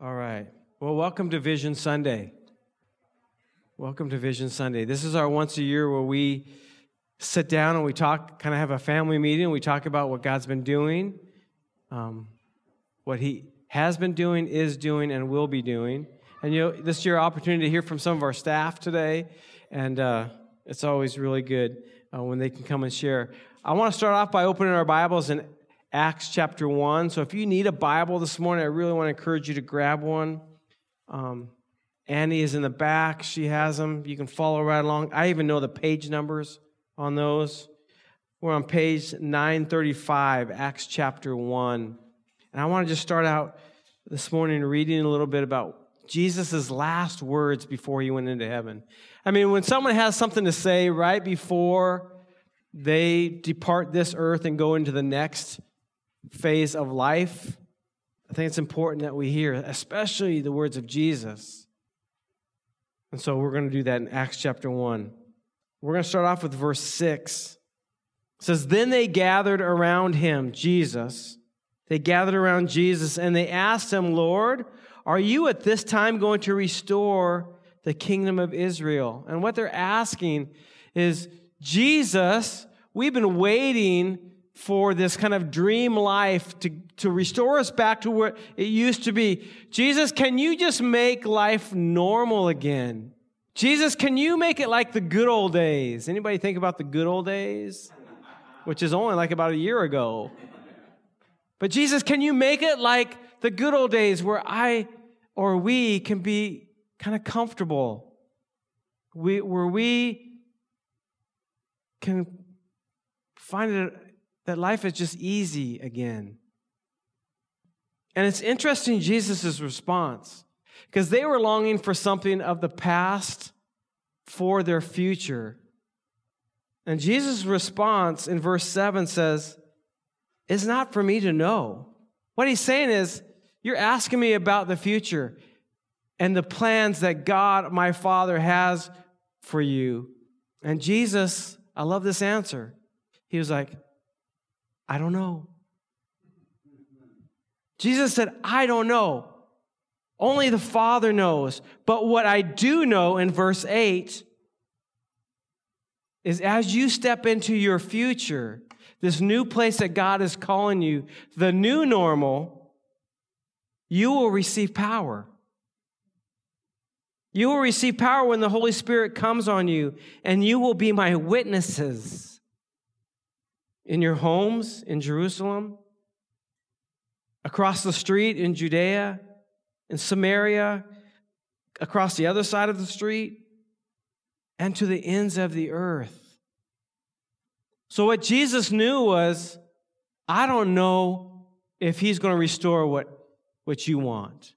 All 0.00 0.14
right. 0.14 0.46
Well, 0.78 0.94
welcome 0.94 1.28
to 1.30 1.40
Vision 1.40 1.74
Sunday. 1.74 2.32
Welcome 3.76 4.10
to 4.10 4.16
Vision 4.16 4.48
Sunday. 4.48 4.84
This 4.84 5.02
is 5.02 5.16
our 5.16 5.28
once 5.28 5.58
a 5.58 5.62
year 5.64 5.90
where 5.90 6.02
we 6.02 6.46
sit 7.18 7.48
down 7.48 7.74
and 7.74 7.84
we 7.84 7.92
talk, 7.92 8.38
kind 8.38 8.54
of 8.54 8.60
have 8.60 8.70
a 8.70 8.78
family 8.78 9.18
meeting. 9.18 9.50
We 9.50 9.58
talk 9.58 9.86
about 9.86 10.08
what 10.08 10.22
God's 10.22 10.46
been 10.46 10.62
doing, 10.62 11.18
um, 11.90 12.28
what 13.02 13.18
He 13.18 13.46
has 13.66 13.96
been 13.96 14.12
doing, 14.12 14.46
is 14.46 14.76
doing, 14.76 15.10
and 15.10 15.28
will 15.28 15.48
be 15.48 15.62
doing. 15.62 16.06
And 16.44 16.54
you 16.54 16.60
know, 16.60 16.70
this 16.70 16.98
is 16.98 17.04
your 17.04 17.18
opportunity 17.18 17.64
to 17.64 17.70
hear 17.70 17.82
from 17.82 17.98
some 17.98 18.16
of 18.16 18.22
our 18.22 18.32
staff 18.32 18.78
today, 18.78 19.26
and 19.72 19.98
uh, 19.98 20.28
it's 20.64 20.84
always 20.84 21.18
really 21.18 21.42
good 21.42 21.78
uh, 22.16 22.22
when 22.22 22.38
they 22.38 22.50
can 22.50 22.62
come 22.62 22.84
and 22.84 22.92
share. 22.92 23.30
I 23.64 23.72
want 23.72 23.92
to 23.92 23.98
start 23.98 24.14
off 24.14 24.30
by 24.30 24.44
opening 24.44 24.74
our 24.74 24.84
Bibles 24.84 25.28
in 25.28 25.44
Acts 25.92 26.28
chapter 26.28 26.68
1. 26.68 27.10
So 27.10 27.22
if 27.22 27.32
you 27.32 27.46
need 27.46 27.66
a 27.66 27.72
Bible 27.72 28.18
this 28.18 28.38
morning, 28.38 28.62
I 28.62 28.66
really 28.66 28.92
want 28.92 29.06
to 29.06 29.18
encourage 29.18 29.48
you 29.48 29.54
to 29.54 29.62
grab 29.62 30.02
one. 30.02 30.42
Um, 31.08 31.48
Annie 32.06 32.42
is 32.42 32.54
in 32.54 32.62
the 32.62 32.70
back. 32.70 33.22
She 33.22 33.46
has 33.46 33.78
them. 33.78 34.02
You 34.04 34.16
can 34.16 34.26
follow 34.26 34.62
right 34.62 34.84
along. 34.84 35.12
I 35.14 35.30
even 35.30 35.46
know 35.46 35.60
the 35.60 35.68
page 35.68 36.10
numbers 36.10 36.60
on 36.98 37.14
those. 37.14 37.68
We're 38.40 38.52
on 38.52 38.64
page 38.64 39.14
935, 39.14 40.50
Acts 40.50 40.86
chapter 40.86 41.34
1. 41.34 41.98
And 42.52 42.60
I 42.60 42.66
want 42.66 42.86
to 42.86 42.92
just 42.92 43.02
start 43.02 43.24
out 43.24 43.58
this 44.06 44.30
morning 44.30 44.62
reading 44.62 45.00
a 45.00 45.08
little 45.08 45.26
bit 45.26 45.42
about 45.42 45.78
Jesus' 46.06 46.70
last 46.70 47.22
words 47.22 47.64
before 47.64 48.02
he 48.02 48.10
went 48.10 48.28
into 48.28 48.46
heaven. 48.46 48.82
I 49.24 49.30
mean, 49.30 49.50
when 49.50 49.62
someone 49.62 49.94
has 49.94 50.16
something 50.16 50.44
to 50.44 50.52
say 50.52 50.90
right 50.90 51.22
before 51.24 52.12
they 52.74 53.28
depart 53.28 53.92
this 53.92 54.14
earth 54.16 54.44
and 54.44 54.58
go 54.58 54.74
into 54.74 54.92
the 54.92 55.02
next, 55.02 55.60
phase 56.30 56.74
of 56.74 56.92
life, 56.92 57.56
I 58.30 58.34
think 58.34 58.48
it's 58.48 58.58
important 58.58 59.02
that 59.02 59.14
we 59.14 59.30
hear, 59.30 59.54
especially 59.54 60.40
the 60.40 60.52
words 60.52 60.76
of 60.76 60.86
Jesus. 60.86 61.66
And 63.10 63.20
so 63.20 63.36
we're 63.36 63.52
going 63.52 63.70
to 63.70 63.76
do 63.76 63.84
that 63.84 64.02
in 64.02 64.08
Acts 64.08 64.36
chapter 64.36 64.70
1. 64.70 65.12
We're 65.80 65.92
going 65.94 66.02
to 66.02 66.08
start 66.08 66.26
off 66.26 66.42
with 66.42 66.52
verse 66.52 66.80
6. 66.80 67.56
It 68.40 68.44
says, 68.44 68.66
Then 68.66 68.90
they 68.90 69.06
gathered 69.06 69.60
around 69.60 70.14
him, 70.14 70.52
Jesus. 70.52 71.38
They 71.88 71.98
gathered 71.98 72.34
around 72.34 72.68
Jesus 72.68 73.18
and 73.18 73.34
they 73.34 73.48
asked 73.48 73.92
him, 73.92 74.12
Lord, 74.12 74.66
are 75.06 75.18
you 75.18 75.48
at 75.48 75.60
this 75.60 75.84
time 75.84 76.18
going 76.18 76.40
to 76.40 76.54
restore 76.54 77.54
the 77.84 77.94
kingdom 77.94 78.38
of 78.38 78.52
Israel? 78.52 79.24
And 79.26 79.42
what 79.42 79.54
they're 79.54 79.74
asking 79.74 80.50
is, 80.94 81.28
Jesus, 81.62 82.66
we've 82.92 83.14
been 83.14 83.36
waiting 83.36 84.18
for 84.58 84.92
this 84.92 85.16
kind 85.16 85.32
of 85.32 85.52
dream 85.52 85.96
life 85.96 86.58
to, 86.58 86.68
to 86.96 87.12
restore 87.12 87.60
us 87.60 87.70
back 87.70 88.00
to 88.00 88.10
where 88.10 88.34
it 88.56 88.64
used 88.64 89.04
to 89.04 89.12
be. 89.12 89.48
Jesus, 89.70 90.10
can 90.10 90.36
you 90.36 90.58
just 90.58 90.82
make 90.82 91.24
life 91.24 91.72
normal 91.72 92.48
again? 92.48 93.12
Jesus, 93.54 93.94
can 93.94 94.16
you 94.16 94.36
make 94.36 94.58
it 94.58 94.68
like 94.68 94.90
the 94.92 95.00
good 95.00 95.28
old 95.28 95.52
days? 95.52 96.08
Anybody 96.08 96.38
think 96.38 96.58
about 96.58 96.76
the 96.76 96.82
good 96.82 97.06
old 97.06 97.24
days? 97.24 97.92
Which 98.64 98.82
is 98.82 98.92
only 98.92 99.14
like 99.14 99.30
about 99.30 99.52
a 99.52 99.56
year 99.56 99.80
ago. 99.82 100.32
But 101.60 101.70
Jesus, 101.70 102.02
can 102.02 102.20
you 102.20 102.32
make 102.32 102.60
it 102.60 102.80
like 102.80 103.16
the 103.40 103.52
good 103.52 103.74
old 103.74 103.92
days 103.92 104.24
where 104.24 104.42
I 104.44 104.88
or 105.36 105.56
we 105.56 106.00
can 106.00 106.18
be 106.18 106.68
kind 106.98 107.14
of 107.14 107.22
comfortable? 107.22 108.12
We, 109.14 109.40
where 109.40 109.68
we 109.68 110.32
can 112.00 112.26
find 113.36 113.70
it 113.70 114.07
that 114.48 114.56
life 114.56 114.86
is 114.86 114.94
just 114.94 115.14
easy 115.16 115.78
again. 115.80 116.38
And 118.16 118.26
it's 118.26 118.40
interesting, 118.40 118.98
Jesus' 118.98 119.60
response, 119.60 120.42
because 120.86 121.10
they 121.10 121.26
were 121.26 121.38
longing 121.38 121.76
for 121.76 121.92
something 121.92 122.40
of 122.40 122.62
the 122.62 122.68
past 122.70 123.52
for 124.24 124.62
their 124.62 124.80
future. 124.80 125.58
And 126.86 126.98
Jesus' 126.98 127.44
response 127.44 128.26
in 128.26 128.40
verse 128.40 128.64
7 128.64 129.06
says, 129.06 129.58
It's 130.48 130.64
not 130.64 130.94
for 130.94 131.02
me 131.02 131.20
to 131.20 131.32
know. 131.34 131.88
What 132.34 132.48
he's 132.48 132.58
saying 132.58 132.88
is, 132.88 133.22
You're 133.62 133.76
asking 133.76 134.18
me 134.18 134.32
about 134.32 134.66
the 134.66 134.78
future 134.78 135.36
and 136.18 136.34
the 136.34 136.42
plans 136.42 137.00
that 137.00 137.26
God, 137.26 137.70
my 137.70 137.92
Father, 137.92 138.38
has 138.38 138.90
for 139.42 139.60
you. 139.60 140.08
And 140.62 140.80
Jesus, 140.80 141.58
I 141.76 141.82
love 141.82 142.02
this 142.02 142.22
answer. 142.22 142.74
He 143.28 143.36
was 143.36 143.50
like, 143.50 143.72
I 144.88 144.98
don't 144.98 145.12
know. 145.12 145.46
Jesus 147.78 148.14
said, 148.14 148.34
I 148.42 148.66
don't 148.66 148.88
know. 148.88 149.28
Only 150.18 150.50
the 150.50 150.58
Father 150.58 151.12
knows. 151.12 151.60
But 151.86 152.06
what 152.06 152.26
I 152.26 152.42
do 152.42 152.86
know 152.86 153.18
in 153.18 153.30
verse 153.30 153.64
8 153.64 154.24
is 156.24 156.40
as 156.40 156.74
you 156.74 156.88
step 156.88 157.24
into 157.26 157.54
your 157.54 157.78
future, 157.78 158.62
this 159.00 159.20
new 159.20 159.44
place 159.44 159.76
that 159.76 159.94
God 159.94 160.20
is 160.20 160.34
calling 160.34 160.82
you, 160.82 161.06
the 161.36 161.52
new 161.52 161.86
normal, 161.86 162.72
you 163.88 164.10
will 164.10 164.30
receive 164.30 164.74
power. 164.74 165.26
You 167.32 167.48
will 167.48 167.58
receive 167.58 167.96
power 167.96 168.26
when 168.26 168.40
the 168.40 168.48
Holy 168.48 168.72
Spirit 168.72 169.14
comes 169.14 169.46
on 169.46 169.68
you, 169.68 169.94
and 170.24 170.44
you 170.44 170.58
will 170.58 170.74
be 170.74 170.90
my 170.90 171.14
witnesses 171.14 172.27
in 173.88 174.02
your 174.02 174.14
homes 174.14 174.82
in 174.82 175.00
Jerusalem, 175.00 175.78
across 177.44 177.82
the 177.82 177.92
street 177.92 178.36
in 178.36 178.54
Judea, 178.54 179.18
in 179.88 179.96
Samaria, 179.96 180.84
across 181.80 182.14
the 182.14 182.26
other 182.26 182.42
side 182.42 182.68
of 182.68 182.78
the 182.78 182.86
street, 182.86 183.40
and 184.58 184.76
to 184.76 184.84
the 184.84 185.04
ends 185.04 185.38
of 185.38 185.54
the 185.54 185.70
earth. 185.70 186.36
So, 187.88 188.04
what 188.04 188.20
Jesus 188.20 188.70
knew 188.70 189.04
was, 189.04 189.58
I 190.28 190.46
don't 190.46 190.74
know 190.74 191.46
if 191.80 191.98
he's 191.98 192.18
going 192.18 192.34
to 192.34 192.38
restore 192.38 192.86
what, 192.86 193.08
what 193.64 193.88
you 193.88 193.98
want. 193.98 194.52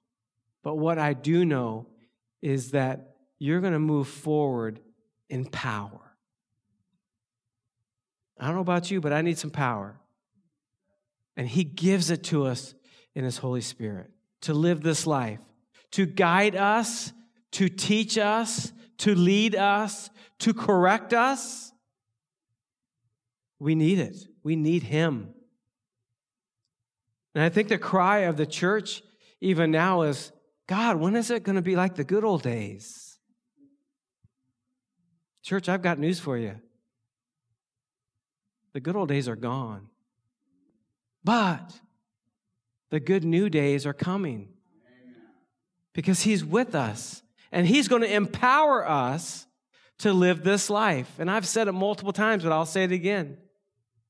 But 0.63 0.75
what 0.75 0.99
I 0.99 1.13
do 1.13 1.45
know 1.45 1.87
is 2.41 2.71
that 2.71 3.15
you're 3.39 3.61
going 3.61 3.73
to 3.73 3.79
move 3.79 4.09
forward 4.09 4.81
in 5.29 5.45
power. 5.45 6.10
I 8.41 8.47
don't 8.47 8.55
know 8.55 8.61
about 8.61 8.89
you, 8.89 8.99
but 8.99 9.13
I 9.13 9.21
need 9.21 9.37
some 9.37 9.51
power. 9.51 9.99
And 11.37 11.47
He 11.47 11.63
gives 11.63 12.09
it 12.09 12.23
to 12.25 12.47
us 12.47 12.73
in 13.13 13.23
His 13.23 13.37
Holy 13.37 13.61
Spirit 13.61 14.09
to 14.41 14.55
live 14.55 14.81
this 14.81 15.05
life, 15.05 15.39
to 15.91 16.07
guide 16.07 16.55
us, 16.55 17.13
to 17.51 17.69
teach 17.69 18.17
us, 18.17 18.73
to 18.97 19.13
lead 19.13 19.55
us, 19.55 20.09
to 20.39 20.55
correct 20.55 21.13
us. 21.13 21.71
We 23.59 23.75
need 23.75 23.99
it. 23.99 24.17
We 24.43 24.55
need 24.55 24.81
Him. 24.83 25.35
And 27.35 27.43
I 27.43 27.49
think 27.49 27.69
the 27.69 27.77
cry 27.77 28.19
of 28.21 28.37
the 28.37 28.47
church, 28.47 29.03
even 29.39 29.69
now, 29.69 30.01
is 30.01 30.31
God, 30.67 30.97
when 30.97 31.15
is 31.15 31.29
it 31.29 31.43
going 31.43 31.57
to 31.57 31.61
be 31.61 31.75
like 31.75 31.95
the 31.95 32.03
good 32.03 32.23
old 32.23 32.41
days? 32.41 33.19
Church, 35.43 35.69
I've 35.69 35.83
got 35.83 35.99
news 35.99 36.19
for 36.19 36.37
you. 36.37 36.55
The 38.73 38.79
good 38.79 38.95
old 38.95 39.09
days 39.09 39.27
are 39.27 39.35
gone. 39.35 39.89
But 41.23 41.79
the 42.89 42.99
good 42.99 43.23
new 43.23 43.49
days 43.49 43.85
are 43.85 43.93
coming 43.93 44.49
because 45.93 46.21
He's 46.21 46.43
with 46.43 46.75
us 46.75 47.21
and 47.51 47.67
He's 47.67 47.87
going 47.87 48.01
to 48.01 48.13
empower 48.13 48.87
us 48.87 49.45
to 49.99 50.13
live 50.13 50.43
this 50.43 50.69
life. 50.69 51.19
And 51.19 51.29
I've 51.29 51.47
said 51.47 51.67
it 51.67 51.73
multiple 51.73 52.13
times, 52.13 52.43
but 52.43 52.51
I'll 52.51 52.65
say 52.65 52.83
it 52.83 52.91
again. 52.91 53.37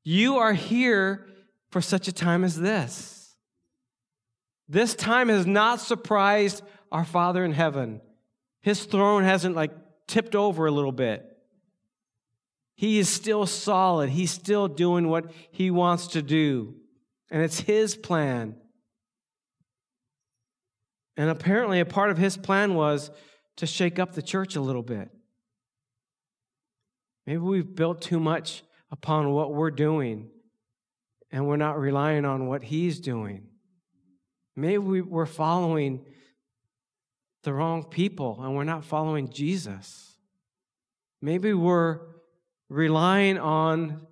You 0.03 0.37
are 0.37 0.53
here 0.53 1.27
for 1.69 1.81
such 1.81 2.07
a 2.07 2.13
time 2.13 2.43
as 2.43 2.59
this. 2.59 3.35
This 4.67 4.95
time 4.95 5.29
has 5.29 5.45
not 5.45 5.81
surprised 5.81 6.63
our 6.91 7.03
Father 7.03 7.43
in 7.43 7.51
heaven. 7.51 8.01
His 8.61 8.85
throne 8.85 9.23
hasn't 9.23 9.55
like 9.55 9.71
tipped 10.07 10.35
over 10.35 10.65
a 10.65 10.71
little 10.71 10.91
bit. 10.91 11.30
He 12.81 12.97
is 12.97 13.07
still 13.07 13.45
solid. 13.45 14.09
He's 14.09 14.31
still 14.31 14.67
doing 14.67 15.07
what 15.07 15.31
he 15.51 15.69
wants 15.69 16.07
to 16.07 16.23
do. 16.23 16.73
And 17.29 17.43
it's 17.43 17.59
his 17.59 17.95
plan. 17.95 18.55
And 21.15 21.29
apparently, 21.29 21.79
a 21.79 21.85
part 21.85 22.09
of 22.09 22.17
his 22.17 22.37
plan 22.37 22.73
was 22.73 23.11
to 23.57 23.67
shake 23.67 23.99
up 23.99 24.13
the 24.13 24.23
church 24.23 24.55
a 24.55 24.61
little 24.61 24.81
bit. 24.81 25.11
Maybe 27.27 27.37
we've 27.37 27.75
built 27.75 28.01
too 28.01 28.19
much 28.19 28.63
upon 28.89 29.29
what 29.29 29.53
we're 29.53 29.69
doing, 29.69 30.31
and 31.29 31.47
we're 31.47 31.57
not 31.57 31.79
relying 31.79 32.25
on 32.25 32.47
what 32.47 32.63
he's 32.63 32.99
doing. 32.99 33.45
Maybe 34.55 34.79
we're 34.79 35.27
following 35.27 36.03
the 37.43 37.53
wrong 37.53 37.83
people 37.83 38.39
and 38.41 38.55
we're 38.55 38.63
not 38.63 38.85
following 38.85 39.29
Jesus. 39.29 40.17
Maybe 41.21 41.53
we're 41.53 41.99
relying 42.71 43.37
on 43.37 44.07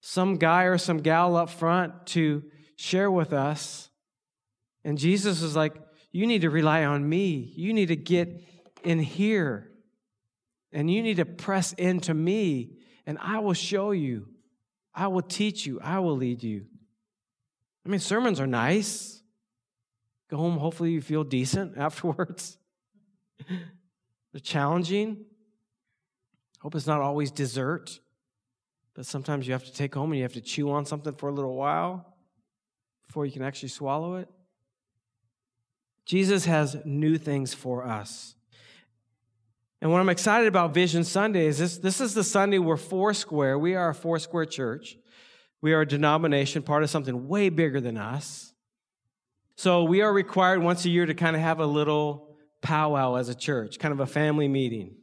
some 0.00 0.36
guy 0.36 0.64
or 0.64 0.78
some 0.78 0.98
gal 0.98 1.36
up 1.36 1.50
front 1.50 2.06
to 2.06 2.42
share 2.76 3.10
with 3.10 3.32
us. 3.32 3.90
And 4.82 4.96
Jesus 4.96 5.42
is 5.42 5.54
like, 5.54 5.74
You 6.10 6.26
need 6.26 6.40
to 6.40 6.50
rely 6.50 6.84
on 6.84 7.06
me. 7.06 7.52
You 7.54 7.74
need 7.74 7.86
to 7.86 7.96
get 7.96 8.42
in 8.82 8.98
here. 8.98 9.70
And 10.72 10.90
you 10.90 11.02
need 11.02 11.18
to 11.18 11.24
press 11.24 11.72
into 11.74 12.12
me, 12.12 12.76
and 13.06 13.18
I 13.20 13.38
will 13.38 13.54
show 13.54 13.92
you. 13.92 14.28
I 14.94 15.08
will 15.08 15.22
teach 15.22 15.66
you. 15.66 15.80
I 15.80 16.00
will 16.00 16.16
lead 16.16 16.42
you. 16.42 16.66
I 17.84 17.88
mean, 17.88 18.00
sermons 18.00 18.40
are 18.40 18.46
nice. 18.46 19.22
Go 20.30 20.38
home, 20.38 20.58
hopefully, 20.58 20.90
you 20.90 21.00
feel 21.00 21.24
decent 21.24 21.76
afterwards. 21.78 22.56
They're 23.48 24.40
challenging. 24.42 25.26
Hope 26.60 26.74
it's 26.74 26.86
not 26.86 27.00
always 27.00 27.30
dessert, 27.30 28.00
but 28.94 29.06
sometimes 29.06 29.46
you 29.46 29.52
have 29.52 29.64
to 29.64 29.72
take 29.72 29.94
home 29.94 30.12
and 30.12 30.18
you 30.18 30.22
have 30.22 30.32
to 30.32 30.40
chew 30.40 30.70
on 30.70 30.86
something 30.86 31.12
for 31.12 31.28
a 31.28 31.32
little 31.32 31.54
while 31.54 32.16
before 33.06 33.26
you 33.26 33.32
can 33.32 33.42
actually 33.42 33.68
swallow 33.68 34.16
it. 34.16 34.28
Jesus 36.06 36.44
has 36.44 36.76
new 36.84 37.18
things 37.18 37.52
for 37.52 37.84
us. 37.84 38.34
And 39.82 39.92
what 39.92 40.00
I'm 40.00 40.08
excited 40.08 40.48
about 40.48 40.72
Vision 40.72 41.04
Sunday 41.04 41.46
is 41.46 41.58
this, 41.58 41.78
this 41.78 42.00
is 42.00 42.14
the 42.14 42.24
Sunday 42.24 42.58
we're 42.58 42.76
Foursquare. 42.76 43.58
We 43.58 43.74
are 43.74 43.90
a 43.90 43.94
Foursquare 43.94 44.46
church. 44.46 44.96
We 45.60 45.74
are 45.74 45.82
a 45.82 45.86
denomination, 45.86 46.62
part 46.62 46.82
of 46.82 46.90
something 46.90 47.28
way 47.28 47.50
bigger 47.50 47.80
than 47.80 47.96
us. 47.96 48.54
So 49.56 49.84
we 49.84 50.00
are 50.00 50.12
required 50.12 50.62
once 50.62 50.84
a 50.84 50.90
year 50.90 51.06
to 51.06 51.14
kind 51.14 51.34
of 51.34 51.42
have 51.42 51.60
a 51.60 51.66
little 51.66 52.36
powwow 52.62 53.16
as 53.16 53.28
a 53.28 53.34
church, 53.34 53.78
kind 53.78 53.92
of 53.92 54.00
a 54.00 54.06
family 54.06 54.48
meeting. 54.48 54.96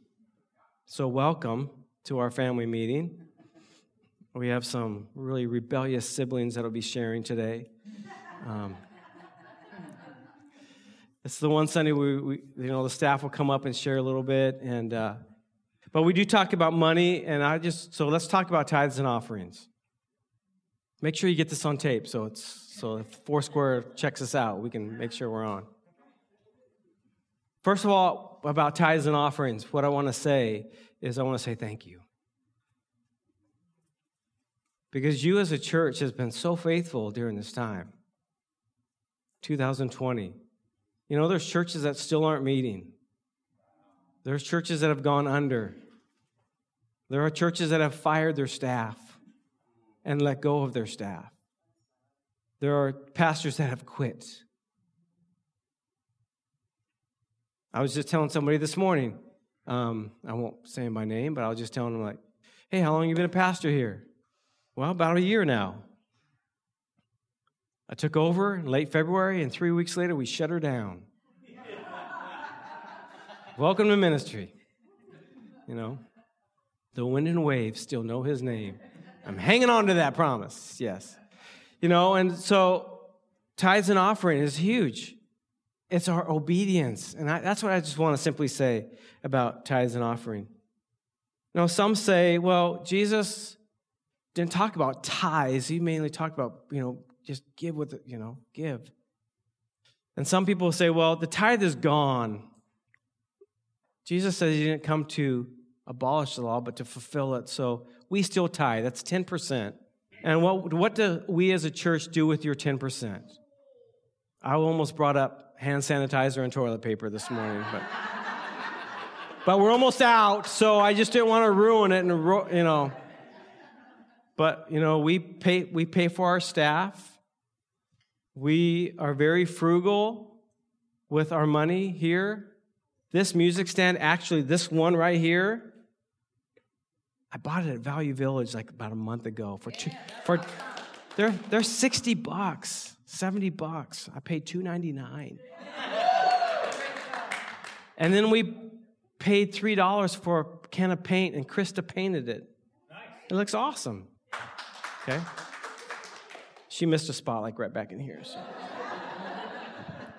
So 0.86 1.08
welcome 1.08 1.70
to 2.04 2.18
our 2.18 2.30
family 2.30 2.66
meeting. 2.66 3.22
We 4.34 4.48
have 4.48 4.66
some 4.66 5.08
really 5.14 5.46
rebellious 5.46 6.06
siblings 6.06 6.54
that'll 6.56 6.70
be 6.70 6.82
sharing 6.82 7.22
today. 7.22 7.70
Um, 8.46 8.76
it's 11.24 11.38
the 11.38 11.48
one 11.48 11.68
Sunday 11.68 11.92
we, 11.92 12.20
we, 12.20 12.42
you 12.58 12.66
know, 12.66 12.82
the 12.84 12.90
staff 12.90 13.22
will 13.22 13.30
come 13.30 13.50
up 13.50 13.64
and 13.64 13.74
share 13.74 13.96
a 13.96 14.02
little 14.02 14.22
bit, 14.22 14.60
and 14.60 14.92
uh, 14.92 15.14
but 15.90 16.02
we 16.02 16.12
do 16.12 16.22
talk 16.22 16.52
about 16.52 16.74
money, 16.74 17.24
and 17.24 17.42
I 17.42 17.56
just 17.56 17.94
so 17.94 18.08
let's 18.08 18.26
talk 18.26 18.50
about 18.50 18.68
tithes 18.68 18.98
and 18.98 19.08
offerings. 19.08 19.68
Make 21.00 21.16
sure 21.16 21.30
you 21.30 21.36
get 21.36 21.48
this 21.48 21.64
on 21.64 21.78
tape, 21.78 22.06
so 22.06 22.26
it's 22.26 22.44
so 22.78 22.98
if 22.98 23.06
Foursquare 23.24 23.86
checks 23.96 24.20
us 24.20 24.34
out, 24.34 24.60
we 24.60 24.68
can 24.68 24.98
make 24.98 25.12
sure 25.12 25.30
we're 25.30 25.46
on. 25.46 25.64
First 27.62 27.84
of 27.84 27.90
all, 27.90 28.33
about 28.44 28.76
tithes 28.76 29.06
and 29.06 29.16
offerings, 29.16 29.72
what 29.72 29.84
I 29.84 29.88
want 29.88 30.06
to 30.06 30.12
say 30.12 30.66
is 31.00 31.18
I 31.18 31.22
want 31.22 31.38
to 31.38 31.42
say 31.42 31.54
thank 31.54 31.86
you. 31.86 32.00
Because 34.90 35.24
you 35.24 35.40
as 35.40 35.50
a 35.50 35.58
church 35.58 35.98
has 35.98 36.12
been 36.12 36.30
so 36.30 36.54
faithful 36.54 37.10
during 37.10 37.36
this 37.36 37.52
time. 37.52 37.92
2020. 39.42 40.34
You 41.08 41.16
know, 41.18 41.28
there's 41.28 41.46
churches 41.46 41.82
that 41.82 41.96
still 41.96 42.24
aren't 42.24 42.44
meeting. 42.44 42.92
There's 44.24 44.42
churches 44.42 44.80
that 44.80 44.88
have 44.88 45.02
gone 45.02 45.26
under. 45.26 45.74
There 47.10 47.24
are 47.24 47.30
churches 47.30 47.70
that 47.70 47.80
have 47.80 47.94
fired 47.94 48.36
their 48.36 48.46
staff 48.46 48.96
and 50.04 50.22
let 50.22 50.40
go 50.40 50.62
of 50.62 50.72
their 50.72 50.86
staff. 50.86 51.30
There 52.60 52.76
are 52.76 52.92
pastors 52.92 53.58
that 53.58 53.68
have 53.68 53.84
quit. 53.84 54.43
I 57.74 57.82
was 57.82 57.92
just 57.92 58.06
telling 58.06 58.28
somebody 58.28 58.56
this 58.56 58.76
morning, 58.76 59.18
um, 59.66 60.12
I 60.24 60.32
won't 60.32 60.68
say 60.68 60.88
my 60.88 61.04
name, 61.04 61.34
but 61.34 61.42
I 61.42 61.48
was 61.48 61.58
just 61.58 61.74
telling 61.74 61.92
them, 61.92 62.04
like, 62.04 62.18
hey, 62.70 62.78
how 62.78 62.92
long 62.92 63.08
you 63.08 63.16
been 63.16 63.24
a 63.24 63.28
pastor 63.28 63.68
here? 63.68 64.04
Well, 64.76 64.92
about 64.92 65.16
a 65.16 65.20
year 65.20 65.44
now. 65.44 65.82
I 67.90 67.96
took 67.96 68.16
over 68.16 68.54
in 68.54 68.66
late 68.66 68.92
February, 68.92 69.42
and 69.42 69.50
three 69.50 69.72
weeks 69.72 69.96
later, 69.96 70.14
we 70.14 70.24
shut 70.24 70.50
her 70.50 70.60
down. 70.60 71.02
Welcome 73.58 73.88
to 73.88 73.96
ministry. 73.96 74.54
You 75.66 75.74
know, 75.74 75.98
the 76.94 77.04
wind 77.04 77.26
and 77.26 77.42
waves 77.42 77.80
still 77.80 78.04
know 78.04 78.22
his 78.22 78.40
name. 78.40 78.78
I'm 79.26 79.36
hanging 79.36 79.68
on 79.68 79.88
to 79.88 79.94
that 79.94 80.14
promise, 80.14 80.76
yes. 80.78 81.16
You 81.80 81.88
know, 81.88 82.14
and 82.14 82.38
so 82.38 83.00
tithes 83.56 83.88
and 83.88 83.98
offering 83.98 84.38
is 84.38 84.58
huge. 84.58 85.13
It's 85.90 86.08
our 86.08 86.28
obedience. 86.28 87.14
And 87.14 87.30
I, 87.30 87.40
that's 87.40 87.62
what 87.62 87.72
I 87.72 87.80
just 87.80 87.98
want 87.98 88.16
to 88.16 88.22
simply 88.22 88.48
say 88.48 88.86
about 89.22 89.64
tithes 89.64 89.94
and 89.94 90.02
offering. 90.02 90.48
Now, 91.54 91.66
some 91.66 91.94
say, 91.94 92.38
well, 92.38 92.82
Jesus 92.84 93.56
didn't 94.34 94.50
talk 94.50 94.74
about 94.76 95.04
tithes. 95.04 95.68
He 95.68 95.78
mainly 95.78 96.10
talked 96.10 96.34
about, 96.34 96.64
you 96.70 96.80
know, 96.80 96.98
just 97.24 97.42
give 97.56 97.76
with 97.76 97.92
it, 97.92 98.02
you 98.06 98.18
know, 98.18 98.38
give. 98.52 98.80
And 100.16 100.26
some 100.26 100.46
people 100.46 100.72
say, 100.72 100.90
well, 100.90 101.16
the 101.16 101.26
tithe 101.26 101.62
is 101.62 101.74
gone. 101.74 102.42
Jesus 104.04 104.36
says 104.36 104.54
he 104.54 104.64
didn't 104.64 104.82
come 104.82 105.04
to 105.06 105.46
abolish 105.86 106.36
the 106.36 106.42
law, 106.42 106.60
but 106.60 106.76
to 106.76 106.84
fulfill 106.84 107.34
it. 107.36 107.48
So 107.48 107.86
we 108.08 108.22
still 108.22 108.48
tithe. 108.48 108.84
That's 108.84 109.02
10%. 109.02 109.74
And 110.22 110.42
what, 110.42 110.72
what 110.72 110.94
do 110.94 111.22
we 111.28 111.52
as 111.52 111.64
a 111.64 111.70
church 111.70 112.08
do 112.08 112.26
with 112.26 112.44
your 112.44 112.54
10%? 112.54 113.22
I 114.42 114.54
almost 114.54 114.96
brought 114.96 115.16
up 115.16 115.43
hand 115.56 115.82
sanitizer 115.82 116.42
and 116.42 116.52
toilet 116.52 116.82
paper 116.82 117.10
this 117.10 117.30
morning, 117.30 117.64
but, 117.72 117.82
but 119.46 119.60
we're 119.60 119.70
almost 119.70 120.02
out, 120.02 120.46
so 120.46 120.78
I 120.78 120.94
just 120.94 121.12
didn't 121.12 121.28
want 121.28 121.44
to 121.44 121.50
ruin 121.50 121.92
it 121.92 122.04
and, 122.04 122.08
you 122.08 122.64
know. 122.64 122.92
But, 124.36 124.66
you 124.68 124.80
know, 124.80 124.98
we 124.98 125.18
pay, 125.20 125.64
we 125.64 125.84
pay 125.84 126.08
for 126.08 126.26
our 126.26 126.40
staff. 126.40 127.18
We 128.34 128.94
are 128.98 129.14
very 129.14 129.44
frugal 129.44 130.34
with 131.08 131.30
our 131.30 131.46
money 131.46 131.90
here. 131.90 132.50
This 133.12 133.32
music 133.32 133.68
stand, 133.68 133.98
actually, 133.98 134.42
this 134.42 134.72
one 134.72 134.96
right 134.96 135.20
here, 135.20 135.72
I 137.32 137.36
bought 137.36 137.64
it 137.64 137.70
at 137.70 137.78
Value 137.78 138.14
Village 138.14 138.54
like 138.54 138.70
about 138.70 138.90
a 138.90 138.96
month 138.96 139.26
ago 139.26 139.58
for 139.60 139.70
two, 139.70 139.90
for 140.24 140.40
they're 141.16 141.34
they're 141.50 141.62
60 141.62 142.14
bucks, 142.14 142.96
70 143.06 143.50
bucks. 143.50 144.08
I 144.14 144.20
paid 144.20 144.46
2.99. 144.46 145.38
And 147.96 148.12
then 148.12 148.30
we 148.30 148.54
paid 149.18 149.54
$3 149.54 150.16
for 150.16 150.40
a 150.40 150.68
can 150.68 150.90
of 150.90 151.02
paint 151.02 151.34
and 151.34 151.48
Krista 151.48 151.86
painted 151.86 152.28
it. 152.28 152.48
It 153.30 153.34
looks 153.34 153.54
awesome. 153.54 154.08
Okay? 155.02 155.20
She 156.68 156.86
missed 156.86 157.08
a 157.08 157.12
spot 157.12 157.42
like 157.42 157.58
right 157.58 157.72
back 157.72 157.92
in 157.92 158.00
here. 158.00 158.20
So. 158.24 158.38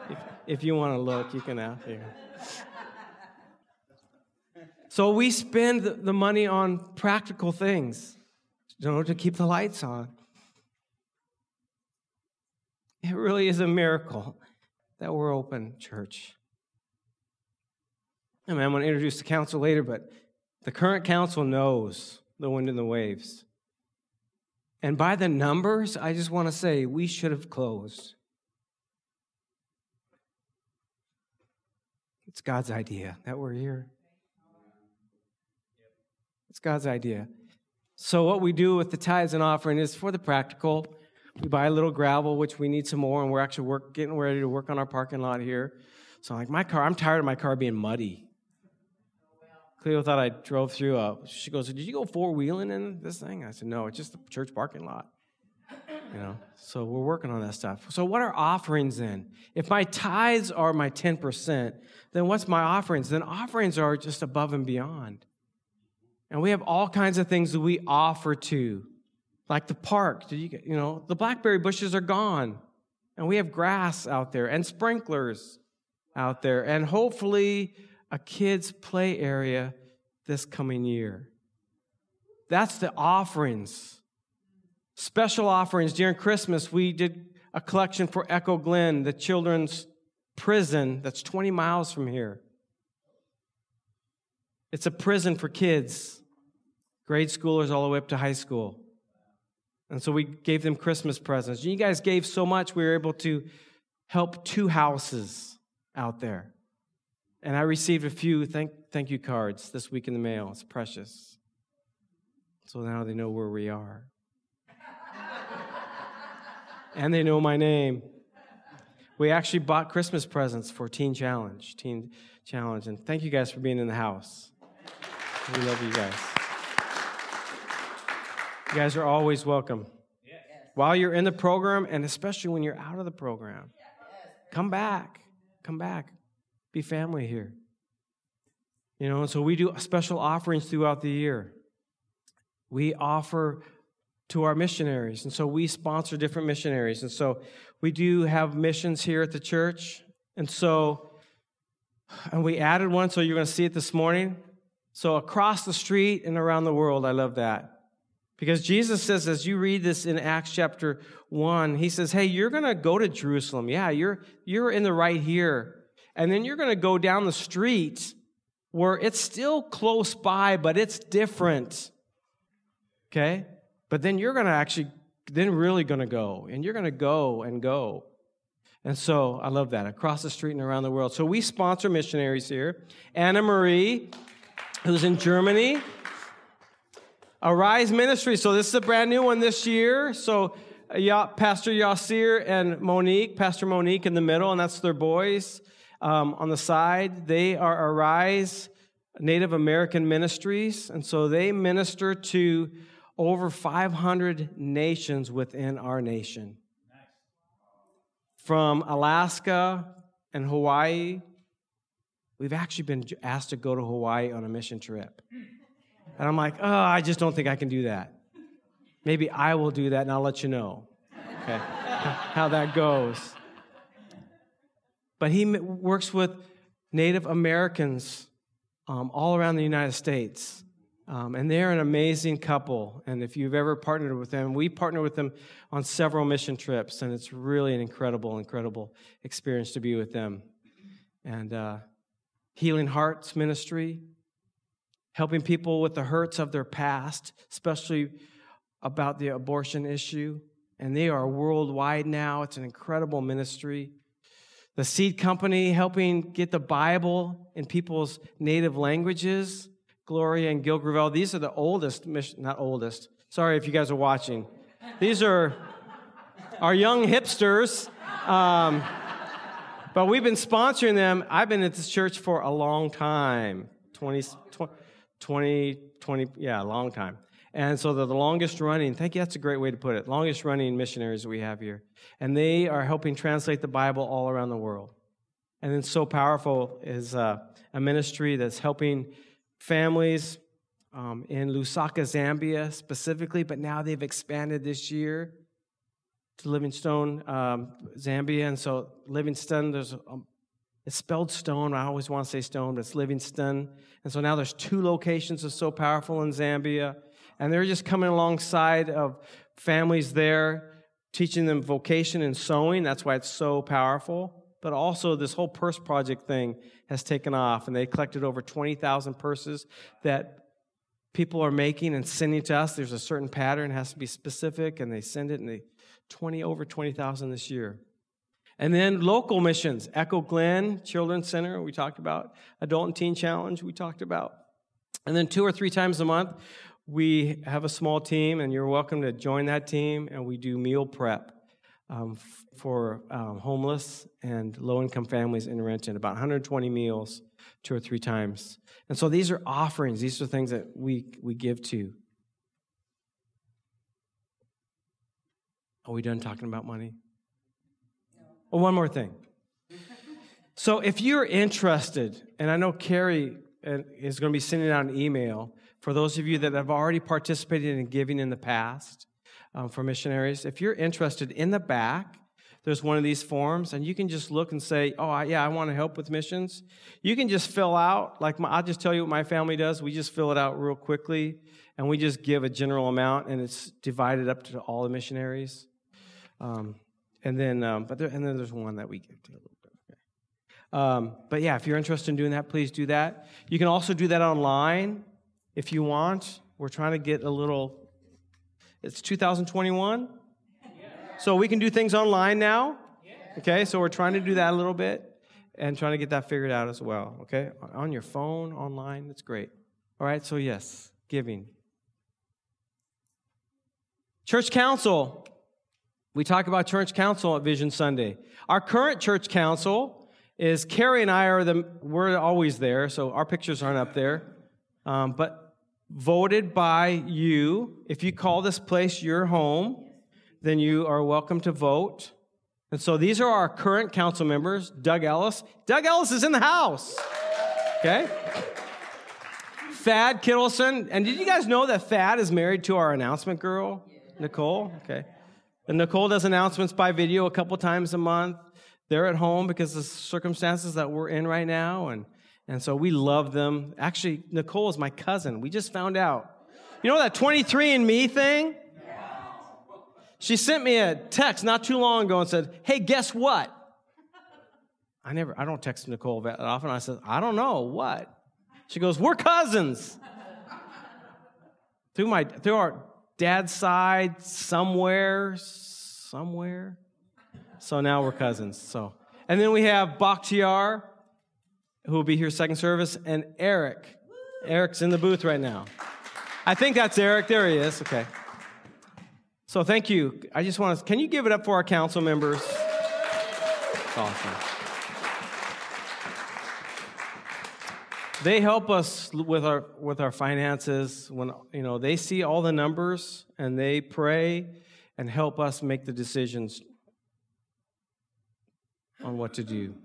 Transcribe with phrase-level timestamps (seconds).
[0.09, 0.17] if,
[0.47, 2.15] if you want to look, you can out here.
[4.87, 8.17] So we spend the money on practical things,
[8.77, 10.07] you know, to keep the lights on.
[13.07, 14.35] It really is a miracle
[14.99, 16.33] that we're open, church.
[18.47, 20.09] I mean, I'm going to introduce the council later, but
[20.63, 23.45] the current council knows the wind and the waves.
[24.81, 28.15] And by the numbers, I just want to say we should have closed.
[32.27, 33.85] It's God's idea that we're here.
[36.49, 37.27] It's God's idea.
[37.95, 40.87] So, what we do with the tithes and offering is for the practical.
[41.41, 44.15] We buy a little gravel, which we need some more, and we're actually work, getting
[44.15, 45.73] ready to work on our parking lot here.
[46.21, 48.25] So, I'm like, my car, I'm tired of my car being muddy.
[49.85, 53.19] Cleo thought I drove through a, she goes, Did you go four wheeling in this
[53.19, 53.45] thing?
[53.45, 55.11] I said, No, it's just the church parking lot.
[56.11, 57.85] You know, so we're working on that stuff.
[57.89, 59.31] So, what are offerings then?
[59.53, 61.73] If my tithes are my 10%,
[62.13, 63.09] then what's my offerings?
[63.09, 65.25] Then offerings are just above and beyond.
[66.31, 68.87] And we have all kinds of things that we offer to,
[69.49, 70.27] like the park.
[70.27, 72.57] Did you, you know, the blackberry bushes are gone,
[73.17, 75.59] and we have grass out there and sprinklers
[76.15, 77.75] out there, and hopefully
[78.11, 79.73] a kids' play area
[80.25, 81.29] this coming year.
[82.49, 83.99] That's the offerings.
[84.95, 86.71] Special offerings during Christmas.
[86.71, 89.87] We did a collection for Echo Glen, the children's
[90.35, 92.41] prison that's 20 miles from here.
[94.71, 96.21] It's a prison for kids,
[97.07, 98.79] grade schoolers all the way up to high school.
[99.95, 101.63] And so we gave them Christmas presents.
[101.63, 103.45] You guys gave so much, we were able to
[104.07, 105.57] help two houses
[105.95, 106.53] out there.
[107.41, 110.49] And I received a few thank, thank you cards this week in the mail.
[110.51, 111.37] It's precious.
[112.65, 114.03] So now they know where we are.
[116.95, 118.01] and they know my name.
[119.17, 122.11] We actually bought Christmas presents for Teen Challenge, Teen
[122.43, 122.87] Challenge.
[122.87, 124.51] And thank you guys for being in the house.
[125.55, 126.34] We love you guys.
[128.75, 129.87] You guys are always welcome.
[130.25, 130.41] Yes.
[130.73, 133.87] While you're in the program, and especially when you're out of the program, yes.
[134.51, 135.21] come back.
[135.63, 136.11] Come back.
[136.73, 137.53] Be family here.
[138.99, 141.53] You know, and so we do special offerings throughout the year.
[142.69, 143.63] We offer
[144.27, 147.01] to our missionaries, and so we sponsor different missionaries.
[147.01, 147.43] And so
[147.79, 150.01] we do have missions here at the church.
[150.35, 151.11] And so,
[152.29, 154.35] and we added one, so you're going to see it this morning.
[154.91, 157.71] So across the street and around the world, I love that.
[158.37, 160.99] Because Jesus says, as you read this in Acts chapter
[161.29, 163.69] 1, he says, Hey, you're going to go to Jerusalem.
[163.69, 165.75] Yeah, you're, you're in the right here.
[166.15, 168.13] And then you're going to go down the street
[168.71, 171.91] where it's still close by, but it's different.
[173.11, 173.45] Okay?
[173.89, 174.91] But then you're going to actually,
[175.31, 176.47] then really going to go.
[176.51, 178.03] And you're going to go and go.
[178.83, 181.13] And so I love that across the street and around the world.
[181.13, 182.83] So we sponsor missionaries here.
[183.15, 184.11] Anna Marie
[184.85, 185.79] who's in Germany.
[187.41, 188.37] Arise Ministry.
[188.37, 190.13] So this is a brand new one this year.
[190.13, 190.55] So
[190.89, 195.61] uh, Pastor Yasir and Monique, Pastor Monique in the middle, and that's their boys.
[196.01, 198.69] Um, on the side, they are Arise
[199.19, 202.71] Native American Ministries, and so they minister to
[203.17, 206.57] over 500 nations within our nation.
[208.37, 209.95] From Alaska
[210.33, 211.21] and Hawaii
[212.37, 215.21] We've actually been asked to go to Hawaii on a mission trip.
[216.17, 218.13] And I'm like, oh, I just don't think I can do that.
[219.03, 220.87] Maybe I will do that and I'll let you know,
[221.43, 223.17] okay, how that goes.
[225.19, 226.31] But he works with
[226.91, 228.27] Native Americans
[228.87, 230.63] um, all around the United States.
[231.07, 233.03] Um, and they're an amazing couple.
[233.05, 235.33] And if you've ever partnered with them, we partner with them
[235.71, 237.01] on several mission trips.
[237.01, 238.93] And it's really an incredible, incredible
[239.23, 240.41] experience to be with them.
[241.23, 241.77] And uh,
[242.55, 244.01] Healing Hearts Ministry,
[245.15, 248.09] helping people with the hurts of their past, especially
[248.81, 250.41] about the abortion issue.
[250.77, 252.41] And they are worldwide now.
[252.41, 253.91] It's an incredible ministry.
[254.75, 259.69] The Seed Company, helping get the Bible in people's native languages.
[260.05, 263.89] Gloria and Gil Gravel, these are the oldest, mission, not oldest, sorry if you guys
[263.89, 264.45] are watching.
[264.99, 265.55] These are
[266.59, 267.89] our young hipsters.
[268.27, 268.83] Um,
[269.93, 271.23] but we've been sponsoring them.
[271.29, 274.73] I've been at this church for a long time 20, 20,
[275.19, 277.17] 20 20, yeah, a long time.
[277.53, 280.07] And so they're the longest running, thank you, that's a great way to put it,
[280.07, 281.83] longest running missionaries we have here.
[282.19, 284.91] And they are helping translate the Bible all around the world.
[285.61, 287.37] And then so powerful is uh,
[287.73, 289.13] a ministry that's helping
[289.59, 290.37] families
[290.93, 295.33] um, in Lusaka, Zambia specifically, but now they've expanded this year
[296.39, 298.47] to Livingstone, um, Zambia.
[298.47, 300.27] And so Livingstone, there's um,
[300.85, 301.73] it's spelled stone.
[301.73, 303.69] I always want to say stone, but it's Livingston.
[304.03, 306.95] And so now there's two locations of So Powerful in Zambia.
[307.39, 309.19] And they're just coming alongside of
[309.57, 312.83] families there, teaching them vocation and sewing.
[312.83, 314.43] That's why it's so powerful.
[314.61, 316.55] But also, this whole purse project thing
[316.89, 319.67] has taken off, and they collected over 20,000 purses
[320.03, 320.39] that
[321.13, 322.75] people are making and sending to us.
[322.75, 325.61] There's a certain pattern, has to be specific, and they send it, and they
[326.09, 327.79] 20 over 20,000 this year.
[328.57, 332.33] And then local missions, Echo Glen Children's Center, we talked about.
[332.61, 334.33] Adult and Teen Challenge, we talked about.
[335.05, 336.31] And then two or three times a month,
[336.87, 340.57] we have a small team, and you're welcome to join that team, and we do
[340.57, 341.31] meal prep
[341.89, 342.17] um,
[342.55, 347.21] for um, homeless and low income families in Renton, about 120 meals
[347.63, 348.59] two or three times.
[348.87, 351.93] And so these are offerings, these are things that we, we give to.
[355.85, 356.93] Are we done talking about money?
[358.51, 359.13] Oh, one more thing.
[360.55, 364.85] so, if you're interested, and I know Carrie uh, is going to be sending out
[364.85, 369.07] an email for those of you that have already participated in giving in the past
[369.53, 372.17] um, for missionaries, if you're interested, in the back,
[372.63, 375.47] there's one of these forms, and you can just look and say, Oh, yeah, I
[375.49, 376.63] want to help with missions.
[377.03, 379.83] You can just fill out, like my, I'll just tell you what my family does.
[379.83, 381.37] We just fill it out real quickly,
[381.77, 385.67] and we just give a general amount, and it's divided up to all the missionaries.
[386.41, 386.75] Um,
[387.25, 389.51] and then, um, but there, and then there's one that we give to a little
[389.63, 389.73] bit.
[389.89, 389.99] Okay.
[390.71, 393.27] Um, but yeah, if you're interested in doing that, please do that.
[393.49, 395.03] You can also do that online
[395.55, 396.39] if you want.
[396.59, 397.89] We're trying to get a little,
[398.83, 400.07] it's 2021.
[401.17, 402.77] So we can do things online now.
[403.39, 405.11] Okay, so we're trying to do that a little bit
[405.57, 407.17] and trying to get that figured out as well.
[407.23, 409.49] Okay, on your phone, online, that's great.
[409.99, 411.47] All right, so yes, giving.
[414.25, 415.27] Church council.
[416.15, 418.17] We talk about church council at Vision Sunday.
[418.47, 420.07] Our current church council
[420.37, 424.23] is Carrie and I are the we're always there, so our pictures aren't up there.
[424.85, 425.57] Um, but
[425.89, 427.83] voted by you.
[427.89, 429.89] If you call this place your home,
[430.41, 432.13] then you are welcome to vote.
[432.71, 435.43] And so these are our current council members Doug Ellis.
[435.65, 436.97] Doug Ellis is in the house.
[437.79, 438.07] Okay?
[439.73, 440.87] Thad Kittleson.
[440.91, 443.83] And did you guys know that Thad is married to our announcement girl,
[444.17, 444.71] Nicole?
[444.85, 445.03] Okay.
[445.67, 448.37] And Nicole does announcements by video a couple times a month.
[448.89, 451.87] They're at home because of the circumstances that we're in right now.
[451.89, 452.05] And,
[452.47, 453.73] and so we love them.
[453.77, 455.41] Actually, Nicole is my cousin.
[455.41, 456.29] We just found out.
[456.83, 458.55] You know that 23andMe thing?
[460.19, 463.51] She sent me a text not too long ago and said, Hey, guess what?
[465.03, 466.69] I never, I don't text Nicole that often.
[466.69, 467.61] I said, I don't know.
[467.61, 468.11] What?
[468.67, 469.97] She goes, We're cousins.
[471.95, 472.83] through my, through our
[473.17, 476.77] dad's side, somewhere, somewhere.
[477.59, 478.57] So now we're cousins.
[478.61, 478.93] So,
[479.27, 480.83] and then we have Bakhtiar,
[481.85, 483.85] who will be here second service, and Eric.
[484.45, 485.65] Eric's in the booth right now.
[486.45, 487.27] I think that's Eric.
[487.27, 487.81] There he is.
[487.81, 488.05] Okay.
[489.47, 490.21] So thank you.
[490.33, 492.41] I just want to, can you give it up for our council members?
[493.95, 494.54] awesome.
[498.25, 502.51] They help us with our with our finances when you know they see all the
[502.51, 504.47] numbers and they pray
[504.97, 506.59] and help us make the decisions
[509.03, 509.75] on what to do.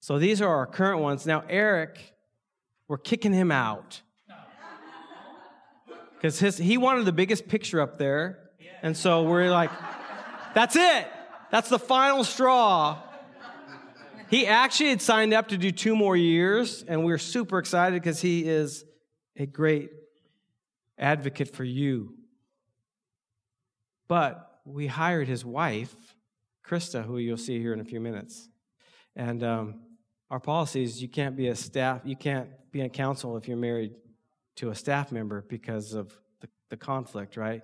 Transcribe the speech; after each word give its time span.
So 0.00 0.18
these 0.18 0.42
are 0.42 0.48
our 0.48 0.66
current 0.66 1.00
ones. 1.00 1.24
Now 1.24 1.44
Eric, 1.48 2.00
we're 2.88 2.98
kicking 2.98 3.32
him 3.32 3.52
out 3.52 4.02
because 6.16 6.40
his 6.40 6.58
he 6.58 6.78
wanted 6.78 7.04
the 7.04 7.12
biggest 7.12 7.46
picture 7.46 7.80
up 7.80 7.96
there, 7.96 8.50
and 8.82 8.96
so 8.96 9.22
we're 9.22 9.52
like, 9.52 9.70
that's 10.52 10.74
it. 10.74 11.06
That's 11.52 11.68
the 11.68 11.78
final 11.78 12.24
straw. 12.24 12.98
He 14.32 14.46
actually 14.46 14.88
had 14.88 15.02
signed 15.02 15.34
up 15.34 15.48
to 15.48 15.58
do 15.58 15.70
two 15.70 15.94
more 15.94 16.16
years, 16.16 16.82
and 16.88 17.04
we 17.04 17.12
are 17.12 17.18
super 17.18 17.58
excited 17.58 18.02
because 18.02 18.22
he 18.22 18.48
is 18.48 18.82
a 19.36 19.44
great 19.44 19.90
advocate 20.98 21.54
for 21.54 21.64
you. 21.64 22.14
But 24.08 24.60
we 24.64 24.86
hired 24.86 25.28
his 25.28 25.44
wife, 25.44 25.94
Krista, 26.66 27.04
who 27.04 27.18
you'll 27.18 27.36
see 27.36 27.60
here 27.60 27.74
in 27.74 27.80
a 27.80 27.84
few 27.84 28.00
minutes. 28.00 28.48
And 29.14 29.44
um, 29.44 29.80
our 30.30 30.40
policy 30.40 30.82
is 30.82 31.02
you 31.02 31.08
can't 31.08 31.36
be 31.36 31.48
a 31.48 31.54
staff, 31.54 32.00
you 32.02 32.16
can't 32.16 32.48
be 32.70 32.80
in 32.80 32.88
council 32.88 33.36
if 33.36 33.46
you're 33.46 33.58
married 33.58 33.92
to 34.56 34.70
a 34.70 34.74
staff 34.74 35.12
member 35.12 35.44
because 35.46 35.92
of 35.92 36.10
the, 36.40 36.48
the 36.70 36.78
conflict, 36.78 37.36
right? 37.36 37.60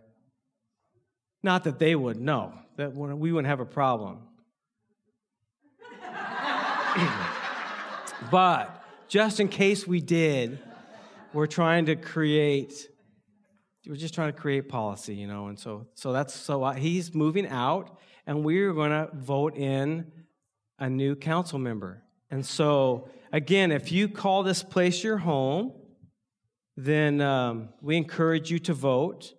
Not 1.42 1.64
that 1.64 1.78
they 1.78 1.94
would, 1.94 2.20
know, 2.20 2.52
that 2.76 2.94
we 2.94 3.32
wouldn't 3.32 3.48
have 3.48 3.60
a 3.60 3.64
problem. 3.64 4.18
but 8.30 8.82
just 9.08 9.40
in 9.40 9.48
case 9.48 9.86
we 9.86 10.00
did, 10.00 10.58
we're 11.32 11.46
trying 11.46 11.86
to 11.86 11.96
create 11.96 12.88
we're 13.86 13.96
just 13.96 14.12
trying 14.12 14.30
to 14.30 14.38
create 14.38 14.68
policy, 14.68 15.14
you 15.14 15.26
know, 15.26 15.46
and 15.46 15.58
so 15.58 15.86
so 15.94 16.12
that's 16.12 16.34
so 16.34 16.64
he's 16.72 17.14
moving 17.14 17.46
out, 17.46 17.98
and 18.26 18.44
we're 18.44 18.72
going 18.74 18.90
to 18.90 19.08
vote 19.14 19.56
in 19.56 20.12
a 20.78 20.90
new 20.90 21.16
council 21.16 21.58
member. 21.58 22.02
And 22.30 22.44
so 22.44 23.08
again, 23.32 23.72
if 23.72 23.90
you 23.90 24.08
call 24.08 24.42
this 24.42 24.62
place 24.62 25.02
your 25.02 25.16
home, 25.16 25.72
then 26.76 27.20
um, 27.20 27.70
we 27.80 27.96
encourage 27.96 28.50
you 28.50 28.58
to 28.60 28.74
vote. 28.74 29.34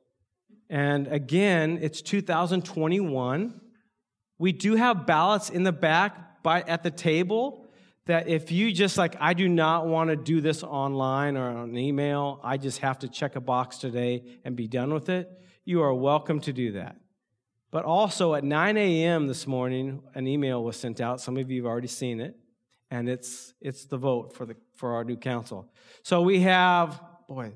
And 0.69 1.07
again, 1.07 1.79
it's 1.81 2.01
2021. 2.01 3.61
We 4.37 4.51
do 4.51 4.75
have 4.75 5.05
ballots 5.05 5.49
in 5.49 5.63
the 5.63 5.71
back 5.71 6.28
by, 6.43 6.61
at 6.61 6.83
the 6.83 6.91
table 6.91 7.65
that 8.05 8.27
if 8.27 8.51
you 8.51 8.71
just 8.71 8.97
like, 8.97 9.15
I 9.19 9.33
do 9.33 9.47
not 9.47 9.87
want 9.87 10.09
to 10.09 10.15
do 10.15 10.41
this 10.41 10.63
online 10.63 11.37
or 11.37 11.49
on 11.49 11.77
email, 11.77 12.39
I 12.43 12.57
just 12.57 12.79
have 12.79 12.99
to 12.99 13.07
check 13.07 13.35
a 13.35 13.39
box 13.41 13.77
today 13.77 14.23
and 14.43 14.55
be 14.55 14.67
done 14.67 14.93
with 14.93 15.09
it, 15.09 15.29
you 15.63 15.83
are 15.83 15.93
welcome 15.93 16.39
to 16.41 16.51
do 16.51 16.71
that. 16.71 16.95
But 17.71 17.85
also 17.85 18.33
at 18.33 18.43
9 18.43 18.77
a.m. 18.77 19.27
this 19.27 19.45
morning, 19.45 20.01
an 20.15 20.27
email 20.27 20.63
was 20.63 20.75
sent 20.75 20.99
out. 20.99 21.21
Some 21.21 21.37
of 21.37 21.51
you 21.51 21.61
have 21.61 21.69
already 21.69 21.87
seen 21.87 22.19
it, 22.19 22.35
and 22.89 23.07
it's 23.07 23.53
it's 23.61 23.85
the 23.85 23.97
vote 23.97 24.33
for 24.33 24.47
the 24.47 24.55
for 24.73 24.95
our 24.95 25.03
new 25.03 25.17
council. 25.17 25.71
So 26.01 26.23
we 26.23 26.39
have 26.39 26.99
boy, 27.27 27.51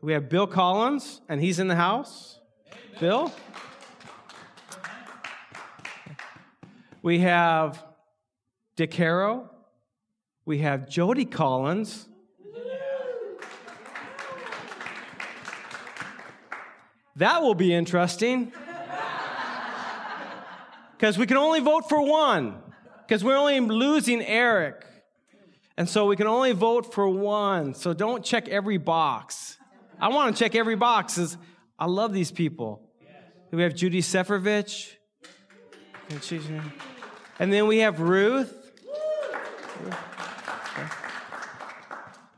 we 0.00 0.12
have 0.12 0.28
Bill 0.28 0.46
Collins, 0.46 1.20
and 1.28 1.40
he's 1.40 1.58
in 1.58 1.66
the 1.66 1.74
house. 1.74 2.38
Bill. 3.00 3.32
We 7.02 7.18
have 7.20 7.84
Dick. 8.78 8.96
We 10.44 10.58
have 10.58 10.88
Jody 10.88 11.24
Collins. 11.24 12.08
That 17.16 17.42
will 17.42 17.56
be 17.56 17.74
interesting. 17.74 18.52
Because 20.92 21.18
we 21.18 21.26
can 21.26 21.36
only 21.38 21.58
vote 21.58 21.88
for 21.88 22.00
one. 22.00 22.62
Because 23.04 23.24
we're 23.24 23.36
only 23.36 23.58
losing 23.58 24.22
Eric. 24.22 24.86
And 25.76 25.88
so 25.88 26.06
we 26.06 26.14
can 26.14 26.28
only 26.28 26.52
vote 26.52 26.94
for 26.94 27.08
one. 27.08 27.74
So 27.74 27.92
don't 27.92 28.24
check 28.24 28.48
every 28.48 28.78
box. 28.78 29.58
I 30.00 30.06
want 30.06 30.36
to 30.36 30.38
check 30.38 30.54
every 30.54 30.76
box. 30.76 31.36
I 31.80 31.86
love 31.86 32.12
these 32.12 32.30
people. 32.30 32.88
We 33.50 33.64
have 33.64 33.74
Judy 33.74 34.02
Sefrovich. 34.02 34.92
And 37.40 37.52
then 37.52 37.66
we 37.66 37.78
have 37.78 37.98
Ruth. 37.98 38.57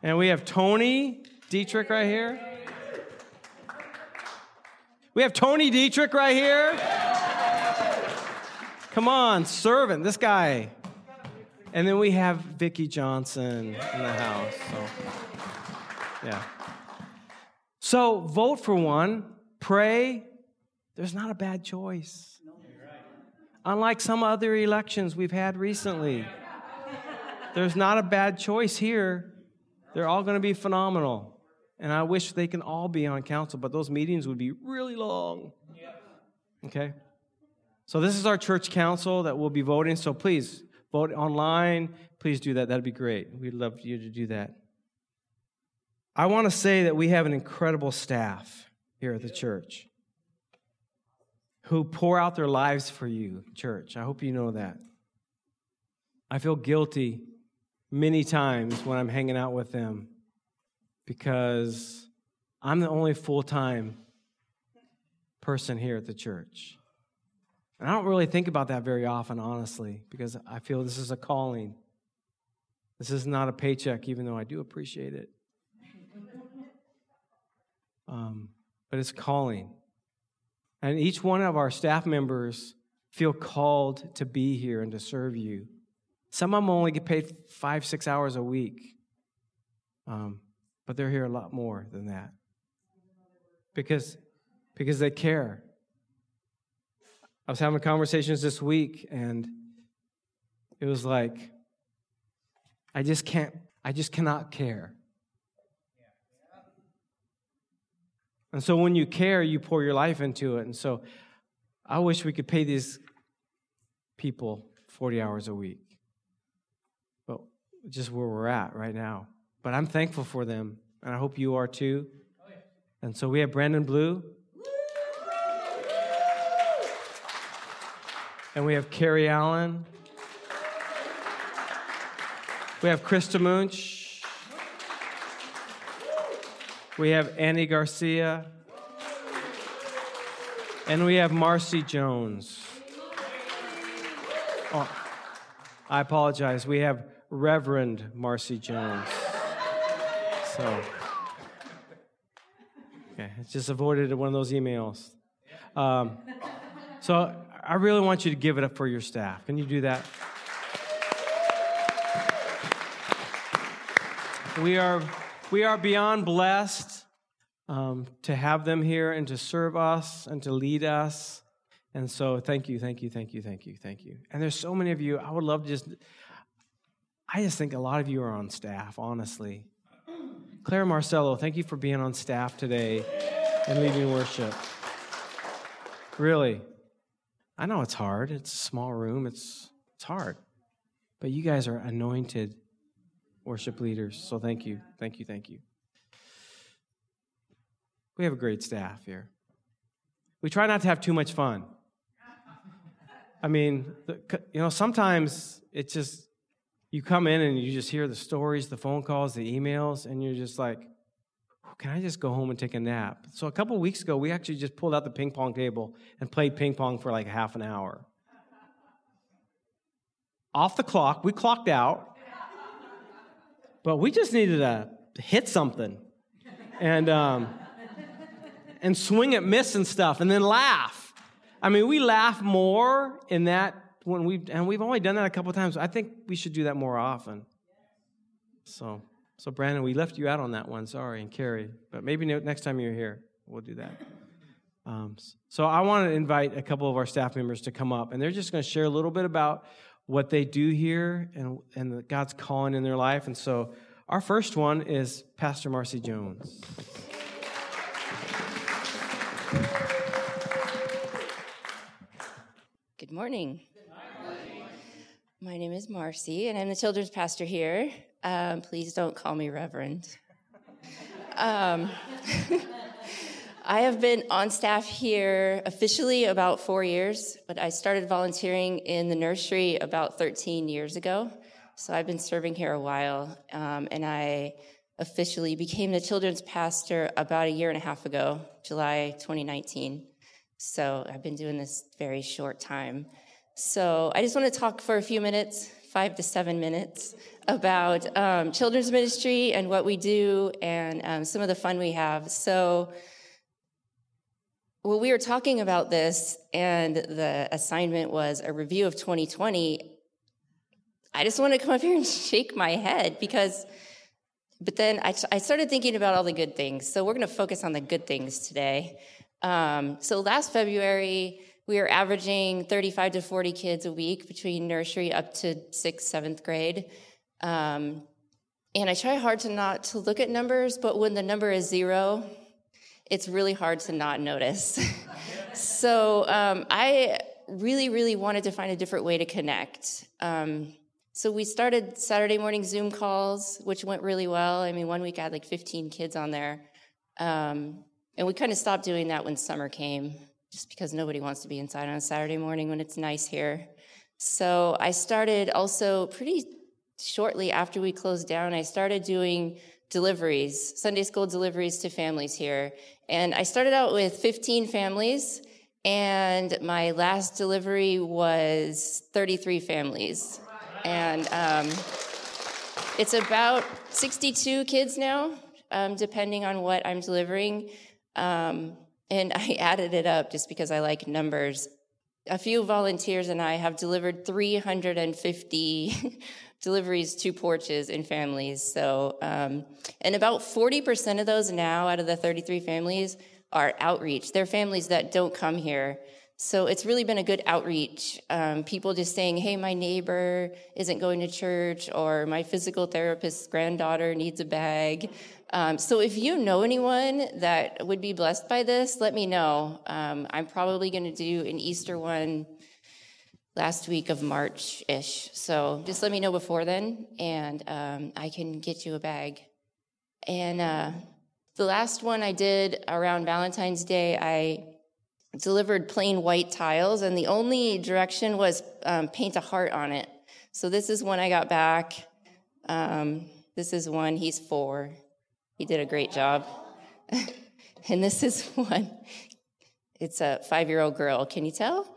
And 0.02 0.16
we 0.16 0.28
have 0.28 0.44
Tony 0.44 1.22
Dietrich 1.50 1.90
right 1.90 2.06
here. 2.06 2.40
We 5.12 5.22
have 5.22 5.32
Tony 5.32 5.70
Dietrich 5.70 6.14
right 6.14 6.34
here. 6.34 6.72
Come 8.92 9.08
on, 9.08 9.44
servant. 9.44 10.04
This 10.04 10.16
guy. 10.16 10.70
And 11.72 11.86
then 11.86 11.98
we 11.98 12.12
have 12.12 12.38
Vicki 12.38 12.88
Johnson 12.88 13.74
in 13.74 14.02
the 14.02 14.12
house. 14.12 14.54
So, 14.70 14.86
yeah. 16.24 16.42
So 17.80 18.20
vote 18.20 18.56
for 18.60 18.74
one, 18.74 19.24
pray. 19.58 20.24
There's 20.96 21.14
not 21.14 21.30
a 21.30 21.34
bad 21.34 21.64
choice. 21.64 22.40
Unlike 23.64 24.00
some 24.00 24.22
other 24.22 24.54
elections 24.56 25.14
we've 25.14 25.30
had 25.30 25.56
recently, 25.56 26.24
there's 27.54 27.76
not 27.76 27.98
a 27.98 28.02
bad 28.02 28.38
choice 28.38 28.76
here. 28.76 29.32
They're 29.94 30.08
all 30.08 30.22
going 30.22 30.34
to 30.34 30.40
be 30.40 30.52
phenomenal. 30.52 31.40
And 31.78 31.92
I 31.92 32.02
wish 32.02 32.32
they 32.32 32.46
can 32.46 32.62
all 32.62 32.88
be 32.88 33.06
on 33.06 33.22
council, 33.22 33.58
but 33.58 33.72
those 33.72 33.90
meetings 33.90 34.28
would 34.28 34.38
be 34.38 34.52
really 34.52 34.96
long. 34.96 35.52
Okay? 36.66 36.92
So 37.86 38.00
this 38.00 38.16
is 38.16 38.26
our 38.26 38.36
church 38.36 38.70
council 38.70 39.24
that 39.24 39.38
will 39.38 39.50
be 39.50 39.62
voting. 39.62 39.96
So 39.96 40.12
please 40.12 40.62
vote 40.92 41.12
online, 41.12 41.94
please 42.18 42.38
do 42.38 42.54
that. 42.54 42.68
That'd 42.68 42.84
be 42.84 42.92
great. 42.92 43.28
We'd 43.34 43.54
love 43.54 43.80
you 43.80 43.98
to 43.98 44.08
do 44.08 44.26
that. 44.28 44.54
I 46.14 46.26
want 46.26 46.44
to 46.46 46.50
say 46.50 46.84
that 46.84 46.96
we 46.96 47.08
have 47.08 47.26
an 47.26 47.32
incredible 47.32 47.92
staff 47.92 48.70
here 48.98 49.14
at 49.14 49.22
the 49.22 49.30
church 49.30 49.88
who 51.62 51.84
pour 51.84 52.18
out 52.18 52.34
their 52.36 52.48
lives 52.48 52.90
for 52.90 53.06
you, 53.06 53.44
church. 53.54 53.96
I 53.96 54.02
hope 54.02 54.22
you 54.22 54.32
know 54.32 54.50
that. 54.50 54.76
I 56.30 56.38
feel 56.38 56.56
guilty 56.56 57.22
many 57.90 58.24
times 58.24 58.84
when 58.84 58.98
I'm 58.98 59.08
hanging 59.08 59.36
out 59.36 59.52
with 59.52 59.72
them 59.72 60.08
because 61.06 62.06
I'm 62.62 62.80
the 62.80 62.88
only 62.88 63.14
full 63.14 63.42
time 63.42 63.96
person 65.40 65.78
here 65.78 65.96
at 65.96 66.06
the 66.06 66.14
church. 66.14 66.76
And 67.78 67.88
I 67.88 67.92
don't 67.92 68.04
really 68.04 68.26
think 68.26 68.46
about 68.46 68.68
that 68.68 68.82
very 68.82 69.06
often, 69.06 69.40
honestly, 69.40 70.02
because 70.10 70.36
I 70.46 70.58
feel 70.58 70.84
this 70.84 70.98
is 70.98 71.10
a 71.10 71.16
calling. 71.16 71.74
This 72.98 73.10
is 73.10 73.26
not 73.26 73.48
a 73.48 73.52
paycheck, 73.52 74.06
even 74.08 74.26
though 74.26 74.36
I 74.36 74.44
do 74.44 74.60
appreciate 74.60 75.14
it. 75.14 75.30
Um, 78.08 78.48
but 78.90 78.98
it's 78.98 79.12
calling. 79.12 79.70
And 80.82 80.98
each 80.98 81.22
one 81.22 81.42
of 81.42 81.56
our 81.56 81.70
staff 81.70 82.06
members 82.06 82.74
feel 83.12 83.32
called 83.32 84.16
to 84.16 84.26
be 84.26 84.56
here 84.56 84.82
and 84.82 84.90
to 84.90 84.98
serve 84.98 85.36
you. 85.36 85.68
Some 86.30 86.54
of 86.54 86.62
them 86.62 86.70
only 86.70 86.92
get 86.92 87.04
paid 87.04 87.36
five, 87.48 87.84
six 87.84 88.06
hours 88.06 88.36
a 88.36 88.42
week, 88.42 88.94
um, 90.06 90.40
but 90.86 90.96
they're 90.96 91.10
here 91.10 91.24
a 91.24 91.28
lot 91.28 91.52
more 91.52 91.86
than 91.92 92.06
that 92.06 92.30
because, 93.74 94.16
because 94.74 94.98
they 94.98 95.10
care. 95.10 95.62
I 97.46 97.52
was 97.52 97.58
having 97.58 97.80
conversations 97.80 98.42
this 98.42 98.62
week, 98.62 99.08
and 99.10 99.48
it 100.78 100.86
was 100.86 101.04
like, 101.04 101.50
I 102.94 103.02
just 103.02 103.24
can't, 103.24 103.54
I 103.84 103.92
just 103.92 104.12
cannot 104.12 104.50
care. 104.50 104.94
And 108.52 108.62
so 108.62 108.76
when 108.76 108.94
you 108.94 109.06
care, 109.06 109.42
you 109.42 109.60
pour 109.60 109.82
your 109.82 109.94
life 109.94 110.20
into 110.20 110.58
it. 110.58 110.66
And 110.66 110.74
so 110.74 111.02
I 111.86 112.00
wish 112.00 112.24
we 112.24 112.32
could 112.32 112.48
pay 112.48 112.64
these 112.64 112.98
people 114.16 114.66
40 114.88 115.22
hours 115.22 115.48
a 115.48 115.54
week. 115.54 115.89
Just 117.88 118.12
where 118.12 118.26
we're 118.26 118.48
at 118.48 118.76
right 118.76 118.94
now. 118.94 119.26
But 119.62 119.74
I'm 119.74 119.86
thankful 119.86 120.24
for 120.24 120.44
them, 120.44 120.78
and 121.02 121.14
I 121.14 121.18
hope 121.18 121.38
you 121.38 121.56
are 121.56 121.66
too. 121.66 122.06
Oh, 122.40 122.52
and 123.02 123.16
so 123.16 123.28
we 123.28 123.40
have 123.40 123.52
Brandon 123.52 123.84
Blue. 123.84 124.22
And 128.54 128.66
we 128.66 128.74
have 128.74 128.90
Carrie 128.90 129.28
Allen. 129.28 129.86
We 132.82 132.88
have 132.88 133.04
Krista 133.04 133.40
Munch. 133.40 134.22
We 136.98 137.10
have 137.10 137.32
Annie 137.38 137.66
Garcia. 137.66 138.46
And 140.88 141.04
we 141.04 141.14
have 141.16 141.30
Marcy 141.30 141.82
Jones. 141.82 142.66
Oh, 144.72 144.90
I 145.88 146.00
apologize. 146.00 146.66
We 146.66 146.80
have 146.80 147.04
Reverend 147.30 148.10
Marcy 148.12 148.58
Jones. 148.58 149.06
So, 150.56 150.80
okay, 153.12 153.30
it's 153.40 153.52
just 153.52 153.68
avoided 153.68 154.12
one 154.14 154.26
of 154.26 154.32
those 154.32 154.50
emails. 154.52 155.10
Um, 155.76 156.18
so, 156.98 157.32
I 157.62 157.74
really 157.74 158.00
want 158.00 158.24
you 158.24 158.32
to 158.32 158.36
give 158.36 158.58
it 158.58 158.64
up 158.64 158.76
for 158.76 158.88
your 158.88 159.00
staff. 159.00 159.46
Can 159.46 159.58
you 159.58 159.64
do 159.64 159.82
that? 159.82 160.04
We 164.60 164.76
are, 164.76 165.00
we 165.52 165.62
are 165.62 165.78
beyond 165.78 166.24
blessed 166.24 167.04
um, 167.68 168.06
to 168.22 168.34
have 168.34 168.64
them 168.64 168.82
here 168.82 169.12
and 169.12 169.28
to 169.28 169.38
serve 169.38 169.76
us 169.76 170.26
and 170.26 170.42
to 170.42 170.50
lead 170.50 170.82
us. 170.82 171.42
And 171.94 172.10
so, 172.10 172.40
thank 172.40 172.68
you, 172.68 172.80
thank 172.80 173.02
you, 173.02 173.08
thank 173.08 173.32
you, 173.32 173.40
thank 173.40 173.66
you, 173.66 173.76
thank 173.76 174.04
you. 174.04 174.16
And 174.32 174.42
there's 174.42 174.58
so 174.58 174.74
many 174.74 174.90
of 174.90 175.00
you. 175.00 175.18
I 175.18 175.30
would 175.30 175.44
love 175.44 175.62
to 175.62 175.68
just, 175.68 175.88
I 177.32 177.42
just 177.42 177.56
think 177.56 177.74
a 177.74 177.78
lot 177.78 178.00
of 178.00 178.08
you 178.08 178.22
are 178.24 178.32
on 178.32 178.50
staff, 178.50 178.98
honestly. 178.98 179.62
Claire 180.64 180.84
Marcello, 180.84 181.36
thank 181.36 181.56
you 181.56 181.62
for 181.62 181.76
being 181.76 182.00
on 182.00 182.12
staff 182.12 182.56
today 182.56 183.04
and 183.68 183.80
leading 183.80 184.12
worship. 184.12 184.52
Really. 186.18 186.60
I 187.56 187.66
know 187.66 187.82
it's 187.82 187.94
hard. 187.94 188.32
It's 188.32 188.52
a 188.52 188.56
small 188.56 188.92
room. 188.92 189.26
It's 189.26 189.70
it's 189.94 190.04
hard. 190.04 190.38
But 191.20 191.30
you 191.30 191.42
guys 191.42 191.68
are 191.68 191.76
anointed 191.76 192.56
worship 193.44 193.80
leaders. 193.80 194.16
So 194.28 194.38
thank 194.38 194.66
you. 194.66 194.80
Thank 194.98 195.18
you. 195.18 195.24
Thank 195.24 195.50
you. 195.50 195.58
We 198.16 198.24
have 198.24 198.32
a 198.32 198.36
great 198.36 198.62
staff 198.62 199.04
here. 199.04 199.28
We 200.42 200.50
try 200.50 200.66
not 200.66 200.80
to 200.80 200.88
have 200.88 201.00
too 201.00 201.12
much 201.12 201.32
fun. 201.32 201.64
I 203.42 203.48
mean, 203.48 203.94
you 204.52 204.60
know, 204.60 204.68
sometimes 204.68 205.60
it's 205.72 205.92
just 205.92 206.29
you 206.90 207.02
come 207.02 207.26
in 207.26 207.40
and 207.40 207.58
you 207.58 207.72
just 207.72 207.90
hear 207.90 208.08
the 208.08 208.16
stories, 208.16 208.68
the 208.68 208.76
phone 208.76 209.02
calls, 209.02 209.34
the 209.34 209.58
emails, 209.58 210.06
and 210.06 210.22
you're 210.22 210.34
just 210.34 210.58
like, 210.58 210.80
can 211.78 211.92
I 211.92 212.00
just 212.00 212.20
go 212.20 212.34
home 212.34 212.50
and 212.50 212.58
take 212.58 212.74
a 212.74 212.80
nap? 212.80 213.26
So 213.32 213.46
a 213.46 213.52
couple 213.52 213.78
weeks 213.78 214.02
ago, 214.02 214.16
we 214.16 214.32
actually 214.32 214.56
just 214.56 214.76
pulled 214.76 214.94
out 214.94 215.04
the 215.04 215.10
ping 215.10 215.30
pong 215.30 215.54
table 215.54 215.94
and 216.20 216.30
played 216.30 216.56
ping 216.56 216.74
pong 216.74 216.98
for 216.98 217.10
like 217.10 217.26
half 217.26 217.54
an 217.54 217.62
hour. 217.62 218.04
Off 220.52 220.76
the 220.76 220.82
clock, 220.82 221.24
we 221.24 221.32
clocked 221.32 221.68
out, 221.68 222.16
but 223.82 223.96
we 223.96 224.10
just 224.10 224.32
needed 224.32 224.58
to 224.58 224.90
hit 225.18 225.48
something 225.48 225.96
and 226.80 227.08
um, 227.08 227.48
and 228.82 228.96
swing 228.96 229.34
at 229.34 229.44
miss 229.44 229.74
and 229.74 229.86
stuff, 229.86 230.20
and 230.20 230.30
then 230.30 230.42
laugh. 230.42 231.14
I 231.62 231.68
mean, 231.68 231.86
we 231.86 232.00
laugh 232.00 232.42
more 232.42 233.20
in 233.28 233.44
that 233.44 233.74
when 234.04 234.24
we 234.24 234.40
and 234.50 234.66
we've 234.66 234.82
only 234.82 235.00
done 235.00 235.16
that 235.16 235.26
a 235.26 235.30
couple 235.30 235.52
times. 235.52 235.76
I 235.76 235.86
think 235.86 236.12
we 236.26 236.36
should 236.36 236.52
do 236.52 236.64
that 236.64 236.76
more 236.76 236.98
often. 236.98 237.46
So. 238.64 239.02
So, 239.40 239.50
Brandon, 239.50 239.82
we 239.82 239.94
left 239.94 240.18
you 240.18 240.28
out 240.28 240.38
on 240.38 240.52
that 240.52 240.68
one. 240.68 240.86
Sorry, 240.86 241.22
and 241.22 241.30
Carrie. 241.30 241.70
But 241.90 242.04
maybe 242.04 242.26
next 242.26 242.60
time 242.60 242.78
you're 242.78 242.92
here, 242.92 243.22
we'll 243.46 243.62
do 243.62 243.76
that. 243.76 243.98
Um, 244.84 245.16
so, 245.48 245.64
I 245.64 245.80
want 245.80 246.10
to 246.10 246.12
invite 246.12 246.58
a 246.58 246.60
couple 246.60 246.90
of 246.90 246.98
our 246.98 247.06
staff 247.06 247.36
members 247.36 247.62
to 247.62 247.70
come 247.70 247.90
up, 247.90 248.12
and 248.12 248.20
they're 248.20 248.32
just 248.32 248.52
going 248.52 248.62
to 248.62 248.68
share 248.68 248.84
a 248.84 248.90
little 248.90 249.10
bit 249.10 249.24
about 249.24 249.64
what 250.04 250.28
they 250.28 250.44
do 250.44 250.68
here 250.68 251.30
and, 251.34 251.58
and 251.74 252.06
God's 252.06 252.34
calling 252.34 252.74
in 252.74 252.82
their 252.82 252.98
life. 252.98 253.28
And 253.28 253.36
so, 253.36 253.72
our 254.10 254.20
first 254.20 254.58
one 254.58 254.82
is 254.82 255.24
Pastor 255.38 255.70
Marcy 255.70 256.00
Jones. 256.00 256.60
Good 262.98 263.10
morning. 263.10 263.62
My 265.42 265.56
name 265.56 265.72
is 265.72 265.88
Marcy, 265.88 266.48
and 266.48 266.58
I'm 266.58 266.68
the 266.68 266.76
children's 266.76 267.08
pastor 267.08 267.46
here. 267.46 267.90
Um, 268.22 268.60
please 268.60 268.92
don't 268.92 269.16
call 269.16 269.34
me 269.34 269.48
Reverend. 269.48 270.06
Um, 271.34 271.88
I 273.64 273.80
have 273.80 274.02
been 274.02 274.24
on 274.28 274.50
staff 274.50 274.84
here 274.84 275.62
officially 275.64 276.26
about 276.26 276.60
four 276.60 276.84
years, 276.84 277.38
but 277.48 277.58
I 277.58 277.70
started 277.70 278.06
volunteering 278.06 278.80
in 278.80 279.08
the 279.08 279.14
nursery 279.14 279.76
about 279.76 280.18
13 280.18 280.68
years 280.68 280.96
ago. 280.96 281.30
So 281.74 281.94
I've 281.94 282.06
been 282.06 282.18
serving 282.18 282.54
here 282.54 282.74
a 282.74 282.80
while, 282.80 283.34
um, 283.50 283.88
and 283.90 284.04
I 284.04 284.52
officially 284.98 285.56
became 285.56 285.90
the 285.90 286.02
children's 286.02 286.42
pastor 286.42 287.10
about 287.16 287.46
a 287.46 287.50
year 287.50 287.70
and 287.70 287.78
a 287.78 287.80
half 287.80 288.04
ago, 288.04 288.42
July 288.62 289.16
2019. 289.20 290.06
So 290.58 291.06
I've 291.08 291.22
been 291.22 291.36
doing 291.36 291.56
this 291.56 291.84
very 291.98 292.20
short 292.20 292.60
time. 292.60 293.06
So 293.54 294.12
I 294.14 294.22
just 294.22 294.34
want 294.34 294.52
to 294.52 294.58
talk 294.58 294.80
for 294.80 294.96
a 294.96 295.02
few 295.02 295.20
minutes, 295.20 295.68
five 295.92 296.14
to 296.14 296.22
seven 296.22 296.60
minutes, 296.60 297.14
about 297.48 298.16
um, 298.16 298.52
children's 298.52 298.90
ministry 298.92 299.52
and 299.52 299.68
what 299.68 299.84
we 299.84 299.96
do 299.96 300.52
and 300.62 301.00
um, 301.04 301.24
some 301.24 301.42
of 301.42 301.48
the 301.48 301.54
fun 301.54 301.78
we 301.78 301.92
have. 301.92 302.30
So, 302.30 302.92
well, 304.84 305.00
we 305.00 305.10
were 305.10 305.18
talking 305.18 305.60
about 305.60 305.90
this, 305.90 306.38
and 306.54 306.96
the 306.96 307.48
assignment 307.52 308.10
was 308.10 308.40
a 308.40 308.52
review 308.52 308.86
of 308.86 308.94
2020. 308.94 309.90
I 311.12 311.24
just 311.24 311.38
want 311.38 311.52
to 311.52 311.58
come 311.58 311.70
up 311.70 311.80
here 311.82 311.96
and 311.96 312.06
shake 312.06 312.56
my 312.56 312.70
head 312.70 313.18
because, 313.20 313.66
but 314.60 314.76
then 314.76 315.00
I, 315.02 315.14
I 315.32 315.38
started 315.38 315.68
thinking 315.68 315.96
about 315.96 316.14
all 316.14 316.24
the 316.24 316.32
good 316.32 316.56
things. 316.56 316.90
So, 316.90 317.04
we're 317.04 317.14
going 317.14 317.26
to 317.26 317.34
focus 317.34 317.64
on 317.64 317.72
the 317.72 317.80
good 317.80 318.06
things 318.06 318.38
today. 318.48 318.98
Um, 319.42 319.98
so, 320.00 320.20
last 320.20 320.52
February, 320.52 321.40
we 321.70 321.78
are 321.78 321.86
averaging 321.86 322.64
35 322.64 323.12
to 323.12 323.22
40 323.22 323.52
kids 323.52 323.86
a 323.86 323.92
week 323.92 324.26
between 324.26 324.66
nursery 324.66 325.12
up 325.12 325.32
to 325.34 325.54
sixth, 325.72 326.08
seventh 326.08 326.42
grade. 326.42 326.86
Um, 327.42 328.02
and 328.74 328.90
I 328.90 328.94
try 328.94 329.14
hard 329.14 329.38
to 329.40 329.50
not 329.50 329.84
to 329.84 330.00
look 330.00 330.18
at 330.18 330.28
numbers, 330.28 330.78
but 330.78 330.98
when 330.98 331.14
the 331.14 331.22
number 331.22 331.48
is 331.52 331.68
zero, 331.68 332.28
it's 333.08 333.28
really 333.28 333.52
hard 333.52 333.78
to 333.80 333.92
not 333.92 334.18
notice. 334.18 334.80
so 335.54 336.26
um, 336.26 336.66
I 336.70 337.20
really, 337.46 337.88
really 337.88 338.16
wanted 338.16 338.42
to 338.44 338.50
find 338.50 338.72
a 338.72 338.76
different 338.76 339.04
way 339.04 339.18
to 339.18 339.24
connect. 339.24 340.08
Um, 340.18 340.74
So 341.12 341.30
we 341.30 341.44
started 341.44 341.98
Saturday 341.98 342.38
morning 342.38 342.64
Zoom 342.64 342.90
calls, 342.90 343.60
which 343.62 343.84
went 343.84 344.02
really 344.02 344.26
well. 344.26 344.62
I 344.62 344.72
mean, 344.72 344.88
one 344.88 345.02
week 345.02 345.20
I 345.20 345.22
had 345.22 345.32
like 345.32 345.44
15 345.44 345.90
kids 345.90 346.16
on 346.16 346.32
there. 346.32 346.62
Um, 347.20 347.84
and 348.16 348.26
we 348.26 348.34
kind 348.34 348.50
of 348.50 348.58
stopped 348.58 348.84
doing 348.84 349.08
that 349.08 349.24
when 349.24 349.36
summer 349.36 349.68
came, 349.68 350.14
just 350.50 350.68
because 350.68 350.92
nobody 350.92 351.20
wants 351.20 351.42
to 351.42 351.48
be 351.48 351.58
inside 351.58 351.88
on 351.88 351.94
a 351.94 352.00
Saturday 352.00 352.36
morning 352.36 352.68
when 352.68 352.80
it's 352.80 352.96
nice 352.96 353.26
here. 353.26 353.66
So 354.18 354.76
I 354.80 354.90
started 354.90 355.50
also 355.50 356.06
pretty 356.06 356.44
shortly 357.00 357.52
after 357.52 357.80
we 357.80 357.92
closed 357.92 358.28
down, 358.28 358.52
I 358.52 358.62
started 358.62 359.04
doing 359.04 359.58
deliveries, 359.90 360.80
Sunday 360.80 361.02
school 361.02 361.26
deliveries 361.26 361.78
to 361.78 361.88
families 361.88 362.34
here. 362.34 362.72
And 363.08 363.34
I 363.34 363.44
started 363.44 363.72
out 363.72 363.92
with 363.92 364.14
15 364.14 364.68
families, 364.68 365.42
and 365.84 366.56
my 366.60 366.90
last 366.92 367.36
delivery 367.36 367.98
was 367.98 369.02
33 369.12 369.60
families. 369.60 370.40
And 370.84 371.26
um, 371.32 371.66
it's 372.98 373.14
about 373.14 373.64
62 373.90 374.64
kids 374.64 374.98
now, 374.98 375.32
um, 375.70 375.96
depending 375.96 376.44
on 376.44 376.62
what 376.62 376.86
I'm 376.86 377.00
delivering. 377.00 377.70
Um, 378.16 378.76
and 379.10 379.32
I 379.34 379.56
added 379.58 379.94
it 379.94 380.06
up 380.06 380.30
just 380.30 380.48
because 380.48 380.70
I 380.70 380.80
like 380.80 381.06
numbers. 381.06 381.68
A 382.28 382.38
few 382.38 382.62
volunteers 382.62 383.28
and 383.28 383.40
I 383.40 383.54
have 383.54 383.76
delivered 383.76 384.24
350 384.26 386.20
deliveries 386.62 387.14
to 387.16 387.32
porches 387.32 387.88
and 387.88 388.06
families. 388.06 388.62
So, 388.62 389.16
um, 389.22 389.64
and 390.02 390.14
about 390.14 390.40
40% 390.40 391.20
of 391.20 391.26
those 391.26 391.50
now 391.50 391.88
out 391.88 391.98
of 391.98 392.06
the 392.06 392.16
33 392.16 392.60
families 392.60 393.16
are 393.52 393.74
outreach. 393.80 394.32
They're 394.32 394.46
families 394.46 394.88
that 394.88 395.10
don't 395.12 395.34
come 395.34 395.56
here. 395.56 395.98
So 396.42 396.68
it's 396.68 396.86
really 396.86 397.04
been 397.04 397.18
a 397.18 397.22
good 397.22 397.42
outreach. 397.44 398.18
Um, 398.30 398.64
people 398.64 398.94
just 398.94 399.14
saying, 399.14 399.36
hey, 399.36 399.58
my 399.58 399.74
neighbor 399.74 400.52
isn't 400.74 400.98
going 400.98 401.20
to 401.20 401.28
church, 401.28 401.90
or 401.94 402.24
my 402.24 402.44
physical 402.44 402.86
therapist's 402.86 403.46
granddaughter 403.46 404.14
needs 404.14 404.40
a 404.40 404.46
bag. 404.46 405.10
Um, 405.52 405.76
so 405.76 406.00
if 406.00 406.16
you 406.16 406.38
know 406.38 406.62
anyone 406.62 407.26
that 407.40 407.86
would 407.86 408.00
be 408.00 408.14
blessed 408.14 408.48
by 408.48 408.62
this, 408.62 409.02
let 409.02 409.12
me 409.12 409.26
know. 409.26 409.82
Um, 409.86 410.26
I'm 410.30 410.46
probably 410.46 410.90
going 410.90 411.04
to 411.04 411.14
do 411.14 411.40
an 411.40 411.58
Easter 411.58 411.98
one 411.98 412.46
last 413.54 413.86
week 413.86 414.08
of 414.08 414.22
March 414.22 414.82
ish. 414.88 415.28
So 415.34 415.82
just 415.84 416.02
let 416.02 416.10
me 416.10 416.20
know 416.20 416.32
before 416.32 416.64
then, 416.64 417.06
and 417.18 417.62
um, 417.66 418.12
I 418.16 418.30
can 418.30 418.60
get 418.60 418.86
you 418.86 418.94
a 418.94 418.98
bag. 418.98 419.42
And 420.26 420.62
uh, 420.62 420.92
the 421.56 421.66
last 421.66 422.02
one 422.02 422.22
I 422.22 422.32
did 422.32 422.82
around 422.88 423.26
Valentine's 423.26 423.84
Day, 423.84 424.16
I 424.16 424.69
delivered 425.38 425.88
plain 425.88 426.22
white 426.22 426.50
tiles, 426.50 427.02
and 427.02 427.16
the 427.16 427.28
only 427.28 427.78
direction 427.78 428.36
was 428.36 428.62
um, 428.84 429.08
paint 429.08 429.36
a 429.36 429.40
heart 429.40 429.72
on 429.72 429.92
it. 429.92 430.08
So 430.52 430.68
this 430.68 430.90
is 430.90 431.02
one 431.02 431.20
I 431.20 431.28
got 431.28 431.48
back. 431.48 431.94
Um, 432.68 433.26
this 433.56 433.72
is 433.72 433.88
one, 433.88 434.16
he's 434.16 434.38
four. 434.38 434.90
He 435.54 435.64
did 435.64 435.80
a 435.80 435.86
great 435.86 436.10
job. 436.10 436.46
and 437.88 438.02
this 438.02 438.22
is 438.22 438.46
one, 438.54 438.90
it's 440.00 440.20
a 440.20 440.40
five 440.48 440.68
year 440.68 440.80
old 440.80 440.96
girl. 440.96 441.26
Can 441.26 441.44
you 441.44 441.52
tell? 441.52 441.96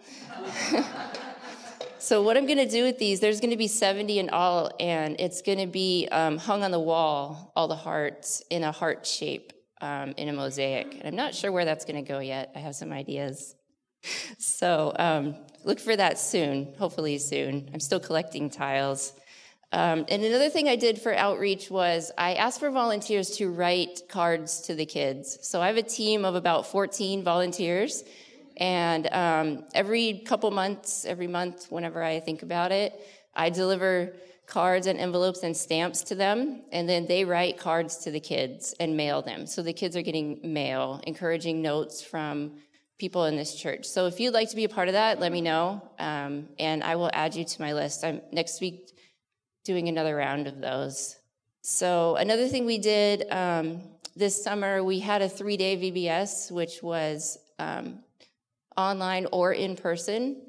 so, 1.98 2.22
what 2.22 2.38
I'm 2.38 2.46
going 2.46 2.58
to 2.58 2.70
do 2.70 2.84
with 2.84 3.00
these, 3.00 3.20
there's 3.20 3.40
going 3.40 3.52
to 3.52 3.58
be 3.58 3.68
70 3.68 4.20
in 4.20 4.30
all, 4.30 4.72
and 4.80 5.16
it's 5.20 5.42
going 5.42 5.60
to 5.60 5.68
be 5.68 6.08
um, 6.12 6.38
hung 6.38 6.64
on 6.64 6.72
the 6.72 6.80
wall, 6.80 7.52
all 7.56 7.68
the 7.68 7.76
hearts 7.76 8.44
in 8.50 8.64
a 8.64 8.72
heart 8.72 9.06
shape 9.08 9.54
um, 9.84 10.14
in 10.16 10.30
a 10.30 10.34
mosaic. 10.34 10.96
And 10.96 11.06
I'm 11.06 11.16
not 11.16 11.36
sure 11.36 11.52
where 11.52 11.66
that's 11.66 11.84
going 11.84 12.04
to 12.04 12.10
go 12.10 12.20
yet. 12.20 12.54
I 12.56 12.60
have 12.60 12.76
some 12.76 12.92
ideas. 12.92 13.56
So, 14.38 14.92
um, 15.00 15.36
look 15.64 15.80
for 15.80 15.96
that 15.96 16.20
soon, 16.20 16.74
hopefully 16.78 17.18
soon. 17.18 17.70
I'm 17.74 17.80
still 17.80 18.02
collecting 18.02 18.50
tiles. 18.50 19.14
Um, 19.72 20.04
and 20.10 20.22
another 20.22 20.50
thing 20.50 20.68
I 20.68 20.76
did 20.76 21.02
for 21.02 21.16
outreach 21.16 21.72
was 21.72 22.12
I 22.18 22.34
asked 22.34 22.60
for 22.60 22.70
volunteers 22.70 23.38
to 23.38 23.50
write 23.50 24.02
cards 24.10 24.60
to 24.64 24.76
the 24.76 24.86
kids. 24.86 25.40
So 25.44 25.62
I 25.62 25.68
have 25.68 25.78
a 25.78 25.84
team 25.84 26.26
of 26.26 26.36
about 26.36 26.68
14 26.68 27.24
volunteers. 27.24 28.04
And 28.58 29.08
um, 29.14 29.64
every 29.74 30.22
couple 30.26 30.52
months, 30.52 31.06
every 31.06 31.28
month, 31.28 31.68
whenever 31.72 32.04
I 32.04 32.20
think 32.20 32.44
about 32.44 32.74
it, 32.74 32.94
I 33.34 33.50
deliver 33.50 34.14
cards 34.46 34.88
and 34.88 35.00
envelopes 35.00 35.44
and 35.44 35.56
stamps 35.56 36.02
to 36.04 36.16
them. 36.16 36.62
And 36.72 36.88
then 36.88 37.06
they 37.08 37.26
write 37.26 37.58
cards 37.58 37.98
to 38.00 38.12
the 38.12 38.20
kids 38.20 38.74
and 38.80 38.98
mail 38.98 39.22
them. 39.22 39.48
So 39.48 39.62
the 39.62 39.74
kids 39.74 39.96
are 39.96 40.02
getting 40.02 40.40
mail, 40.44 41.02
encouraging 41.08 41.62
notes 41.62 42.02
from 42.02 42.54
people 43.00 43.26
in 43.26 43.36
this 43.36 43.56
church. 43.56 43.86
So 43.86 44.06
if 44.06 44.20
you'd 44.20 44.34
like 44.34 44.50
to 44.50 44.56
be 44.56 44.64
a 44.64 44.70
part 44.70 44.88
of 44.88 44.94
that, 44.94 45.20
let 45.20 45.32
me 45.32 45.42
know. 45.42 45.82
Um, 46.00 46.48
and 46.60 46.84
I 46.84 46.96
will 46.96 47.10
add 47.14 47.36
you 47.36 47.44
to 47.44 47.62
my 47.62 47.74
list. 47.74 48.04
I'm 48.04 48.22
next 48.32 48.62
week 48.62 48.92
doing 49.64 49.88
another 49.88 50.16
round 50.16 50.48
of 50.48 50.60
those. 50.60 51.18
So, 51.62 52.18
another 52.18 52.50
thing 52.50 52.66
we 52.66 52.78
did 52.78 53.26
um, 53.32 53.82
this 54.18 54.44
summer, 54.44 54.84
we 54.84 55.00
had 55.00 55.22
a 55.22 55.30
three 55.30 55.56
day 55.56 55.78
VBS, 55.78 56.52
which 56.52 56.84
was 56.84 57.38
um, 57.58 58.00
online 58.76 59.28
or 59.32 59.54
in 59.54 59.78
person. 59.78 60.42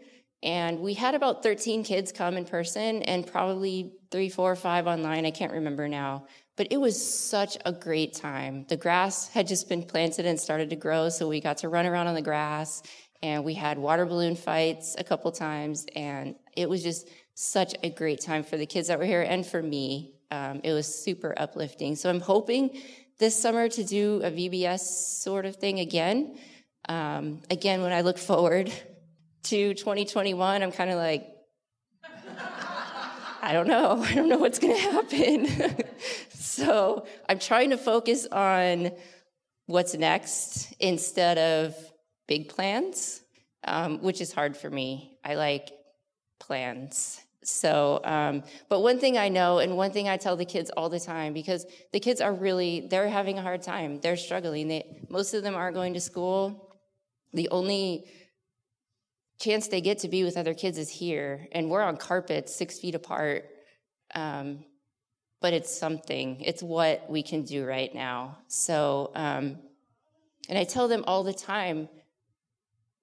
And 0.44 0.80
we 0.80 0.92
had 0.92 1.14
about 1.14 1.42
13 1.42 1.84
kids 1.84 2.12
come 2.12 2.36
in 2.36 2.44
person 2.44 3.02
and 3.02 3.26
probably 3.26 3.94
three, 4.10 4.28
four, 4.28 4.54
five 4.54 4.86
online. 4.86 5.24
I 5.24 5.30
can't 5.30 5.52
remember 5.52 5.88
now. 5.88 6.26
But 6.56 6.68
it 6.70 6.76
was 6.76 7.02
such 7.02 7.56
a 7.64 7.72
great 7.72 8.12
time. 8.12 8.66
The 8.68 8.76
grass 8.76 9.28
had 9.28 9.48
just 9.48 9.70
been 9.70 9.82
planted 9.82 10.26
and 10.26 10.38
started 10.38 10.70
to 10.70 10.76
grow, 10.76 11.08
so 11.08 11.26
we 11.28 11.40
got 11.40 11.58
to 11.58 11.70
run 11.70 11.86
around 11.86 12.08
on 12.08 12.14
the 12.14 12.22
grass 12.22 12.82
and 13.22 13.42
we 13.42 13.54
had 13.54 13.78
water 13.78 14.04
balloon 14.04 14.36
fights 14.36 14.96
a 14.98 15.02
couple 15.02 15.32
times. 15.32 15.86
And 15.96 16.34
it 16.54 16.68
was 16.68 16.82
just 16.82 17.08
such 17.32 17.74
a 17.82 17.88
great 17.88 18.20
time 18.20 18.44
for 18.44 18.58
the 18.58 18.66
kids 18.66 18.88
that 18.88 18.98
were 18.98 19.06
here 19.06 19.22
and 19.22 19.46
for 19.46 19.62
me. 19.62 20.12
Um, 20.30 20.60
it 20.62 20.74
was 20.74 21.02
super 21.02 21.34
uplifting. 21.38 21.96
So 21.96 22.10
I'm 22.10 22.20
hoping 22.20 22.82
this 23.18 23.40
summer 23.40 23.68
to 23.70 23.82
do 23.82 24.20
a 24.22 24.30
VBS 24.30 24.80
sort 25.22 25.46
of 25.46 25.56
thing 25.56 25.80
again. 25.80 26.38
Um, 26.86 27.40
again, 27.50 27.80
when 27.80 27.92
I 27.92 28.02
look 28.02 28.18
forward 28.18 28.70
to 29.44 29.74
2021, 29.74 30.62
I'm 30.62 30.72
kind 30.72 30.90
of 30.90 30.96
like, 30.96 31.28
I 33.42 33.52
don't 33.52 33.68
know. 33.68 34.02
I 34.06 34.14
don't 34.14 34.28
know 34.28 34.38
what's 34.38 34.58
going 34.58 34.74
to 34.74 34.80
happen. 34.80 35.84
so 36.30 37.06
I'm 37.28 37.38
trying 37.38 37.70
to 37.70 37.76
focus 37.76 38.26
on 38.30 38.92
what's 39.66 39.94
next 39.94 40.72
instead 40.80 41.38
of 41.38 41.74
big 42.26 42.48
plans, 42.48 43.20
um, 43.64 44.00
which 44.00 44.20
is 44.20 44.32
hard 44.32 44.56
for 44.56 44.70
me. 44.70 45.18
I 45.24 45.34
like 45.34 45.72
plans. 46.40 47.20
So, 47.42 48.00
um, 48.04 48.42
but 48.70 48.80
one 48.80 48.98
thing 48.98 49.18
I 49.18 49.28
know, 49.28 49.58
and 49.58 49.76
one 49.76 49.90
thing 49.90 50.08
I 50.08 50.16
tell 50.16 50.36
the 50.36 50.46
kids 50.46 50.70
all 50.74 50.88
the 50.88 51.00
time, 51.00 51.34
because 51.34 51.66
the 51.92 52.00
kids 52.00 52.22
are 52.22 52.32
really, 52.32 52.86
they're 52.88 53.08
having 53.08 53.38
a 53.38 53.42
hard 53.42 53.62
time. 53.62 54.00
They're 54.00 54.16
struggling. 54.16 54.68
They, 54.68 55.04
most 55.10 55.34
of 55.34 55.42
them 55.42 55.54
aren't 55.54 55.74
going 55.74 55.92
to 55.94 56.00
school. 56.00 56.74
The 57.34 57.50
only 57.50 58.06
chance 59.38 59.68
they 59.68 59.80
get 59.80 59.98
to 60.00 60.08
be 60.08 60.24
with 60.24 60.36
other 60.36 60.54
kids 60.54 60.78
is 60.78 60.90
here. 60.90 61.48
And 61.52 61.70
we're 61.70 61.82
on 61.82 61.96
carpets 61.96 62.54
six 62.54 62.78
feet 62.78 62.94
apart. 62.94 63.48
Um, 64.14 64.64
but 65.40 65.52
it's 65.52 65.76
something, 65.76 66.40
it's 66.40 66.62
what 66.62 67.10
we 67.10 67.22
can 67.22 67.42
do 67.42 67.66
right 67.66 67.94
now. 67.94 68.38
So, 68.48 69.10
um, 69.14 69.58
and 70.48 70.58
I 70.58 70.64
tell 70.64 70.88
them 70.88 71.04
all 71.06 71.22
the 71.22 71.34
time 71.34 71.88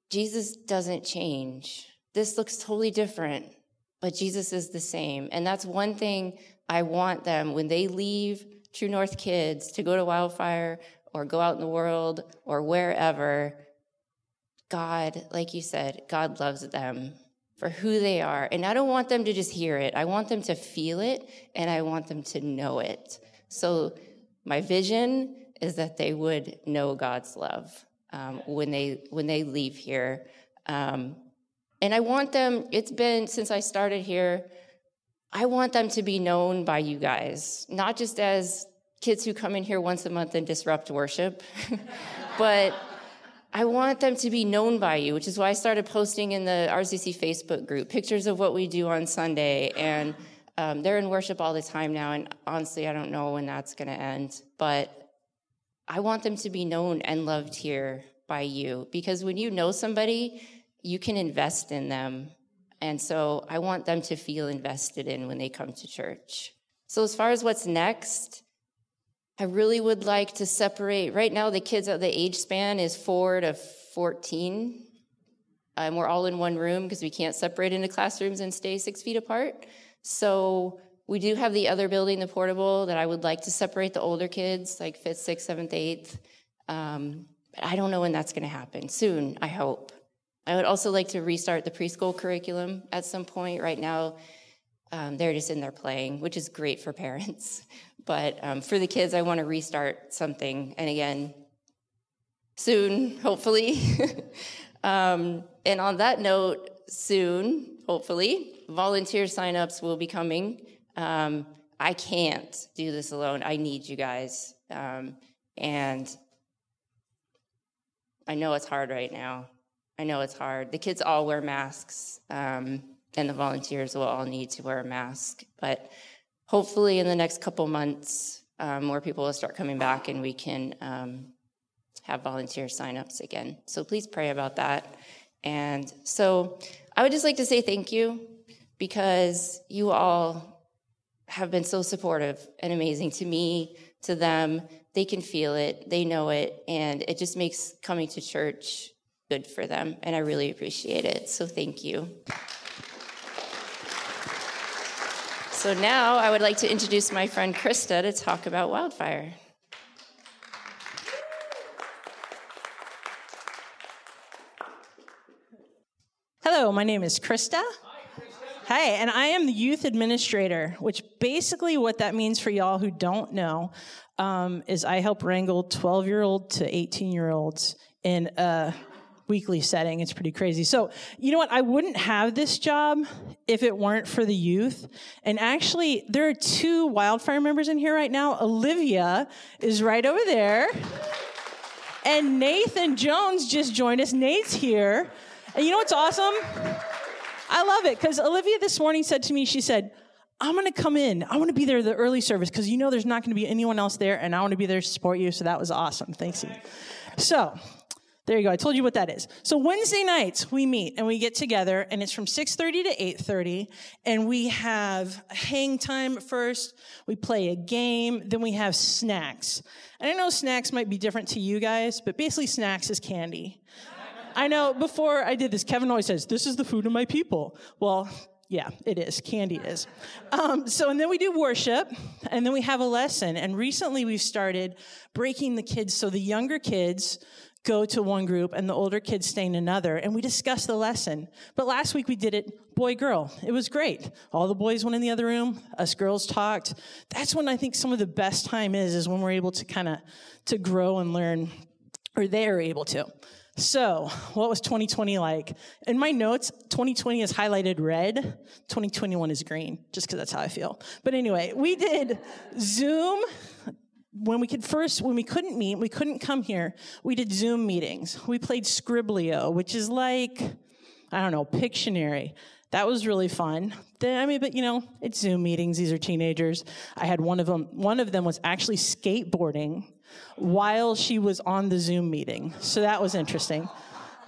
Jesus 0.10 0.56
doesn't 0.56 1.06
change. 1.06 1.88
This 2.14 2.38
looks 2.38 2.58
totally 2.58 2.92
different 2.92 3.46
but 4.02 4.16
Jesus 4.16 4.52
is 4.52 4.70
the 4.70 4.80
same. 4.80 5.30
And 5.32 5.46
that's 5.46 5.64
one 5.66 5.96
thing 5.96 6.40
I 6.68 6.82
want 6.82 7.24
them 7.24 7.54
when 7.54 7.68
they 7.68 7.88
leave 7.88 8.44
True 8.74 8.90
North 8.90 9.18
Kids 9.18 9.72
to 9.74 9.84
go 9.84 9.96
to 9.96 10.04
Wildfire 10.04 10.80
or 11.14 11.24
go 11.24 11.40
out 11.40 11.56
in 11.56 11.62
the 11.62 11.68
world 11.68 12.24
or 12.44 12.64
wherever. 12.64 13.54
God, 14.72 15.24
like 15.32 15.54
you 15.54 15.62
said, 15.62 16.04
God 16.10 16.40
loves 16.40 16.68
them 16.70 17.14
for 17.58 17.70
who 17.70 18.00
they 18.00 18.22
are. 18.22 18.48
And 18.52 18.66
I 18.66 18.74
don't 18.74 18.88
want 18.88 19.10
them 19.10 19.24
to 19.26 19.34
just 19.34 19.52
hear 19.52 19.78
it. 19.78 19.94
I 19.94 20.06
want 20.06 20.30
them 20.30 20.42
to 20.44 20.56
feel 20.56 21.00
it 21.00 21.30
and 21.54 21.70
I 21.70 21.84
want 21.84 22.08
them 22.08 22.24
to 22.24 22.42
know 22.42 22.80
it. 22.80 23.20
So 23.50 23.94
my 24.46 24.62
vision 24.62 25.36
is 25.62 25.76
that 25.76 25.98
they 25.98 26.14
would 26.14 26.58
know 26.66 26.96
God's 26.96 27.36
love 27.36 27.70
um, 28.12 28.42
when 28.48 28.72
they 28.72 29.04
when 29.12 29.28
they 29.28 29.44
leave 29.44 29.76
here. 29.76 30.26
Um, 30.66 31.16
and 31.82 31.94
I 31.94 32.00
want 32.00 32.32
them, 32.32 32.66
it's 32.72 32.92
been 32.92 33.28
since 33.28 33.52
I 33.52 33.60
started 33.60 34.02
here, 34.04 34.46
I 35.34 35.46
want 35.46 35.74
them 35.74 35.90
to 35.90 36.02
be 36.02 36.18
known 36.18 36.66
by 36.66 36.80
you 36.80 36.98
guys, 36.98 37.66
not 37.70 37.98
just 37.98 38.20
as 38.20 38.66
kids 39.02 39.26
who 39.26 39.34
come 39.34 39.56
in 39.56 39.64
here 39.64 39.82
once 39.82 40.06
a 40.06 40.10
month 40.10 40.36
and 40.36 40.48
disrupt 40.48 40.92
worship, 40.92 41.44
but 42.38 42.74
I 43.54 43.66
want 43.66 44.00
them 44.00 44.16
to 44.18 44.30
be 44.30 44.46
known 44.46 44.80
by 44.80 44.96
you, 44.96 45.14
which 45.14 45.28
is 45.28 45.38
why 45.38 45.50
I 45.50 45.54
started 45.54 45.86
posting 45.86 46.32
in 46.32 46.46
the 46.46 46.70
RCC 46.72 47.16
Facebook 47.18 47.66
group 47.66 47.90
pictures 47.90 48.26
of 48.26 48.40
what 48.40 48.54
we 48.54 48.68
do 48.68 48.88
on 48.88 49.06
Sunday. 49.06 49.72
And 49.76 50.16
um, 50.58 50.84
they're 50.84 50.98
in 50.98 51.10
worship 51.10 51.42
all 51.42 51.54
the 51.54 51.62
time 51.62 51.92
now. 51.92 52.14
And 52.14 52.34
honestly, 52.48 52.88
I 52.88 52.94
don't 52.94 53.12
know 53.12 53.34
when 53.34 53.46
that's 53.46 53.76
going 53.76 53.90
to 53.90 53.94
end. 53.94 54.42
But 54.58 55.12
I 55.88 56.00
want 56.00 56.24
them 56.24 56.38
to 56.38 56.50
be 56.50 56.64
known 56.64 57.02
and 57.02 57.26
loved 57.26 57.54
here 57.54 58.06
by 58.28 58.42
you 58.42 58.88
because 58.92 59.26
when 59.26 59.36
you 59.36 59.52
know 59.52 59.72
somebody, 59.72 60.48
you 60.82 60.98
can 60.98 61.18
invest 61.18 61.72
in 61.72 61.90
them 61.90 62.32
And 62.82 63.00
so 63.00 63.46
I 63.48 63.60
want 63.60 63.86
them 63.86 64.02
to 64.04 64.16
feel 64.16 64.48
invested 64.48 65.08
in 65.08 65.28
when 65.28 65.38
they 65.38 65.50
come 65.50 65.72
to 65.74 65.88
church. 65.88 66.54
So, 66.88 67.04
as 67.04 67.16
far 67.16 67.30
as 67.32 67.44
what's 67.44 67.66
next, 67.66 68.44
I 69.40 69.46
really 69.46 69.80
would 69.80 70.04
like 70.04 70.34
to 70.36 70.46
separate. 70.46 71.14
Right 71.14 71.32
now, 71.32 71.50
the 71.50 71.60
kids, 71.60 71.88
at 71.88 72.00
the 72.00 72.08
age 72.08 72.36
span 72.36 72.80
is 72.80 72.96
four 72.96 73.42
to 73.42 73.54
14. 73.54 74.84
And 75.78 75.98
we're 75.98 76.08
all 76.08 76.26
in 76.26 76.38
one 76.38 76.58
room 76.58 76.84
because 76.84 77.02
we 77.02 77.10
can't 77.10 77.34
separate 77.34 77.74
into 77.74 77.88
classrooms 77.88 78.40
and 78.40 78.54
stay 78.54 78.78
six 78.78 79.02
feet 79.02 79.16
apart. 79.16 79.66
So, 80.04 80.80
we 81.12 81.20
do 81.20 81.36
have 81.36 81.52
the 81.52 81.68
other 81.68 81.90
building, 81.90 82.20
the 82.20 82.28
portable, 82.28 82.86
that 82.86 82.98
I 82.98 83.06
would 83.06 83.22
like 83.22 83.42
to 83.42 83.52
separate 83.52 83.94
the 83.94 84.00
older 84.00 84.30
kids, 84.30 84.80
like 84.80 84.96
fifth, 84.96 85.18
sixth, 85.18 85.46
seventh, 85.46 85.74
eighth. 85.74 86.18
Um, 86.70 87.26
but 87.54 87.66
I 87.66 87.76
don't 87.76 87.92
know 87.92 88.00
when 88.00 88.14
that's 88.14 88.32
going 88.32 88.44
to 88.44 88.48
happen. 88.48 88.88
Soon, 88.88 89.38
I 89.42 89.48
hope. 89.48 89.92
I 90.48 90.56
would 90.56 90.64
also 90.64 90.90
like 90.90 91.10
to 91.10 91.22
restart 91.22 91.66
the 91.66 91.72
preschool 91.72 92.16
curriculum 92.16 92.84
at 92.94 93.04
some 93.04 93.26
point. 93.26 93.62
Right 93.62 93.78
now, 93.78 94.18
um, 94.94 95.18
they're 95.18 95.34
just 95.34 95.50
in 95.50 95.60
there 95.60 95.72
playing, 95.72 96.22
which 96.22 96.38
is 96.38 96.50
great 96.50 96.80
for 96.80 96.94
parents. 96.94 97.64
But 98.06 98.40
um, 98.42 98.62
for 98.62 98.80
the 98.80 98.88
kids, 98.88 99.14
I 99.14 99.22
want 99.22 99.40
to 99.40 99.46
restart 99.46 100.14
something. 100.14 100.74
And 100.78 100.90
again, 100.90 101.34
soon, 102.56 103.18
hopefully. 103.20 103.80
um, 104.84 105.44
and 105.66 105.80
on 105.80 105.98
that 105.98 106.20
note, 106.20 106.70
soon, 106.88 107.78
hopefully, 107.88 108.64
volunteer 108.70 109.26
signups 109.26 109.82
will 109.82 109.98
be 109.98 110.08
coming. 110.08 110.66
Um, 110.96 111.46
I 111.80 111.94
can't 111.94 112.68
do 112.76 112.92
this 112.92 113.12
alone. 113.12 113.42
I 113.44 113.56
need 113.56 113.88
you 113.88 113.96
guys. 113.96 114.54
Um, 114.70 115.16
and 115.58 116.10
I 118.28 118.36
know 118.36 118.54
it's 118.54 118.68
hard 118.68 118.90
right 118.90 119.12
now. 119.12 119.48
I 119.98 120.04
know 120.04 120.22
it's 120.22 120.38
hard. 120.38 120.72
The 120.72 120.78
kids 120.78 121.02
all 121.02 121.26
wear 121.26 121.42
masks, 121.42 122.20
um, 122.30 122.84
and 123.16 123.30
the 123.30 123.34
volunteers 123.34 123.94
will 123.94 124.04
all 124.04 124.26
need 124.26 124.50
to 124.52 124.64
wear 124.64 124.80
a 124.80 124.84
mask. 124.84 125.44
But 125.60 125.92
hopefully, 126.52 127.00
in 127.00 127.08
the 127.08 127.16
next 127.16 127.40
couple 127.40 127.66
months, 127.66 128.44
um, 128.60 128.84
more 128.84 129.00
people 129.00 129.24
will 129.24 129.32
start 129.32 129.56
coming 129.56 129.80
back, 129.80 130.10
and 130.10 130.22
we 130.22 130.34
can 130.34 130.76
um, 130.82 131.28
have 132.04 132.22
volunteer 132.22 132.66
signups 132.66 133.22
again. 133.22 133.58
So 133.68 133.86
please 133.86 134.06
pray 134.06 134.32
about 134.32 134.58
that. 134.58 134.96
And 135.46 135.92
so 136.04 136.60
I 136.96 137.04
would 137.04 137.14
just 137.14 137.24
like 137.24 137.38
to 137.38 137.46
say 137.46 137.62
thank 137.62 137.94
you 137.94 138.28
because 138.80 139.62
you 139.70 139.92
all 139.92 140.62
have 141.30 141.52
been 141.52 141.64
so 141.64 141.82
supportive 141.82 142.38
and 142.60 142.74
amazing 142.74 143.12
to 143.12 143.26
me, 143.26 143.78
to 144.04 144.14
them. 144.14 144.62
They 144.94 145.06
can 145.06 145.22
feel 145.22 145.56
it, 145.56 145.90
they 145.90 146.04
know 146.04 146.30
it, 146.30 146.62
and 146.68 147.02
it 147.08 147.18
just 147.18 147.38
makes 147.38 147.76
coming 147.82 148.10
to 148.10 148.20
church 148.20 148.90
good 149.30 149.48
for 149.48 149.66
them. 149.68 149.96
And 150.04 150.18
I 150.18 150.20
really 150.20 150.52
appreciate 150.52 151.06
it. 151.06 151.30
So 151.30 151.48
thank 151.48 151.86
you. 151.86 152.10
So 155.62 155.76
now 155.76 156.16
I 156.18 156.32
would 156.32 156.42
like 156.42 156.58
to 156.58 156.72
introduce 156.72 157.12
my 157.12 157.28
friend 157.28 157.54
Krista 157.54 158.02
to 158.02 158.12
talk 158.12 158.48
about 158.48 158.72
wildfire. 158.72 159.32
Hello, 166.44 166.72
my 166.72 166.84
name 166.84 167.04
is 167.04 167.20
Krista. 167.20 167.62
Hi, 168.66 168.80
and 168.80 169.12
I 169.12 169.28
am 169.28 169.46
the 169.46 169.54
youth 169.54 169.86
administrator, 169.86 170.76
which 170.80 171.04
basically 171.20 171.78
what 171.78 172.00
that 172.00 172.16
means 172.16 172.40
for 172.40 172.50
y'all 172.50 172.80
who 172.80 172.90
don't 172.90 173.32
know 173.32 173.72
um, 174.18 174.64
is 174.66 174.84
I 174.84 175.00
help 175.00 175.22
wrangle 175.22 175.62
12 175.62 176.08
year 176.08 176.24
old 176.24 176.50
to 176.54 176.76
18 176.76 177.12
year 177.12 177.30
olds 177.30 177.76
in 178.04 178.32
a 178.36 178.74
weekly 179.32 179.62
setting. 179.62 180.02
It's 180.02 180.12
pretty 180.12 180.34
crazy. 180.34 180.66
So, 180.66 180.92
you 181.18 181.32
know 181.32 181.38
what? 181.38 181.54
I 181.54 181.62
wouldn't 181.62 181.96
have 181.96 182.36
this 182.36 182.60
job 182.60 182.98
if 183.48 183.64
it 183.64 183.76
weren't 183.76 184.06
for 184.06 184.26
the 184.26 184.36
youth. 184.36 184.90
And 185.24 185.40
actually, 185.40 186.04
there 186.10 186.28
are 186.28 186.34
two 186.34 186.88
wildfire 186.88 187.40
members 187.40 187.70
in 187.70 187.78
here 187.78 187.96
right 187.96 188.12
now. 188.12 188.38
Olivia 188.42 189.30
is 189.62 189.82
right 189.82 190.06
over 190.06 190.20
there. 190.26 190.68
And 192.04 192.40
Nathan 192.42 192.98
Jones 192.98 193.48
just 193.48 193.74
joined 193.74 194.02
us. 194.02 194.12
Nate's 194.12 194.54
here. 194.54 195.10
And 195.56 195.64
you 195.64 195.72
know 195.72 195.78
what's 195.78 195.94
awesome? 195.94 196.34
I 197.50 197.64
love 197.64 197.86
it 197.86 198.02
because 198.02 198.20
Olivia 198.20 198.60
this 198.60 198.82
morning 198.82 199.04
said 199.04 199.24
to 199.24 199.34
me, 199.34 199.46
she 199.46 199.62
said, 199.62 199.92
I'm 200.42 200.56
going 200.56 200.66
to 200.66 200.74
come 200.74 200.98
in. 200.98 201.24
I 201.30 201.38
want 201.38 201.48
to 201.48 201.54
be 201.54 201.64
there 201.64 201.82
the 201.82 201.94
early 201.94 202.20
service 202.20 202.50
because 202.50 202.68
you 202.68 202.78
know 202.78 202.90
there's 202.90 203.06
not 203.06 203.24
going 203.24 203.32
to 203.32 203.36
be 203.36 203.48
anyone 203.48 203.80
else 203.80 203.96
there, 203.96 204.20
and 204.20 204.36
I 204.36 204.42
want 204.42 204.52
to 204.52 204.58
be 204.58 204.66
there 204.66 204.82
to 204.82 204.88
support 204.88 205.20
you. 205.20 205.32
So 205.32 205.46
that 205.46 205.58
was 205.58 205.72
awesome. 205.72 206.12
Thanks. 206.12 206.44
You. 206.44 206.50
So 207.16 207.58
there 208.32 208.38
you 208.38 208.46
go. 208.46 208.52
I 208.52 208.56
told 208.56 208.78
you 208.78 208.84
what 208.84 208.94
that 208.94 209.10
is. 209.10 209.28
So 209.44 209.58
Wednesday 209.58 210.06
nights 210.06 210.50
we 210.54 210.66
meet 210.66 210.94
and 210.96 211.06
we 211.06 211.20
get 211.20 211.36
together, 211.36 211.86
and 211.92 212.02
it's 212.02 212.14
from 212.14 212.26
6:30 212.26 212.84
to 212.84 213.04
8:30, 213.04 213.68
and 214.06 214.26
we 214.26 214.48
have 214.48 215.22
hang 215.28 215.78
time 215.78 216.16
first. 216.22 216.74
We 217.08 217.18
play 217.18 217.50
a 217.50 217.58
game, 217.58 218.24
then 218.26 218.40
we 218.40 218.54
have 218.54 218.74
snacks. 218.74 219.62
And 220.00 220.10
I 220.10 220.14
know 220.14 220.30
snacks 220.30 220.72
might 220.72 220.88
be 220.88 220.98
different 220.98 221.28
to 221.30 221.42
you 221.42 221.60
guys, 221.60 222.00
but 222.00 222.16
basically 222.16 222.48
snacks 222.48 222.90
is 222.90 223.02
candy. 223.02 223.60
I 224.34 224.48
know 224.48 224.74
before 224.74 225.26
I 225.26 225.36
did 225.36 225.52
this, 225.52 225.66
Kevin 225.66 225.90
always 225.90 226.06
says, 226.06 226.26
This 226.26 226.48
is 226.48 226.56
the 226.56 226.64
food 226.64 226.86
of 226.86 226.94
my 226.94 227.04
people. 227.04 227.58
Well, 227.82 228.10
yeah, 228.48 228.70
it 228.86 228.98
is. 228.98 229.20
Candy 229.20 229.58
is. 229.58 229.88
Um, 230.32 230.70
so, 230.70 230.90
and 230.90 230.98
then 230.98 231.10
we 231.10 231.18
do 231.18 231.38
worship, 231.38 231.92
and 232.30 232.46
then 232.46 232.54
we 232.54 232.62
have 232.62 232.80
a 232.80 232.86
lesson. 232.86 233.36
And 233.36 233.58
recently 233.58 234.06
we've 234.06 234.22
started 234.22 234.76
breaking 235.14 235.56
the 235.56 235.64
kids. 235.64 235.94
So 235.94 236.10
the 236.10 236.20
younger 236.20 236.60
kids 236.60 237.20
go 237.64 237.86
to 237.86 238.02
one 238.02 238.26
group 238.26 238.54
and 238.54 238.68
the 238.68 238.74
older 238.74 239.00
kids 239.00 239.28
stay 239.28 239.46
in 239.46 239.56
another, 239.56 239.98
and 239.98 240.16
we 240.16 240.22
discuss 240.22 240.66
the 240.66 240.76
lesson. 240.76 241.28
But 241.56 241.68
last 241.68 241.94
week 241.94 242.08
we 242.08 242.16
did 242.16 242.34
it 242.34 242.76
boy 242.76 242.96
girl. 242.96 243.32
It 243.46 243.52
was 243.52 243.70
great. 243.70 244.10
All 244.32 244.48
the 244.48 244.56
boys 244.56 244.84
went 244.84 244.96
in 244.96 245.02
the 245.02 245.12
other 245.12 245.26
room, 245.26 245.60
us 245.78 245.94
girls 245.94 246.26
talked. 246.26 246.74
That's 247.10 247.36
when 247.36 247.48
I 247.48 247.58
think 247.58 247.76
some 247.76 247.94
of 247.94 248.00
the 248.00 248.08
best 248.08 248.46
time 248.46 248.74
is, 248.76 248.96
is 248.96 249.08
when 249.08 249.22
we're 249.22 249.32
able 249.32 249.52
to 249.52 249.66
kind 249.66 249.88
of 249.88 249.98
to 250.46 250.58
grow 250.58 251.00
and 251.00 251.14
learn, 251.14 251.50
or 252.16 252.28
they 252.28 252.48
are 252.48 252.60
able 252.60 252.86
to. 252.86 253.06
So, 253.58 254.10
what 254.34 254.50
was 254.50 254.62
2020 254.62 255.20
like? 255.20 255.56
In 255.86 256.00
my 256.00 256.12
notes, 256.12 256.52
2020 256.70 257.22
is 257.22 257.34
highlighted 257.34 257.80
red, 257.80 258.16
2021 258.70 259.30
is 259.30 259.44
green, 259.44 259.80
just 259.92 260.08
because 260.08 260.18
that's 260.18 260.32
how 260.32 260.40
I 260.40 260.48
feel. 260.48 260.80
But 261.04 261.14
anyway, 261.14 261.52
we 261.54 261.76
did 261.76 262.18
Zoom. 262.58 263.22
When 264.14 264.40
we 264.40 264.48
could 264.48 264.64
first, 264.64 265.02
when 265.02 265.16
we 265.16 265.24
couldn't 265.24 265.58
meet, 265.58 265.76
we 265.76 265.88
couldn't 265.88 266.20
come 266.20 266.44
here, 266.44 266.76
we 267.04 267.16
did 267.16 267.32
Zoom 267.32 267.66
meetings. 267.66 268.20
We 268.28 268.40
played 268.40 268.66
Scribblio, 268.66 269.54
which 269.54 269.74
is 269.74 269.90
like, 269.90 270.42
I 271.12 271.22
don't 271.22 271.32
know, 271.32 271.46
Pictionary. 271.46 272.34
That 272.72 272.88
was 272.88 273.06
really 273.06 273.28
fun. 273.28 273.74
I 274.02 274.26
mean, 274.26 274.40
but 274.40 274.56
you 274.56 274.62
know, 274.62 274.84
it's 275.02 275.20
Zoom 275.20 275.44
meetings. 275.44 275.78
These 275.78 275.92
are 275.92 275.98
teenagers. 275.98 276.64
I 276.96 277.06
had 277.06 277.22
one 277.22 277.40
of 277.40 277.46
them. 277.46 277.68
One 277.72 278.00
of 278.00 278.12
them 278.12 278.24
was 278.24 278.40
actually 278.44 278.78
skateboarding 278.78 279.86
while 280.36 280.96
she 280.96 281.20
was 281.20 281.40
on 281.42 281.70
the 281.70 281.80
Zoom 281.80 282.10
meeting. 282.10 282.54
So 282.60 282.82
that 282.82 283.02
was 283.02 283.14
interesting. 283.14 283.70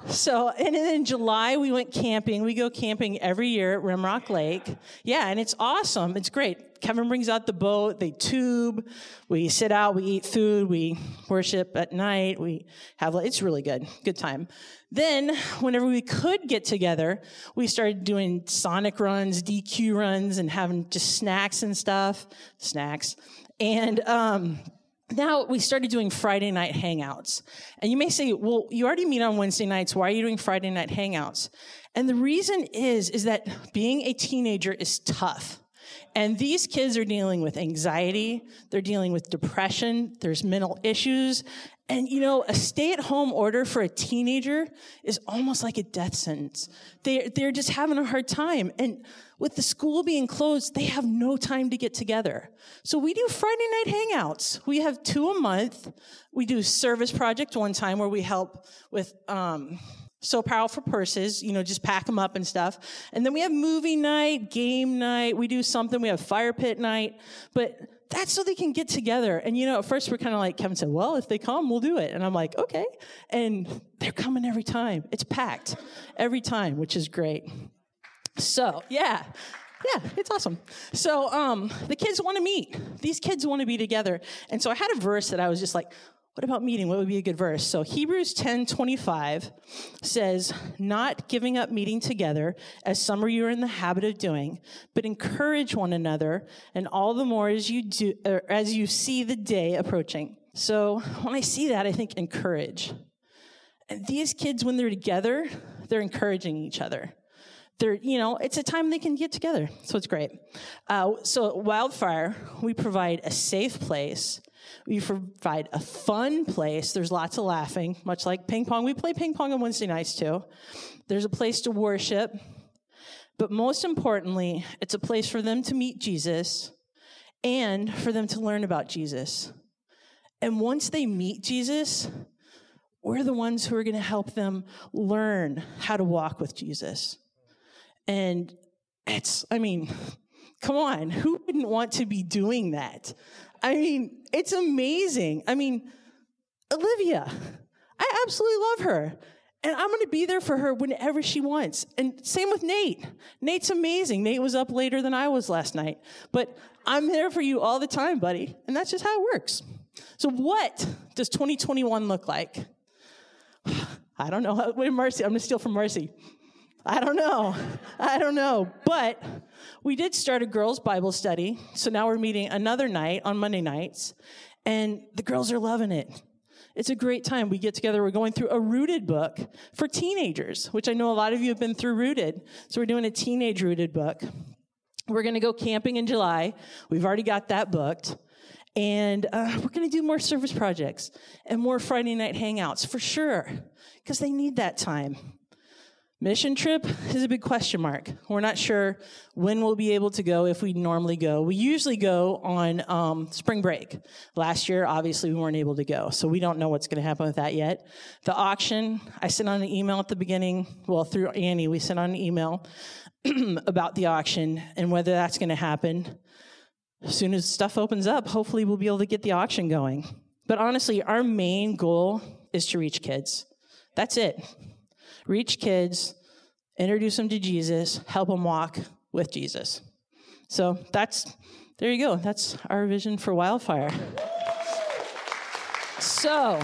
So, 0.07 0.49
and 0.49 0.75
then 0.75 0.95
in 0.95 1.05
July, 1.05 1.57
we 1.57 1.71
went 1.71 1.91
camping. 1.91 2.43
We 2.43 2.53
go 2.53 2.69
camping 2.69 3.21
every 3.21 3.47
year 3.47 3.77
at 3.77 3.83
Rimrock 3.83 4.29
Lake. 4.29 4.63
Yeah, 5.03 5.27
and 5.27 5.39
it's 5.39 5.55
awesome. 5.59 6.17
It's 6.17 6.29
great. 6.29 6.81
Kevin 6.81 7.07
brings 7.07 7.29
out 7.29 7.47
the 7.47 7.53
boat, 7.53 8.01
they 8.01 8.11
tube, 8.11 8.85
we 9.29 9.47
sit 9.47 9.71
out, 9.71 9.95
we 9.95 10.03
eat 10.03 10.25
food, 10.25 10.69
we 10.69 10.99
worship 11.29 11.77
at 11.77 11.93
night, 11.93 12.37
we 12.37 12.65
have, 12.97 13.15
it's 13.15 13.41
really 13.41 13.61
good. 13.61 13.87
Good 14.03 14.17
time. 14.17 14.49
Then, 14.91 15.33
whenever 15.61 15.85
we 15.85 16.01
could 16.01 16.41
get 16.49 16.65
together, 16.65 17.21
we 17.55 17.67
started 17.67 18.03
doing 18.03 18.43
Sonic 18.47 18.99
runs, 18.99 19.41
DQ 19.41 19.95
runs, 19.95 20.39
and 20.39 20.49
having 20.49 20.89
just 20.89 21.15
snacks 21.15 21.63
and 21.63 21.75
stuff. 21.75 22.27
Snacks. 22.57 23.15
And, 23.61 24.01
um, 24.01 24.59
now 25.11 25.45
we 25.45 25.59
started 25.59 25.91
doing 25.91 26.09
Friday 26.09 26.51
night 26.51 26.73
hangouts. 26.73 27.41
And 27.79 27.91
you 27.91 27.97
may 27.97 28.09
say, 28.09 28.33
well, 28.33 28.67
you 28.71 28.85
already 28.85 29.05
meet 29.05 29.21
on 29.21 29.37
Wednesday 29.37 29.65
nights. 29.65 29.95
Why 29.95 30.07
are 30.07 30.11
you 30.11 30.21
doing 30.21 30.37
Friday 30.37 30.69
night 30.69 30.89
hangouts? 30.89 31.49
And 31.95 32.09
the 32.09 32.15
reason 32.15 32.63
is, 32.73 33.09
is 33.09 33.25
that 33.25 33.47
being 33.73 34.01
a 34.03 34.13
teenager 34.13 34.71
is 34.71 34.99
tough. 34.99 35.59
And 36.15 36.37
these 36.37 36.67
kids 36.67 36.97
are 36.97 37.05
dealing 37.05 37.41
with 37.41 37.57
anxiety, 37.57 38.43
they're 38.69 38.81
dealing 38.81 39.11
with 39.11 39.29
depression, 39.29 40.15
there's 40.21 40.43
mental 40.43 40.79
issues. 40.83 41.43
And 41.89 42.07
you 42.07 42.21
know, 42.21 42.43
a 42.47 42.53
stay 42.53 42.93
at 42.93 42.99
home 42.99 43.33
order 43.33 43.65
for 43.65 43.81
a 43.81 43.89
teenager 43.89 44.67
is 45.03 45.19
almost 45.27 45.63
like 45.63 45.77
a 45.77 45.83
death 45.83 46.15
sentence. 46.15 46.69
They're, 47.03 47.29
they're 47.29 47.51
just 47.51 47.71
having 47.71 47.97
a 47.97 48.05
hard 48.05 48.27
time. 48.27 48.71
And 48.79 49.05
with 49.37 49.55
the 49.57 49.61
school 49.61 50.01
being 50.01 50.25
closed, 50.25 50.75
they 50.75 50.85
have 50.85 51.03
no 51.03 51.35
time 51.35 51.69
to 51.71 51.77
get 51.77 51.93
together. 51.93 52.49
So 52.83 52.97
we 52.97 53.13
do 53.13 53.27
Friday 53.27 53.67
night 53.85 53.93
hangouts. 53.93 54.65
We 54.65 54.79
have 54.79 55.03
two 55.03 55.29
a 55.29 55.39
month. 55.39 55.91
We 56.31 56.45
do 56.45 56.63
service 56.63 57.11
project 57.11 57.55
one 57.57 57.73
time 57.73 57.99
where 57.99 58.09
we 58.09 58.21
help 58.21 58.65
with, 58.89 59.13
um, 59.27 59.79
so 60.21 60.41
powerful 60.41 60.81
purses, 60.83 61.43
you 61.43 61.51
know, 61.51 61.63
just 61.63 61.83
pack 61.83 62.05
them 62.05 62.17
up 62.17 62.37
and 62.37 62.47
stuff. 62.47 62.79
And 63.11 63.25
then 63.25 63.33
we 63.33 63.41
have 63.41 63.51
movie 63.51 63.97
night, 63.97 64.51
game 64.51 64.97
night. 64.97 65.35
We 65.35 65.49
do 65.49 65.61
something. 65.61 66.01
We 66.01 66.07
have 66.07 66.21
fire 66.21 66.53
pit 66.53 66.79
night. 66.79 67.19
But 67.53 67.77
that's 68.13 68.31
so 68.31 68.43
they 68.43 68.55
can 68.55 68.73
get 68.73 68.87
together. 68.87 69.37
And, 69.37 69.57
you 69.57 69.65
know, 69.65 69.79
at 69.79 69.85
first 69.85 70.11
we're 70.11 70.17
kind 70.17 70.33
of 70.33 70.39
like, 70.39 70.55
Kevin 70.55 70.75
said, 70.75 70.89
well, 70.89 71.15
if 71.15 71.27
they 71.27 71.37
come, 71.37 71.69
we'll 71.69 71.79
do 71.79 71.97
it. 71.97 72.11
And 72.11 72.23
I'm 72.23 72.33
like, 72.33 72.57
okay. 72.57 72.85
And 73.29 73.81
they're 73.99 74.11
coming 74.11 74.45
every 74.45 74.63
time. 74.63 75.03
It's 75.11 75.23
packed 75.23 75.75
every 76.15 76.41
time, 76.41 76.77
which 76.77 76.95
is 76.95 77.07
great. 77.07 77.49
So, 78.37 78.83
yeah. 78.89 79.23
Yeah, 79.93 80.01
it's 80.15 80.31
awesome. 80.31 80.59
So, 80.93 81.29
um, 81.31 81.69
the 81.87 81.95
kids 81.95 82.21
want 82.21 82.37
to 82.37 82.43
meet. 82.43 82.77
These 83.01 83.19
kids 83.19 83.45
want 83.45 83.59
to 83.59 83.65
be 83.65 83.77
together. 83.77 84.21
And 84.49 84.61
so 84.61 84.71
I 84.71 84.75
had 84.75 84.91
a 84.95 84.99
verse 84.99 85.29
that 85.31 85.41
I 85.41 85.49
was 85.49 85.59
just 85.59 85.75
like, 85.75 85.91
what 86.35 86.43
about 86.43 86.63
meeting? 86.63 86.87
What 86.87 86.97
would 86.97 87.07
be 87.07 87.17
a 87.17 87.21
good 87.21 87.37
verse? 87.37 87.65
So 87.65 87.83
Hebrews 87.83 88.33
10 88.33 88.65
25 88.65 89.51
says, 90.01 90.51
Not 90.79 91.27
giving 91.27 91.59
up 91.59 91.69
meeting 91.69 91.99
together, 91.99 92.55
as 92.85 92.99
some 92.99 93.23
of 93.23 93.29
you 93.29 93.45
are 93.45 93.51
in 93.51 93.61
the 93.61 93.67
habit 93.67 94.03
of 94.03 94.17
doing, 94.17 94.59
but 94.95 95.05
encourage 95.05 95.75
one 95.75 95.93
another, 95.93 96.47
and 96.73 96.87
all 96.87 97.13
the 97.13 97.25
more 97.25 97.49
as 97.49 97.69
you 97.69 97.83
do 97.83 98.15
as 98.49 98.73
you 98.73 98.87
see 98.87 99.23
the 99.23 99.35
day 99.35 99.75
approaching. 99.75 100.37
So 100.55 101.01
when 101.21 101.35
I 101.35 101.41
see 101.41 101.69
that, 101.69 101.85
I 101.85 101.91
think 101.91 102.15
encourage. 102.15 102.93
And 103.89 104.05
these 104.07 104.33
kids, 104.33 104.65
when 104.65 104.77
they're 104.77 104.89
together, 104.89 105.47
they're 105.87 106.01
encouraging 106.01 106.57
each 106.57 106.81
other. 106.81 107.13
They're, 107.79 107.95
you 107.95 108.17
know, 108.17 108.37
it's 108.37 108.57
a 108.57 108.63
time 108.63 108.89
they 108.89 108.99
can 108.99 109.15
get 109.15 109.31
together. 109.31 109.69
So 109.83 109.97
it's 109.97 110.07
great. 110.07 110.31
Uh, 110.87 111.13
so 111.23 111.55
Wildfire, 111.55 112.35
we 112.61 112.73
provide 112.73 113.21
a 113.23 113.31
safe 113.31 113.79
place 113.79 114.41
we 114.87 114.99
provide 114.99 115.69
a 115.73 115.79
fun 115.79 116.45
place. 116.45 116.93
There's 116.93 117.11
lots 117.11 117.37
of 117.37 117.45
laughing, 117.45 117.95
much 118.03 118.25
like 118.25 118.47
ping 118.47 118.65
pong. 118.65 118.83
We 118.83 118.93
play 118.93 119.13
ping 119.13 119.33
pong 119.33 119.53
on 119.53 119.61
Wednesday 119.61 119.87
nights 119.87 120.15
too. 120.15 120.43
There's 121.07 121.25
a 121.25 121.29
place 121.29 121.61
to 121.61 121.71
worship. 121.71 122.31
But 123.37 123.51
most 123.51 123.83
importantly, 123.83 124.65
it's 124.79 124.93
a 124.93 124.99
place 124.99 125.27
for 125.27 125.41
them 125.41 125.63
to 125.63 125.73
meet 125.73 125.99
Jesus 125.99 126.71
and 127.43 127.93
for 127.93 128.11
them 128.11 128.27
to 128.27 128.39
learn 128.39 128.63
about 128.63 128.87
Jesus. 128.87 129.51
And 130.41 130.59
once 130.59 130.89
they 130.89 131.05
meet 131.05 131.41
Jesus, 131.41 132.09
we're 133.01 133.23
the 133.23 133.33
ones 133.33 133.65
who 133.65 133.75
are 133.75 133.83
going 133.83 133.95
to 133.95 134.01
help 134.01 134.33
them 134.33 134.65
learn 134.93 135.63
how 135.79 135.97
to 135.97 136.03
walk 136.03 136.39
with 136.39 136.55
Jesus. 136.55 137.17
And 138.07 138.55
it's, 139.07 139.45
I 139.51 139.59
mean, 139.59 139.89
come 140.61 140.77
on, 140.77 141.09
who 141.09 141.41
wouldn't 141.45 141.67
want 141.67 141.93
to 141.93 142.05
be 142.05 142.23
doing 142.23 142.71
that? 142.71 143.13
I 143.63 143.75
mean, 143.75 144.17
it's 144.33 144.51
amazing. 144.51 145.43
I 145.47 145.55
mean, 145.55 145.89
Olivia, 146.71 147.31
I 147.97 148.23
absolutely 148.25 148.57
love 148.57 148.79
her. 148.91 149.17
And 149.65 149.73
I'm 149.73 149.87
going 149.87 150.01
to 150.01 150.09
be 150.09 150.25
there 150.25 150.41
for 150.41 150.57
her 150.57 150.73
whenever 150.73 151.23
she 151.23 151.39
wants. 151.39 151.85
And 151.97 152.25
same 152.25 152.49
with 152.49 152.63
Nate. 152.63 153.07
Nate's 153.39 153.69
amazing. 153.69 154.21
Nate 154.21 154.41
was 154.41 154.55
up 154.55 154.69
later 154.69 155.01
than 155.01 155.13
I 155.13 155.29
was 155.29 155.47
last 155.47 155.73
night. 155.73 155.99
But 156.33 156.57
I'm 156.85 157.07
there 157.07 157.31
for 157.31 157.41
you 157.41 157.61
all 157.61 157.79
the 157.79 157.87
time, 157.87 158.19
buddy. 158.19 158.57
And 158.67 158.75
that's 158.75 158.91
just 158.91 159.05
how 159.05 159.21
it 159.21 159.23
works. 159.33 159.63
So, 160.17 160.29
what 160.29 160.85
does 161.15 161.29
2021 161.29 162.09
look 162.09 162.27
like? 162.27 162.57
I 164.17 164.29
don't 164.29 164.43
know. 164.43 164.73
Wait, 164.75 164.91
Marcy, 164.91 165.23
I'm 165.23 165.29
going 165.29 165.39
to 165.39 165.45
steal 165.45 165.59
from 165.59 165.71
Marcy. 165.71 166.11
I 166.85 166.99
don't 166.99 167.15
know. 167.15 167.55
I 167.97 168.17
don't 168.17 168.35
know. 168.35 168.71
But 168.85 169.23
we 169.83 169.95
did 169.95 170.13
start 170.13 170.41
a 170.41 170.45
girls' 170.45 170.79
Bible 170.79 171.11
study. 171.11 171.59
So 171.75 171.89
now 171.89 172.07
we're 172.07 172.17
meeting 172.17 172.49
another 172.49 172.89
night 172.89 173.21
on 173.23 173.37
Monday 173.37 173.61
nights, 173.61 174.13
and 174.65 175.01
the 175.15 175.23
girls 175.23 175.51
are 175.51 175.59
loving 175.59 175.91
it. 175.91 176.21
It's 176.75 176.89
a 176.89 176.95
great 176.95 177.23
time. 177.23 177.49
We 177.49 177.59
get 177.59 177.75
together. 177.75 178.01
We're 178.01 178.11
going 178.11 178.33
through 178.33 178.49
a 178.49 178.59
rooted 178.59 179.05
book 179.05 179.37
for 179.75 179.87
teenagers, 179.87 180.67
which 180.73 180.89
I 180.89 180.93
know 180.93 181.11
a 181.11 181.13
lot 181.13 181.31
of 181.31 181.39
you 181.39 181.49
have 181.49 181.59
been 181.59 181.75
through 181.75 181.93
rooted. 181.93 182.41
So 182.67 182.81
we're 182.81 182.85
doing 182.85 183.05
a 183.05 183.11
teenage 183.11 183.61
rooted 183.61 183.93
book. 183.93 184.21
We're 185.07 185.21
going 185.23 185.35
to 185.35 185.39
go 185.39 185.53
camping 185.53 185.97
in 185.97 186.07
July. 186.07 186.53
We've 186.89 187.05
already 187.05 187.23
got 187.23 187.49
that 187.49 187.71
booked. 187.71 188.17
And 188.75 189.27
uh, 189.31 189.51
we're 189.61 189.69
going 189.69 189.87
to 189.87 189.95
do 189.95 190.01
more 190.01 190.17
service 190.17 190.51
projects 190.51 191.11
and 191.45 191.61
more 191.61 191.77
Friday 191.77 192.15
night 192.15 192.33
hangouts 192.33 192.87
for 192.87 192.97
sure, 192.97 193.47
because 194.03 194.17
they 194.17 194.31
need 194.31 194.55
that 194.55 194.77
time. 194.77 195.15
Mission 196.23 196.55
trip 196.55 196.87
is 197.09 197.21
a 197.21 197.27
big 197.27 197.41
question 197.41 197.81
mark. 197.81 198.09
We're 198.29 198.39
not 198.39 198.57
sure 198.57 198.97
when 199.33 199.59
we'll 199.59 199.75
be 199.75 199.91
able 199.91 200.09
to 200.11 200.23
go 200.23 200.45
if 200.45 200.61
we 200.61 200.71
normally 200.71 201.17
go. 201.17 201.41
We 201.41 201.55
usually 201.55 201.97
go 201.97 202.37
on 202.37 202.81
um, 202.89 203.27
spring 203.31 203.61
break. 203.61 203.99
Last 204.33 204.69
year, 204.69 204.85
obviously, 204.85 205.33
we 205.33 205.35
weren't 205.41 205.57
able 205.57 205.75
to 205.75 205.83
go, 205.83 206.11
so 206.11 206.29
we 206.29 206.39
don't 206.39 206.59
know 206.59 206.69
what's 206.69 206.87
going 206.87 206.95
to 206.95 207.01
happen 207.01 207.25
with 207.25 207.35
that 207.35 207.55
yet. 207.55 207.85
The 208.23 208.33
auction, 208.33 209.01
I 209.21 209.27
sent 209.27 209.49
on 209.49 209.61
an 209.61 209.67
email 209.67 209.99
at 209.99 210.07
the 210.07 210.15
beginning, 210.15 210.65
well, 210.87 211.03
through 211.03 211.27
Annie, 211.31 211.67
we 211.67 211.79
sent 211.79 211.99
on 211.99 212.11
an 212.11 212.15
email 212.15 212.65
about 213.67 213.95
the 213.95 214.05
auction 214.05 214.61
and 214.77 214.89
whether 214.91 215.11
that's 215.11 215.37
going 215.37 215.49
to 215.49 215.55
happen. 215.55 216.07
As 217.01 217.17
soon 217.17 217.33
as 217.33 217.49
stuff 217.49 217.77
opens 217.77 218.07
up, 218.07 218.29
hopefully, 218.29 218.63
we'll 218.63 218.77
be 218.77 218.87
able 218.87 218.99
to 218.99 219.05
get 219.05 219.23
the 219.23 219.33
auction 219.33 219.67
going. 219.67 220.05
But 220.47 220.57
honestly, 220.57 221.03
our 221.03 221.21
main 221.21 221.75
goal 221.75 222.21
is 222.53 222.65
to 222.67 222.77
reach 222.77 223.01
kids. 223.01 223.45
That's 223.97 224.15
it 224.15 224.41
reach 225.27 225.59
kids, 225.59 226.15
introduce 226.77 227.17
them 227.17 227.29
to 227.29 227.39
Jesus, 227.39 228.01
help 228.07 228.29
them 228.29 228.43
walk 228.43 228.79
with 229.11 229.31
Jesus. 229.31 229.81
So 230.47 230.77
that's, 230.91 231.35
there 231.79 231.91
you 231.91 232.03
go. 232.03 232.15
That's 232.15 232.57
our 232.69 232.85
vision 232.85 233.17
for 233.17 233.33
Wildfire. 233.33 233.91
So 235.99 236.59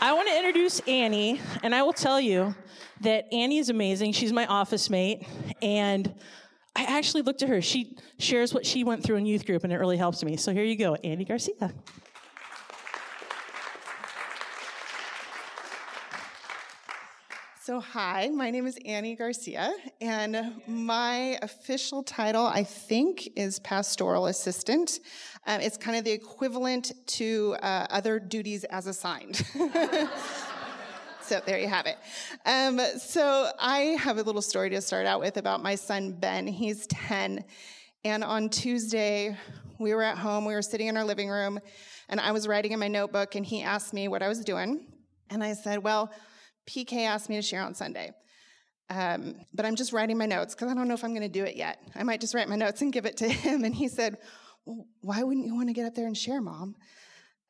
I 0.00 0.12
want 0.12 0.28
to 0.28 0.36
introduce 0.36 0.80
Annie, 0.80 1.40
and 1.62 1.74
I 1.74 1.82
will 1.82 1.92
tell 1.92 2.20
you 2.20 2.54
that 3.02 3.32
Annie 3.32 3.58
is 3.58 3.68
amazing. 3.68 4.12
She's 4.12 4.32
my 4.32 4.46
office 4.46 4.88
mate, 4.90 5.26
and 5.60 6.12
I 6.74 6.84
actually 6.84 7.22
looked 7.22 7.42
at 7.42 7.48
her. 7.48 7.60
She 7.60 7.96
shares 8.18 8.54
what 8.54 8.64
she 8.64 8.84
went 8.84 9.02
through 9.02 9.16
in 9.16 9.26
youth 9.26 9.44
group, 9.44 9.64
and 9.64 9.72
it 9.72 9.76
really 9.76 9.96
helps 9.96 10.24
me. 10.24 10.36
So 10.36 10.52
here 10.52 10.64
you 10.64 10.76
go, 10.76 10.94
Annie 10.96 11.24
Garcia. 11.24 11.72
So, 17.62 17.78
hi, 17.78 18.30
my 18.30 18.50
name 18.50 18.66
is 18.66 18.78
Annie 18.86 19.14
Garcia, 19.14 19.74
and 20.00 20.62
my 20.66 21.38
official 21.42 22.02
title, 22.02 22.46
I 22.46 22.64
think, 22.64 23.28
is 23.36 23.58
pastoral 23.58 24.28
assistant. 24.28 25.00
Um, 25.46 25.60
it's 25.60 25.76
kind 25.76 25.98
of 25.98 26.04
the 26.04 26.10
equivalent 26.10 26.92
to 27.18 27.56
uh, 27.62 27.86
other 27.90 28.18
duties 28.18 28.64
as 28.64 28.86
assigned. 28.86 29.36
so, 31.20 31.42
there 31.44 31.58
you 31.58 31.68
have 31.68 31.84
it. 31.84 31.98
Um, 32.46 32.80
so, 32.98 33.50
I 33.60 33.94
have 34.00 34.16
a 34.16 34.22
little 34.22 34.40
story 34.40 34.70
to 34.70 34.80
start 34.80 35.04
out 35.04 35.20
with 35.20 35.36
about 35.36 35.62
my 35.62 35.74
son, 35.74 36.12
Ben. 36.12 36.46
He's 36.46 36.86
10. 36.86 37.44
And 38.06 38.24
on 38.24 38.48
Tuesday, 38.48 39.36
we 39.78 39.92
were 39.92 40.02
at 40.02 40.16
home, 40.16 40.46
we 40.46 40.54
were 40.54 40.62
sitting 40.62 40.86
in 40.86 40.96
our 40.96 41.04
living 41.04 41.28
room, 41.28 41.60
and 42.08 42.20
I 42.20 42.32
was 42.32 42.48
writing 42.48 42.72
in 42.72 42.78
my 42.78 42.88
notebook, 42.88 43.34
and 43.34 43.44
he 43.44 43.60
asked 43.60 43.92
me 43.92 44.08
what 44.08 44.22
I 44.22 44.28
was 44.28 44.42
doing. 44.44 44.86
And 45.28 45.44
I 45.44 45.52
said, 45.52 45.84
Well, 45.84 46.10
PK 46.66 47.06
asked 47.06 47.28
me 47.28 47.36
to 47.36 47.42
share 47.42 47.62
on 47.62 47.74
Sunday. 47.74 48.12
Um, 48.88 49.36
but 49.54 49.64
I'm 49.64 49.76
just 49.76 49.92
writing 49.92 50.18
my 50.18 50.26
notes 50.26 50.54
because 50.54 50.70
I 50.70 50.74
don't 50.74 50.88
know 50.88 50.94
if 50.94 51.04
I'm 51.04 51.10
going 51.10 51.22
to 51.22 51.28
do 51.28 51.44
it 51.44 51.56
yet. 51.56 51.78
I 51.94 52.02
might 52.02 52.20
just 52.20 52.34
write 52.34 52.48
my 52.48 52.56
notes 52.56 52.82
and 52.82 52.92
give 52.92 53.06
it 53.06 53.16
to 53.18 53.28
him. 53.28 53.64
And 53.64 53.74
he 53.74 53.88
said, 53.88 54.18
well, 54.66 54.86
Why 55.00 55.22
wouldn't 55.22 55.46
you 55.46 55.54
want 55.54 55.68
to 55.68 55.72
get 55.72 55.86
up 55.86 55.94
there 55.94 56.06
and 56.06 56.16
share, 56.16 56.40
mom? 56.40 56.74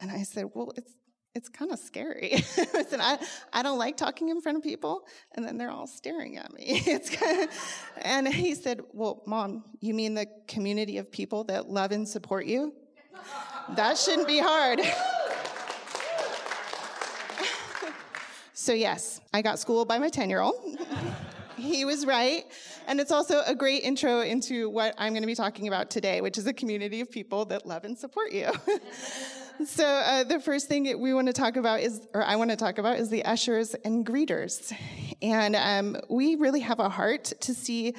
And 0.01 0.11
I 0.11 0.23
said, 0.23 0.47
Well, 0.55 0.73
it's 0.77 0.93
it's 1.35 1.49
kind 1.49 1.71
of 1.71 1.79
scary. 1.79 2.35
I 2.35 2.41
said, 2.41 2.99
I, 3.01 3.19
I 3.53 3.63
don't 3.63 3.79
like 3.79 3.97
talking 3.97 4.31
in 4.31 4.41
front 4.41 4.59
of 4.59 4.65
people, 4.65 5.07
and 5.37 5.47
then 5.47 5.59
they're 5.59 5.71
all 5.71 5.87
staring 5.87 6.37
at 6.37 6.53
me. 6.53 6.83
It's 6.87 7.09
kind 7.09 7.45
of, 7.45 7.51
and 7.99 8.27
he 8.27 8.55
said, 8.55 8.81
Well, 8.93 9.23
mom, 9.27 9.65
you 9.81 9.95
mean 9.95 10.15
the 10.15 10.27
community 10.49 10.99
of 10.99 11.11
people 11.11 11.45
that 11.45 11.69
love 11.69 11.93
and 11.93 12.09
support 12.09 12.47
you? 12.47 12.75
That 13.77 13.97
shouldn't 13.97 14.27
be 14.27 14.41
hard. 14.41 14.81
So, 18.61 18.75
yes, 18.75 19.23
I 19.33 19.41
got 19.41 19.59
schooled 19.59 19.89
by 19.89 19.99
my 19.99 20.11
10 20.11 20.29
year 20.29 20.43
old. 20.43 20.55
he 21.57 21.87
was 21.87 22.05
right. 22.05 22.45
And 22.87 23.01
it's 23.01 23.11
also 23.11 23.41
a 23.47 23.55
great 23.55 23.85
intro 23.85 24.21
into 24.21 24.69
what 24.69 24.95
I'm 24.99 25.15
going 25.15 25.23
to 25.23 25.27
be 25.27 25.35
talking 25.35 25.67
about 25.67 25.89
today, 25.89 26.21
which 26.21 26.37
is 26.37 26.47
a 26.47 26.53
community 26.53 27.01
of 27.01 27.11
people 27.11 27.47
that 27.47 27.65
love 27.65 27.85
and 27.85 27.97
support 27.97 28.33
you. 28.33 28.51
so, 29.65 29.87
uh, 29.87 30.25
the 30.25 30.39
first 30.41 30.69
thing 30.69 31.01
we 31.01 31.15
want 31.15 31.27
to 31.29 31.33
talk 31.33 31.57
about 31.57 31.81
is, 31.81 32.07
or 32.13 32.23
I 32.23 32.37
want 32.37 32.51
to 32.51 32.57
talk 32.57 32.77
about, 32.77 32.99
is 32.99 33.09
the 33.09 33.25
ushers 33.25 33.73
and 33.77 34.05
greeters. 34.05 34.75
And 35.23 35.57
um, 35.57 35.97
we 36.11 36.35
really 36.35 36.61
have 36.61 36.81
a 36.81 36.91
heart 36.91 37.33
to 37.41 37.55
see 37.55 37.95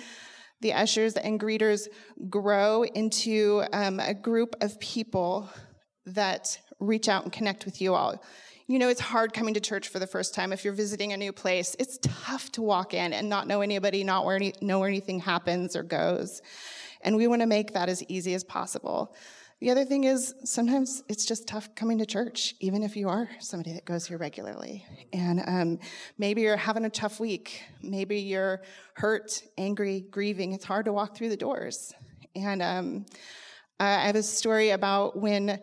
the 0.59 0.73
ushers 0.73 1.15
and 1.15 1.39
greeters 1.39 1.87
grow 2.29 2.83
into 2.83 3.63
um, 3.73 3.99
a 3.99 4.13
group 4.13 4.55
of 4.61 4.79
people 4.79 5.49
that 6.05 6.59
reach 6.79 7.09
out 7.09 7.23
and 7.23 7.33
connect 7.33 7.65
with 7.65 7.81
you 7.81 7.95
all. 7.95 8.21
You 8.71 8.79
know, 8.79 8.87
it's 8.87 9.01
hard 9.01 9.33
coming 9.33 9.53
to 9.55 9.59
church 9.59 9.89
for 9.89 9.99
the 9.99 10.07
first 10.07 10.33
time. 10.33 10.53
If 10.53 10.63
you're 10.63 10.73
visiting 10.73 11.11
a 11.11 11.17
new 11.17 11.33
place, 11.33 11.75
it's 11.77 11.99
tough 12.01 12.53
to 12.53 12.61
walk 12.61 12.93
in 12.93 13.11
and 13.11 13.27
not 13.27 13.45
know 13.45 13.59
anybody, 13.59 14.05
not 14.05 14.23
where 14.23 14.37
any, 14.37 14.53
know 14.61 14.79
where 14.79 14.87
anything 14.87 15.19
happens 15.19 15.75
or 15.75 15.83
goes. 15.83 16.41
And 17.01 17.17
we 17.17 17.27
want 17.27 17.41
to 17.41 17.47
make 17.47 17.73
that 17.73 17.89
as 17.89 18.01
easy 18.03 18.33
as 18.33 18.45
possible. 18.45 19.13
The 19.59 19.71
other 19.71 19.83
thing 19.83 20.05
is 20.05 20.33
sometimes 20.45 21.03
it's 21.09 21.25
just 21.25 21.49
tough 21.49 21.75
coming 21.75 21.97
to 21.97 22.05
church, 22.05 22.55
even 22.61 22.81
if 22.81 22.95
you 22.95 23.09
are 23.09 23.27
somebody 23.39 23.73
that 23.73 23.83
goes 23.83 24.05
here 24.07 24.17
regularly. 24.17 24.85
And 25.11 25.43
um, 25.45 25.79
maybe 26.17 26.43
you're 26.43 26.55
having 26.55 26.85
a 26.85 26.89
tough 26.89 27.19
week. 27.19 27.63
Maybe 27.81 28.19
you're 28.21 28.61
hurt, 28.93 29.43
angry, 29.57 30.05
grieving. 30.09 30.53
It's 30.53 30.63
hard 30.63 30.85
to 30.85 30.93
walk 30.93 31.17
through 31.17 31.27
the 31.27 31.35
doors. 31.35 31.93
And 32.37 32.61
um, 32.61 33.05
I 33.81 34.05
have 34.05 34.15
a 34.15 34.23
story 34.23 34.69
about 34.69 35.17
when 35.17 35.59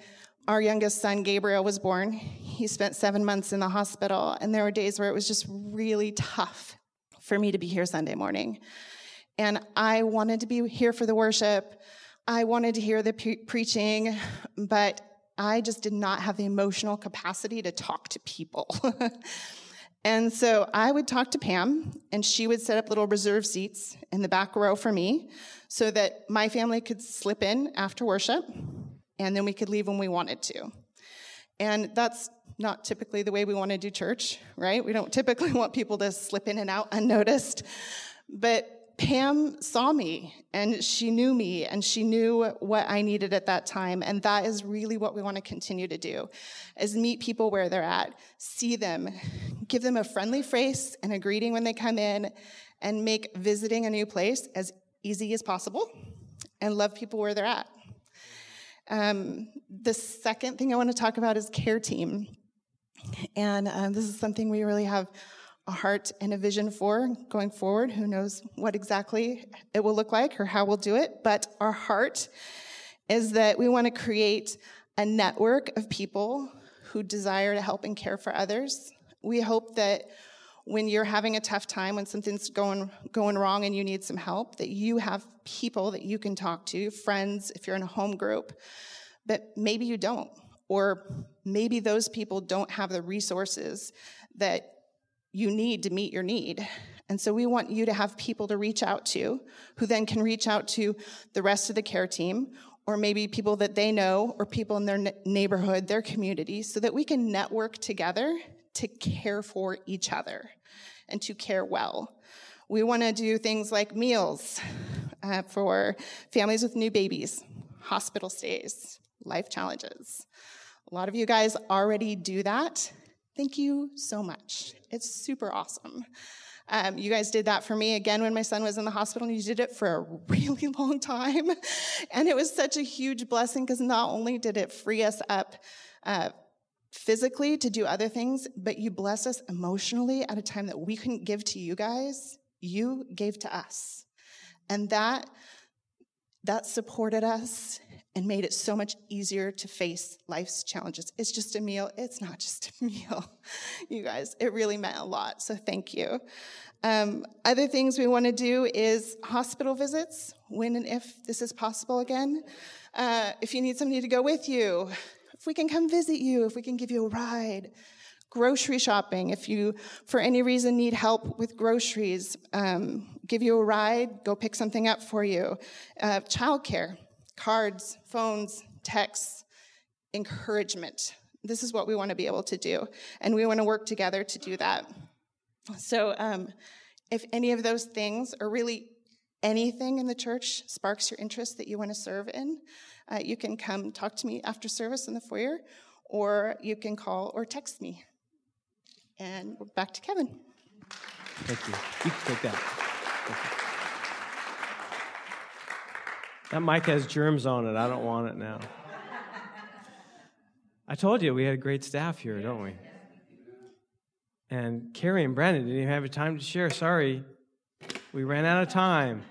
our 0.49 0.63
youngest 0.63 1.03
son, 1.03 1.23
Gabriel, 1.23 1.63
was 1.63 1.79
born. 1.79 2.11
He 2.11 2.67
spent 2.67 2.97
seven 2.97 3.23
months 3.23 3.53
in 3.53 3.61
the 3.61 3.69
hospital, 3.69 4.35
and 4.41 4.55
there 4.55 4.65
were 4.65 4.71
days 4.71 4.99
where 4.99 5.11
it 5.11 5.13
was 5.13 5.29
just 5.29 5.45
really 5.49 6.11
tough 6.13 6.79
for 7.21 7.39
me 7.39 7.53
to 7.53 7.59
be 7.59 7.67
here 7.67 7.85
Sunday 7.85 8.15
morning. 8.15 8.59
And 9.37 9.61
I 9.77 10.05
wanted 10.05 10.41
to 10.41 10.47
be 10.47 10.67
here 10.67 10.95
for 10.95 11.05
the 11.05 11.15
worship. 11.15 11.83
I 12.27 12.45
wanted 12.45 12.75
to 12.77 12.81
hear 12.81 13.03
the 13.03 13.13
pre- 13.13 13.37
preaching, 13.37 14.17
but 14.57 15.03
I 15.37 15.61
just 15.61 15.83
did 15.83 15.93
not 15.93 16.21
have 16.23 16.39
the 16.39 16.47
emotional 16.47 16.97
capacity 16.97 17.61
to 17.61 17.71
talk 17.71 18.09
to 18.09 18.21
people. 18.21 18.75
and 20.05 20.33
so 20.33 20.69
I 20.73 20.91
would 20.91 21.07
talk 21.07 21.31
to 21.33 21.39
Pam, 21.39 21.93
and 22.11 22.25
she 22.25 22.47
would 22.47 22.63
set 22.63 22.79
up 22.79 22.89
little 22.89 23.07
reserve 23.07 23.45
seats 23.45 23.99
in 24.13 24.23
the 24.23 24.29
back 24.29 24.57
row 24.57 24.75
for 24.75 24.93
me 24.93 25.29
so 25.69 25.91
that 25.91 26.25
my 26.31 26.49
family 26.49 26.81
could 26.81 27.03
slip 27.03 27.43
in 27.43 27.71
after 27.77 28.07
worship, 28.07 28.45
and 29.19 29.35
then 29.35 29.45
we 29.45 29.53
could 29.53 29.69
leave 29.69 29.89
when 29.89 29.99
we 29.99 30.09
wanted 30.09 30.43
to. 30.43 30.71
And 31.61 31.95
that's 31.95 32.31
not 32.59 32.85
typically 32.85 33.23
the 33.23 33.33
way 33.33 33.45
we 33.45 33.55
want 33.55 33.71
to 33.71 33.79
do 33.79 33.91
church, 33.91 34.39
right? 34.57 34.85
We 34.85 34.93
don't 34.93 35.13
typically 35.13 35.53
want 35.61 35.73
people 35.73 35.99
to 35.99 36.13
slip 36.13 36.49
in 36.49 36.59
and 36.59 36.71
out 36.71 36.89
unnoticed. 36.93 37.63
But 38.29 38.75
Pam 38.99 39.63
saw 39.63 39.93
me 39.93 40.35
and 40.53 40.83
she 40.83 41.13
knew 41.13 41.33
me 41.33 41.65
and 41.65 41.85
she 41.85 42.03
knew 42.03 42.47
what 42.59 42.91
I 42.91 43.01
needed 43.03 43.33
at 43.33 43.47
that 43.47 43.65
time. 43.65 44.03
And 44.03 44.21
that 44.23 44.45
is 44.45 44.65
really 44.65 44.97
what 44.97 45.15
we 45.15 45.23
want 45.23 45.37
to 45.37 45.41
continue 45.41 45.87
to 45.87 45.97
do 45.97 46.29
is 46.81 46.97
meet 46.97 47.21
people 47.21 47.53
where 47.53 47.69
they're 47.69 47.83
at, 47.83 48.13
see 48.39 48.75
them, 48.75 49.09
give 49.69 49.83
them 49.83 49.97
a 49.97 50.03
friendly 50.03 50.43
face 50.43 50.97
and 51.05 51.13
a 51.13 51.19
greeting 51.19 51.53
when 51.53 51.63
they 51.63 51.73
come 51.73 51.97
in 51.97 52.33
and 52.83 53.05
make 53.05 53.37
visiting 53.37 53.87
a 53.87 53.91
new 53.91 54.05
place 54.05 54.49
as 54.57 54.73
easy 55.05 55.33
as 55.33 55.43
possible 55.43 55.89
and 56.61 56.75
love 56.75 56.93
people 56.93 57.21
where 57.21 57.35
they're 57.35 57.45
at. 57.45 57.69
Um, 58.91 59.49
the 59.69 59.95
second 59.95 60.59
thing 60.59 60.73
I 60.73 60.77
want 60.77 60.91
to 60.91 60.97
talk 60.97 61.19
about 61.19 61.37
is 61.37 61.51
care 61.51 61.81
team. 61.81 62.27
And 63.37 63.69
um, 63.69 63.93
this 63.93 64.05
is 64.05 64.19
something 64.19 64.49
we 64.49 64.63
really 64.63 64.85
have 64.85 65.09
a 65.67 65.71
heart 65.71 66.11
and 66.21 66.33
a 66.33 66.39
vision 66.39 66.71
for 66.71 67.15
going 67.29 67.51
forward. 67.51 67.93
Who 67.93 68.07
knows 68.07 68.43
what 68.57 68.75
exactly 68.75 69.45
it 69.75 69.81
will 69.85 69.95
look 69.95 70.13
like 70.13 70.41
or 70.41 70.47
how 70.47 70.65
we'll 70.65 70.79
do 70.79 70.97
it, 70.97 71.23
but 71.23 71.47
our 71.61 71.73
heart 71.73 72.29
is 73.09 73.33
that 73.33 73.59
we 73.59 73.69
want 73.69 73.87
to 73.87 73.91
create 73.91 74.57
a 74.97 75.05
network 75.05 75.71
of 75.77 75.89
people 75.91 76.51
who 76.85 77.03
desire 77.03 77.55
to 77.55 77.61
help 77.61 77.85
and 77.85 77.97
care 77.97 78.17
for 78.17 78.35
others. 78.35 78.91
We 79.23 79.41
hope 79.41 79.77
that 79.77 80.05
when 80.69 80.87
you're 80.87 81.05
having 81.05 81.37
a 81.37 81.41
tough 81.41 81.67
time, 81.67 81.97
when 81.97 82.05
something's 82.05 82.51
going 82.51 82.91
going 83.11 83.39
wrong 83.39 83.65
and 83.65 83.75
you 83.75 83.83
need 83.83 84.05
some 84.05 84.19
help, 84.19 84.57
that 84.57 84.69
you 84.69 84.99
have 84.99 85.27
people 85.45 85.93
that 85.93 86.03
you 86.03 86.19
can 86.19 86.35
talk 86.35 86.67
to, 86.67 86.91
friends 86.91 87.51
if 87.57 87.67
you're 87.67 87.75
in 87.77 87.83
a 87.83 87.87
home 87.87 88.17
group, 88.17 88.53
but 89.25 89.53
maybe 89.57 89.87
you 89.87 89.97
don't 89.97 90.31
or 90.69 91.25
maybe 91.45 91.81
those 91.81 92.09
people 92.11 92.43
don't 92.43 92.71
have 92.71 92.91
the 92.91 93.01
resources 93.01 93.93
that 94.37 94.75
you 95.33 95.51
need 95.51 95.85
to 95.85 95.91
meet 95.91 96.13
your 96.13 96.23
need. 96.23 96.67
And 97.09 97.19
so 97.19 97.33
we 97.33 97.47
want 97.47 97.71
you 97.71 97.87
to 97.87 97.95
have 97.95 98.19
people 98.19 98.47
to 98.49 98.59
reach 98.59 98.83
out 98.83 99.07
to 99.07 99.41
who 99.77 99.87
then 99.87 100.05
can 100.05 100.23
reach 100.23 100.47
out 100.47 100.69
to 100.69 100.95
the 101.33 101.43
rest 101.43 101.71
of 101.71 101.77
the 101.77 101.83
care 101.83 102.07
team 102.07 102.53
or 102.87 102.99
maybe 102.99 103.27
people 103.27 103.57
that 103.57 103.75
they 103.75 103.91
know 103.91 104.37
or 104.39 104.45
people 104.45 104.77
in 104.77 104.85
their 104.85 105.13
neighborhood, 105.25 105.89
their 105.89 106.03
community, 106.03 106.63
so 106.63 106.79
that 106.81 106.93
we 106.93 107.05
can 107.05 107.33
network 107.33 107.79
together 107.79 108.39
to 108.79 108.89
care 108.89 109.43
for 109.43 109.79
each 109.87 110.13
other 110.13 110.51
and 111.09 111.21
to 111.23 111.35
care 111.35 111.65
well. 111.65 112.15
We 112.69 112.83
want 112.83 113.03
to 113.03 113.13
do 113.13 113.39
things 113.39 113.73
like 113.73 113.97
meals 113.97 114.61
uh, 115.23 115.43
for 115.43 115.97
families 116.33 116.63
with 116.63 116.77
new 116.77 116.91
babies, 116.91 117.43
hospital 117.81 118.31
stays, 118.31 119.01
life 119.25 119.49
challenges. 119.49 120.27
A 120.91 120.95
lot 120.95 121.09
of 121.09 121.17
you 121.17 121.27
guys 121.27 121.57
already 121.69 122.15
do 122.15 122.43
that. 122.45 122.93
Thank 123.37 123.59
you 123.59 123.91
so 123.95 124.23
much. 124.23 124.75
It's 124.91 125.11
super 125.11 125.53
awesome. 125.53 126.05
Um, 126.71 126.99
you 126.99 127.11
guys 127.11 127.31
did 127.31 127.47
that 127.47 127.65
for 127.65 127.75
me 127.75 127.95
again 127.95 128.23
when 128.23 128.35
my 128.35 128.43
son 128.43 128.63
was 128.63 128.79
in 128.79 128.85
the 128.85 128.91
hospital, 128.91 129.27
and 129.27 129.37
you 129.37 129.43
did 129.43 129.59
it 129.59 129.75
for 129.75 129.97
a 129.97 130.01
really 130.29 130.69
long 130.69 131.01
time. 131.01 131.51
And 132.13 132.29
it 132.29 132.37
was 132.37 132.55
such 132.55 132.77
a 132.77 132.83
huge 132.83 133.29
blessing 133.29 133.65
because 133.65 133.81
not 133.81 134.11
only 134.11 134.39
did 134.39 134.57
it 134.57 134.71
free 134.71 135.03
us 135.03 135.21
up 135.29 135.57
uh, 136.05 136.31
physically 136.93 137.59
to 137.59 137.71
do 137.71 137.85
other 137.85 138.09
things, 138.09 138.49
but 138.57 138.79
you 138.79 138.91
bless 138.91 139.27
us 139.27 139.43
emotionally 139.49 140.23
at 140.29 140.39
a 140.39 140.43
time 140.43 140.67
that 140.67 140.79
we 140.79 140.97
couldn't 140.97 141.25
give 141.25 141.45
to 141.45 141.59
you 141.59 141.75
guys. 141.75 142.39
You 142.61 143.07
gave 143.15 143.39
to 143.41 143.57
us. 143.57 144.05
And 144.69 144.91
that 144.91 145.29
that 146.45 146.67
supported 146.67 147.25
us 147.25 147.81
and 148.15 148.27
made 148.27 148.45
it 148.45 148.53
so 148.53 148.75
much 148.75 148.97
easier 149.09 149.53
to 149.53 149.69
face 149.69 150.19
life's 150.29 150.65
challenges. 150.65 151.13
It's 151.19 151.31
just 151.31 151.57
a 151.57 151.61
meal. 151.61 151.91
It's 151.97 152.21
not 152.21 152.39
just 152.41 152.73
a 152.81 152.85
meal, 152.85 153.25
you 153.89 154.03
guys. 154.03 154.35
It 154.41 154.53
really 154.53 154.77
meant 154.77 154.99
a 154.99 155.05
lot. 155.05 155.43
So 155.43 155.55
thank 155.55 155.95
you. 155.95 156.21
Um, 156.85 157.27
other 157.45 157.67
things 157.67 157.99
we 157.99 158.07
want 158.07 158.27
to 158.27 158.33
do 158.33 158.65
is 158.73 159.17
hospital 159.25 159.75
visits 159.75 160.33
when 160.49 160.77
and 160.77 160.87
if 160.87 161.13
this 161.27 161.43
is 161.43 161.53
possible 161.53 161.99
again. 161.99 162.43
Uh, 162.95 163.33
if 163.43 163.53
you 163.53 163.61
need 163.61 163.77
somebody 163.77 164.01
to 164.01 164.09
go 164.09 164.23
with 164.23 164.49
you, 164.49 164.89
if 165.39 165.47
we 165.47 165.55
can 165.55 165.69
come 165.69 165.89
visit 165.89 166.19
you, 166.19 166.45
if 166.45 166.55
we 166.55 166.63
can 166.63 166.77
give 166.77 166.91
you 166.91 167.07
a 167.07 167.09
ride. 167.09 167.71
Grocery 168.31 168.79
shopping, 168.79 169.31
if 169.31 169.49
you, 169.49 169.75
for 170.05 170.21
any 170.21 170.43
reason, 170.43 170.77
need 170.77 170.93
help 170.93 171.39
with 171.39 171.57
groceries, 171.57 172.37
um, 172.53 173.07
give 173.27 173.43
you 173.43 173.57
a 173.59 173.65
ride, 173.65 174.23
go 174.25 174.35
pick 174.37 174.55
something 174.55 174.87
up 174.87 175.03
for 175.03 175.25
you. 175.25 175.57
Uh, 176.01 176.21
childcare, 176.21 176.99
cards, 177.37 177.97
phones, 178.05 178.63
texts, 178.83 179.45
encouragement. 180.13 181.15
This 181.43 181.63
is 181.63 181.73
what 181.73 181.87
we 181.87 181.95
want 181.95 182.11
to 182.11 182.15
be 182.15 182.27
able 182.27 182.43
to 182.45 182.59
do, 182.59 182.87
and 183.23 183.35
we 183.35 183.47
want 183.47 183.61
to 183.61 183.65
work 183.65 183.87
together 183.87 184.25
to 184.25 184.39
do 184.39 184.57
that. 184.59 184.91
So, 185.79 186.15
um, 186.19 186.49
if 187.11 187.25
any 187.33 187.53
of 187.53 187.63
those 187.63 187.85
things, 187.85 188.35
or 188.39 188.51
really 188.51 188.89
anything 189.43 189.99
in 189.99 190.07
the 190.07 190.15
church, 190.15 190.69
sparks 190.69 191.11
your 191.11 191.19
interest 191.19 191.57
that 191.59 191.69
you 191.69 191.79
want 191.79 191.91
to 191.91 191.95
serve 191.95 192.29
in, 192.35 192.61
uh, 193.11 193.19
you 193.23 193.37
can 193.37 193.57
come 193.57 193.93
talk 193.93 194.17
to 194.17 194.27
me 194.27 194.41
after 194.45 194.69
service 194.69 195.09
in 195.09 195.15
the 195.15 195.21
foyer, 195.21 195.59
or 196.05 196.57
you 196.63 196.77
can 196.77 196.97
call 196.97 197.31
or 197.35 197.45
text 197.45 197.81
me. 197.81 198.05
And 199.19 199.57
we're 199.59 199.67
back 199.67 199.93
to 199.93 200.01
Kevin. 200.01 200.39
Thank 200.91 201.69
you. 201.69 201.75
You 202.05 202.11
can 202.11 202.35
take 202.35 202.43
that. 202.43 202.79
That 206.51 206.61
mic 206.61 206.87
has 206.87 207.07
germs 207.07 207.47
on 207.47 207.67
it. 207.67 207.77
I 207.77 207.89
don't 207.89 208.05
want 208.05 208.29
it 208.29 208.37
now. 208.37 208.59
I 210.87 210.95
told 210.95 211.21
you 211.21 211.35
we 211.35 211.45
had 211.45 211.55
a 211.55 211.59
great 211.59 211.85
staff 211.85 212.19
here, 212.19 212.41
don't 212.41 212.63
we? 212.63 212.73
And 214.51 214.95
Carrie 214.95 215.25
and 215.25 215.35
Brandon 215.35 215.65
didn't 215.65 215.83
even 215.83 215.93
have 215.93 216.11
time 216.11 216.39
to 216.39 216.45
share. 216.45 216.71
Sorry, 216.71 217.23
we 218.15 218.25
ran 218.25 218.47
out 218.47 218.63
of 218.63 218.71
time. 218.71 219.23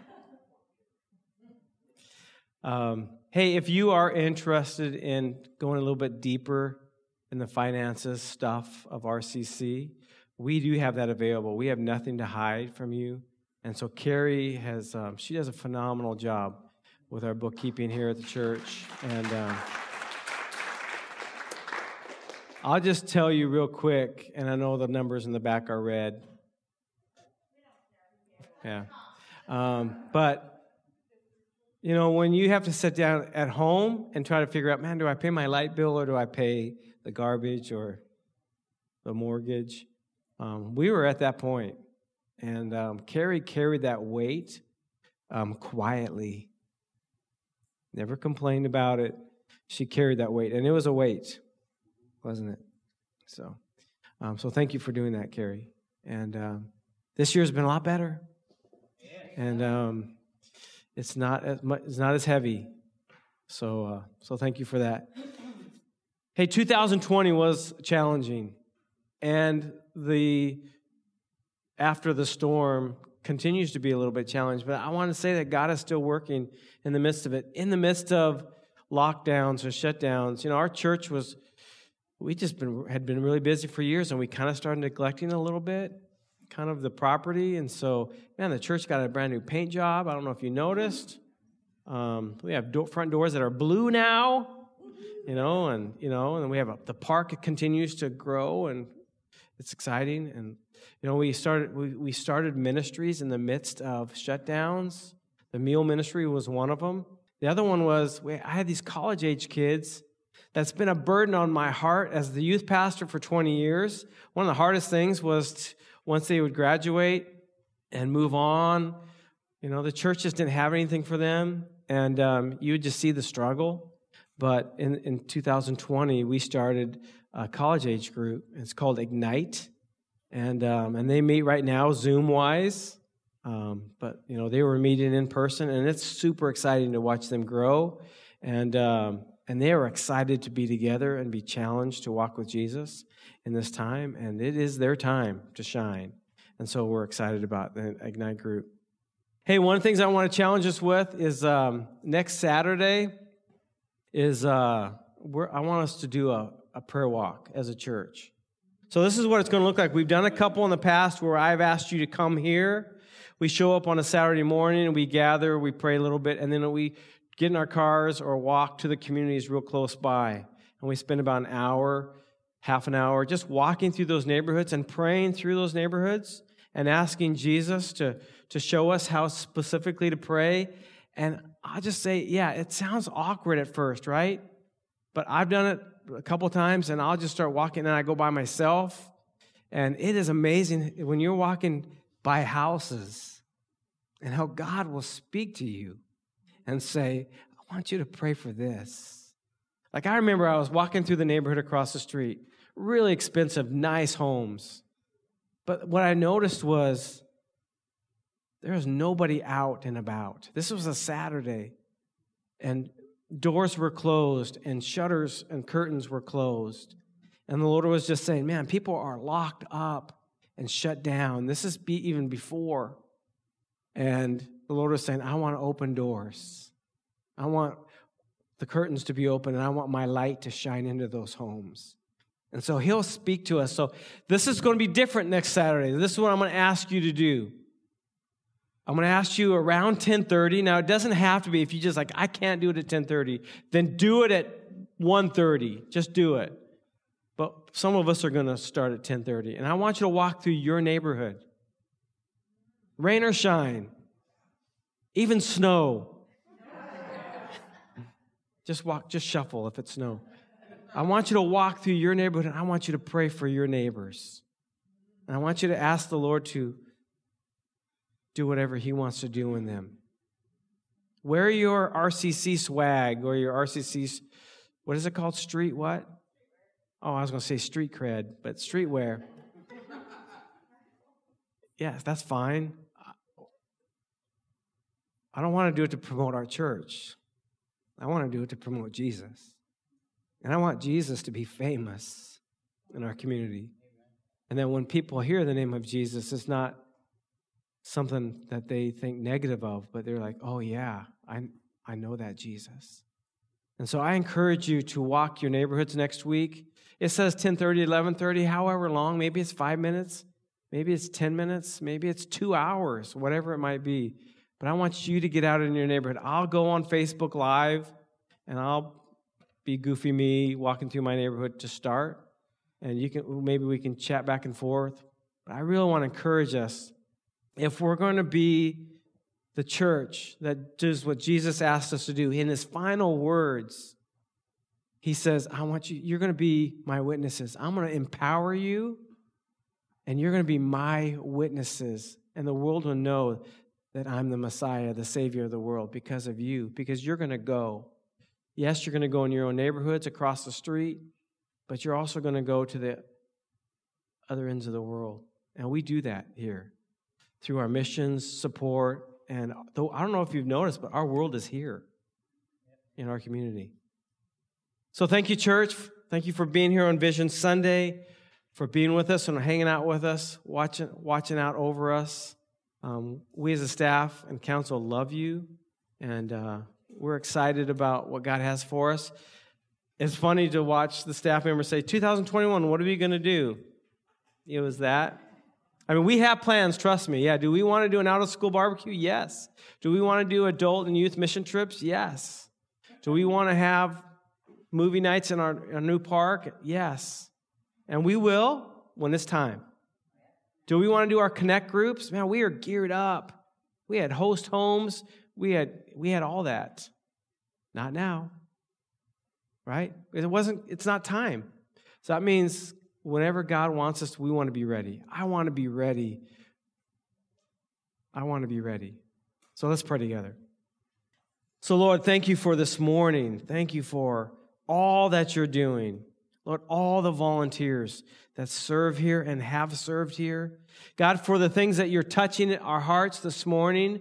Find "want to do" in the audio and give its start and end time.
285.54-285.84, 288.08-288.42, 387.64-388.00, 390.02-390.46, 400.88-401.20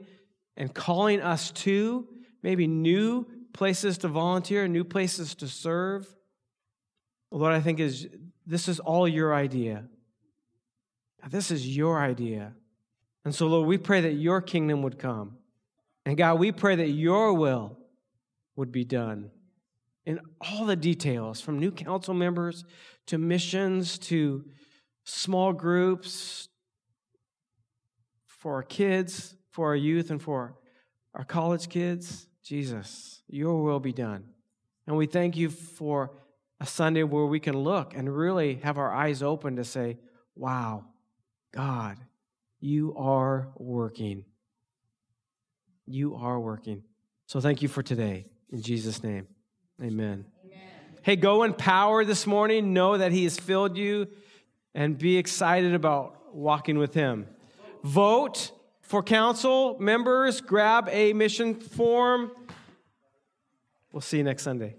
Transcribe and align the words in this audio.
and 0.56 0.72
calling 0.72 1.20
us 1.20 1.50
to, 1.50 2.06
maybe 2.44 2.68
new 2.68 3.26
places 3.52 3.98
to 3.98 4.08
volunteer, 4.08 4.68
new 4.68 4.84
places 4.84 5.34
to 5.34 5.48
serve. 5.48 6.06
Lord, 7.32 7.52
I 7.52 7.60
think 7.60 7.80
is 7.80 8.06
this 8.46 8.68
is 8.68 8.78
all 8.78 9.08
your 9.08 9.34
idea. 9.34 9.88
This 11.28 11.50
is 11.50 11.76
your 11.76 12.00
idea. 12.00 12.52
And 13.24 13.34
so, 13.34 13.48
Lord, 13.48 13.66
we 13.66 13.76
pray 13.76 14.02
that 14.02 14.12
your 14.12 14.40
kingdom 14.40 14.82
would 14.82 15.00
come. 15.00 15.38
And 16.04 16.16
God, 16.16 16.38
we 16.38 16.52
pray 16.52 16.76
that 16.76 16.90
your 16.90 17.32
will 17.34 17.76
would 18.54 18.70
be 18.70 18.84
done 18.84 19.32
in 20.06 20.20
all 20.40 20.64
the 20.64 20.76
details 20.76 21.40
from 21.40 21.58
new 21.58 21.72
council 21.72 22.14
members 22.14 22.64
to 23.06 23.18
missions 23.18 23.98
to 23.98 24.44
small 25.04 25.52
groups 25.52 26.48
for 28.26 28.54
our 28.54 28.62
kids, 28.62 29.34
for 29.50 29.66
our 29.68 29.76
youth, 29.76 30.10
and 30.10 30.22
for 30.22 30.56
our 31.12 31.24
college 31.24 31.68
kids. 31.68 32.28
Jesus, 32.42 33.22
your 33.28 33.62
will 33.62 33.80
be 33.80 33.92
done. 33.92 34.24
And 34.86 34.96
we 34.96 35.06
thank 35.06 35.36
you 35.36 35.50
for 35.50 36.12
a 36.60 36.66
Sunday 36.66 37.02
where 37.02 37.26
we 37.26 37.40
can 37.40 37.56
look 37.56 37.94
and 37.94 38.14
really 38.14 38.54
have 38.62 38.78
our 38.78 38.94
eyes 38.94 39.22
open 39.22 39.56
to 39.56 39.64
say, 39.64 39.98
wow, 40.36 40.84
God, 41.52 41.98
you 42.60 42.94
are 42.96 43.48
working. 43.56 44.24
You 45.86 46.14
are 46.14 46.38
working. 46.38 46.84
So 47.26 47.40
thank 47.40 47.62
you 47.62 47.68
for 47.68 47.82
today. 47.82 48.26
In 48.50 48.62
Jesus' 48.62 49.02
name, 49.02 49.26
amen. 49.82 50.24
amen. 50.44 50.60
Hey, 51.02 51.16
go 51.16 51.42
in 51.42 51.54
power 51.54 52.04
this 52.04 52.26
morning. 52.26 52.72
Know 52.72 52.96
that 52.96 53.12
He 53.12 53.24
has 53.24 53.38
filled 53.38 53.76
you 53.76 54.08
and 54.74 54.96
be 54.98 55.16
excited 55.16 55.74
about 55.74 56.34
walking 56.34 56.78
with 56.78 56.94
Him. 56.94 57.26
Vote 57.82 58.52
for 58.80 59.02
council 59.02 59.76
members. 59.78 60.40
Grab 60.40 60.88
a 60.90 61.12
mission 61.12 61.54
form. 61.54 62.30
We'll 63.92 64.00
see 64.00 64.18
you 64.18 64.24
next 64.24 64.42
Sunday. 64.42 64.76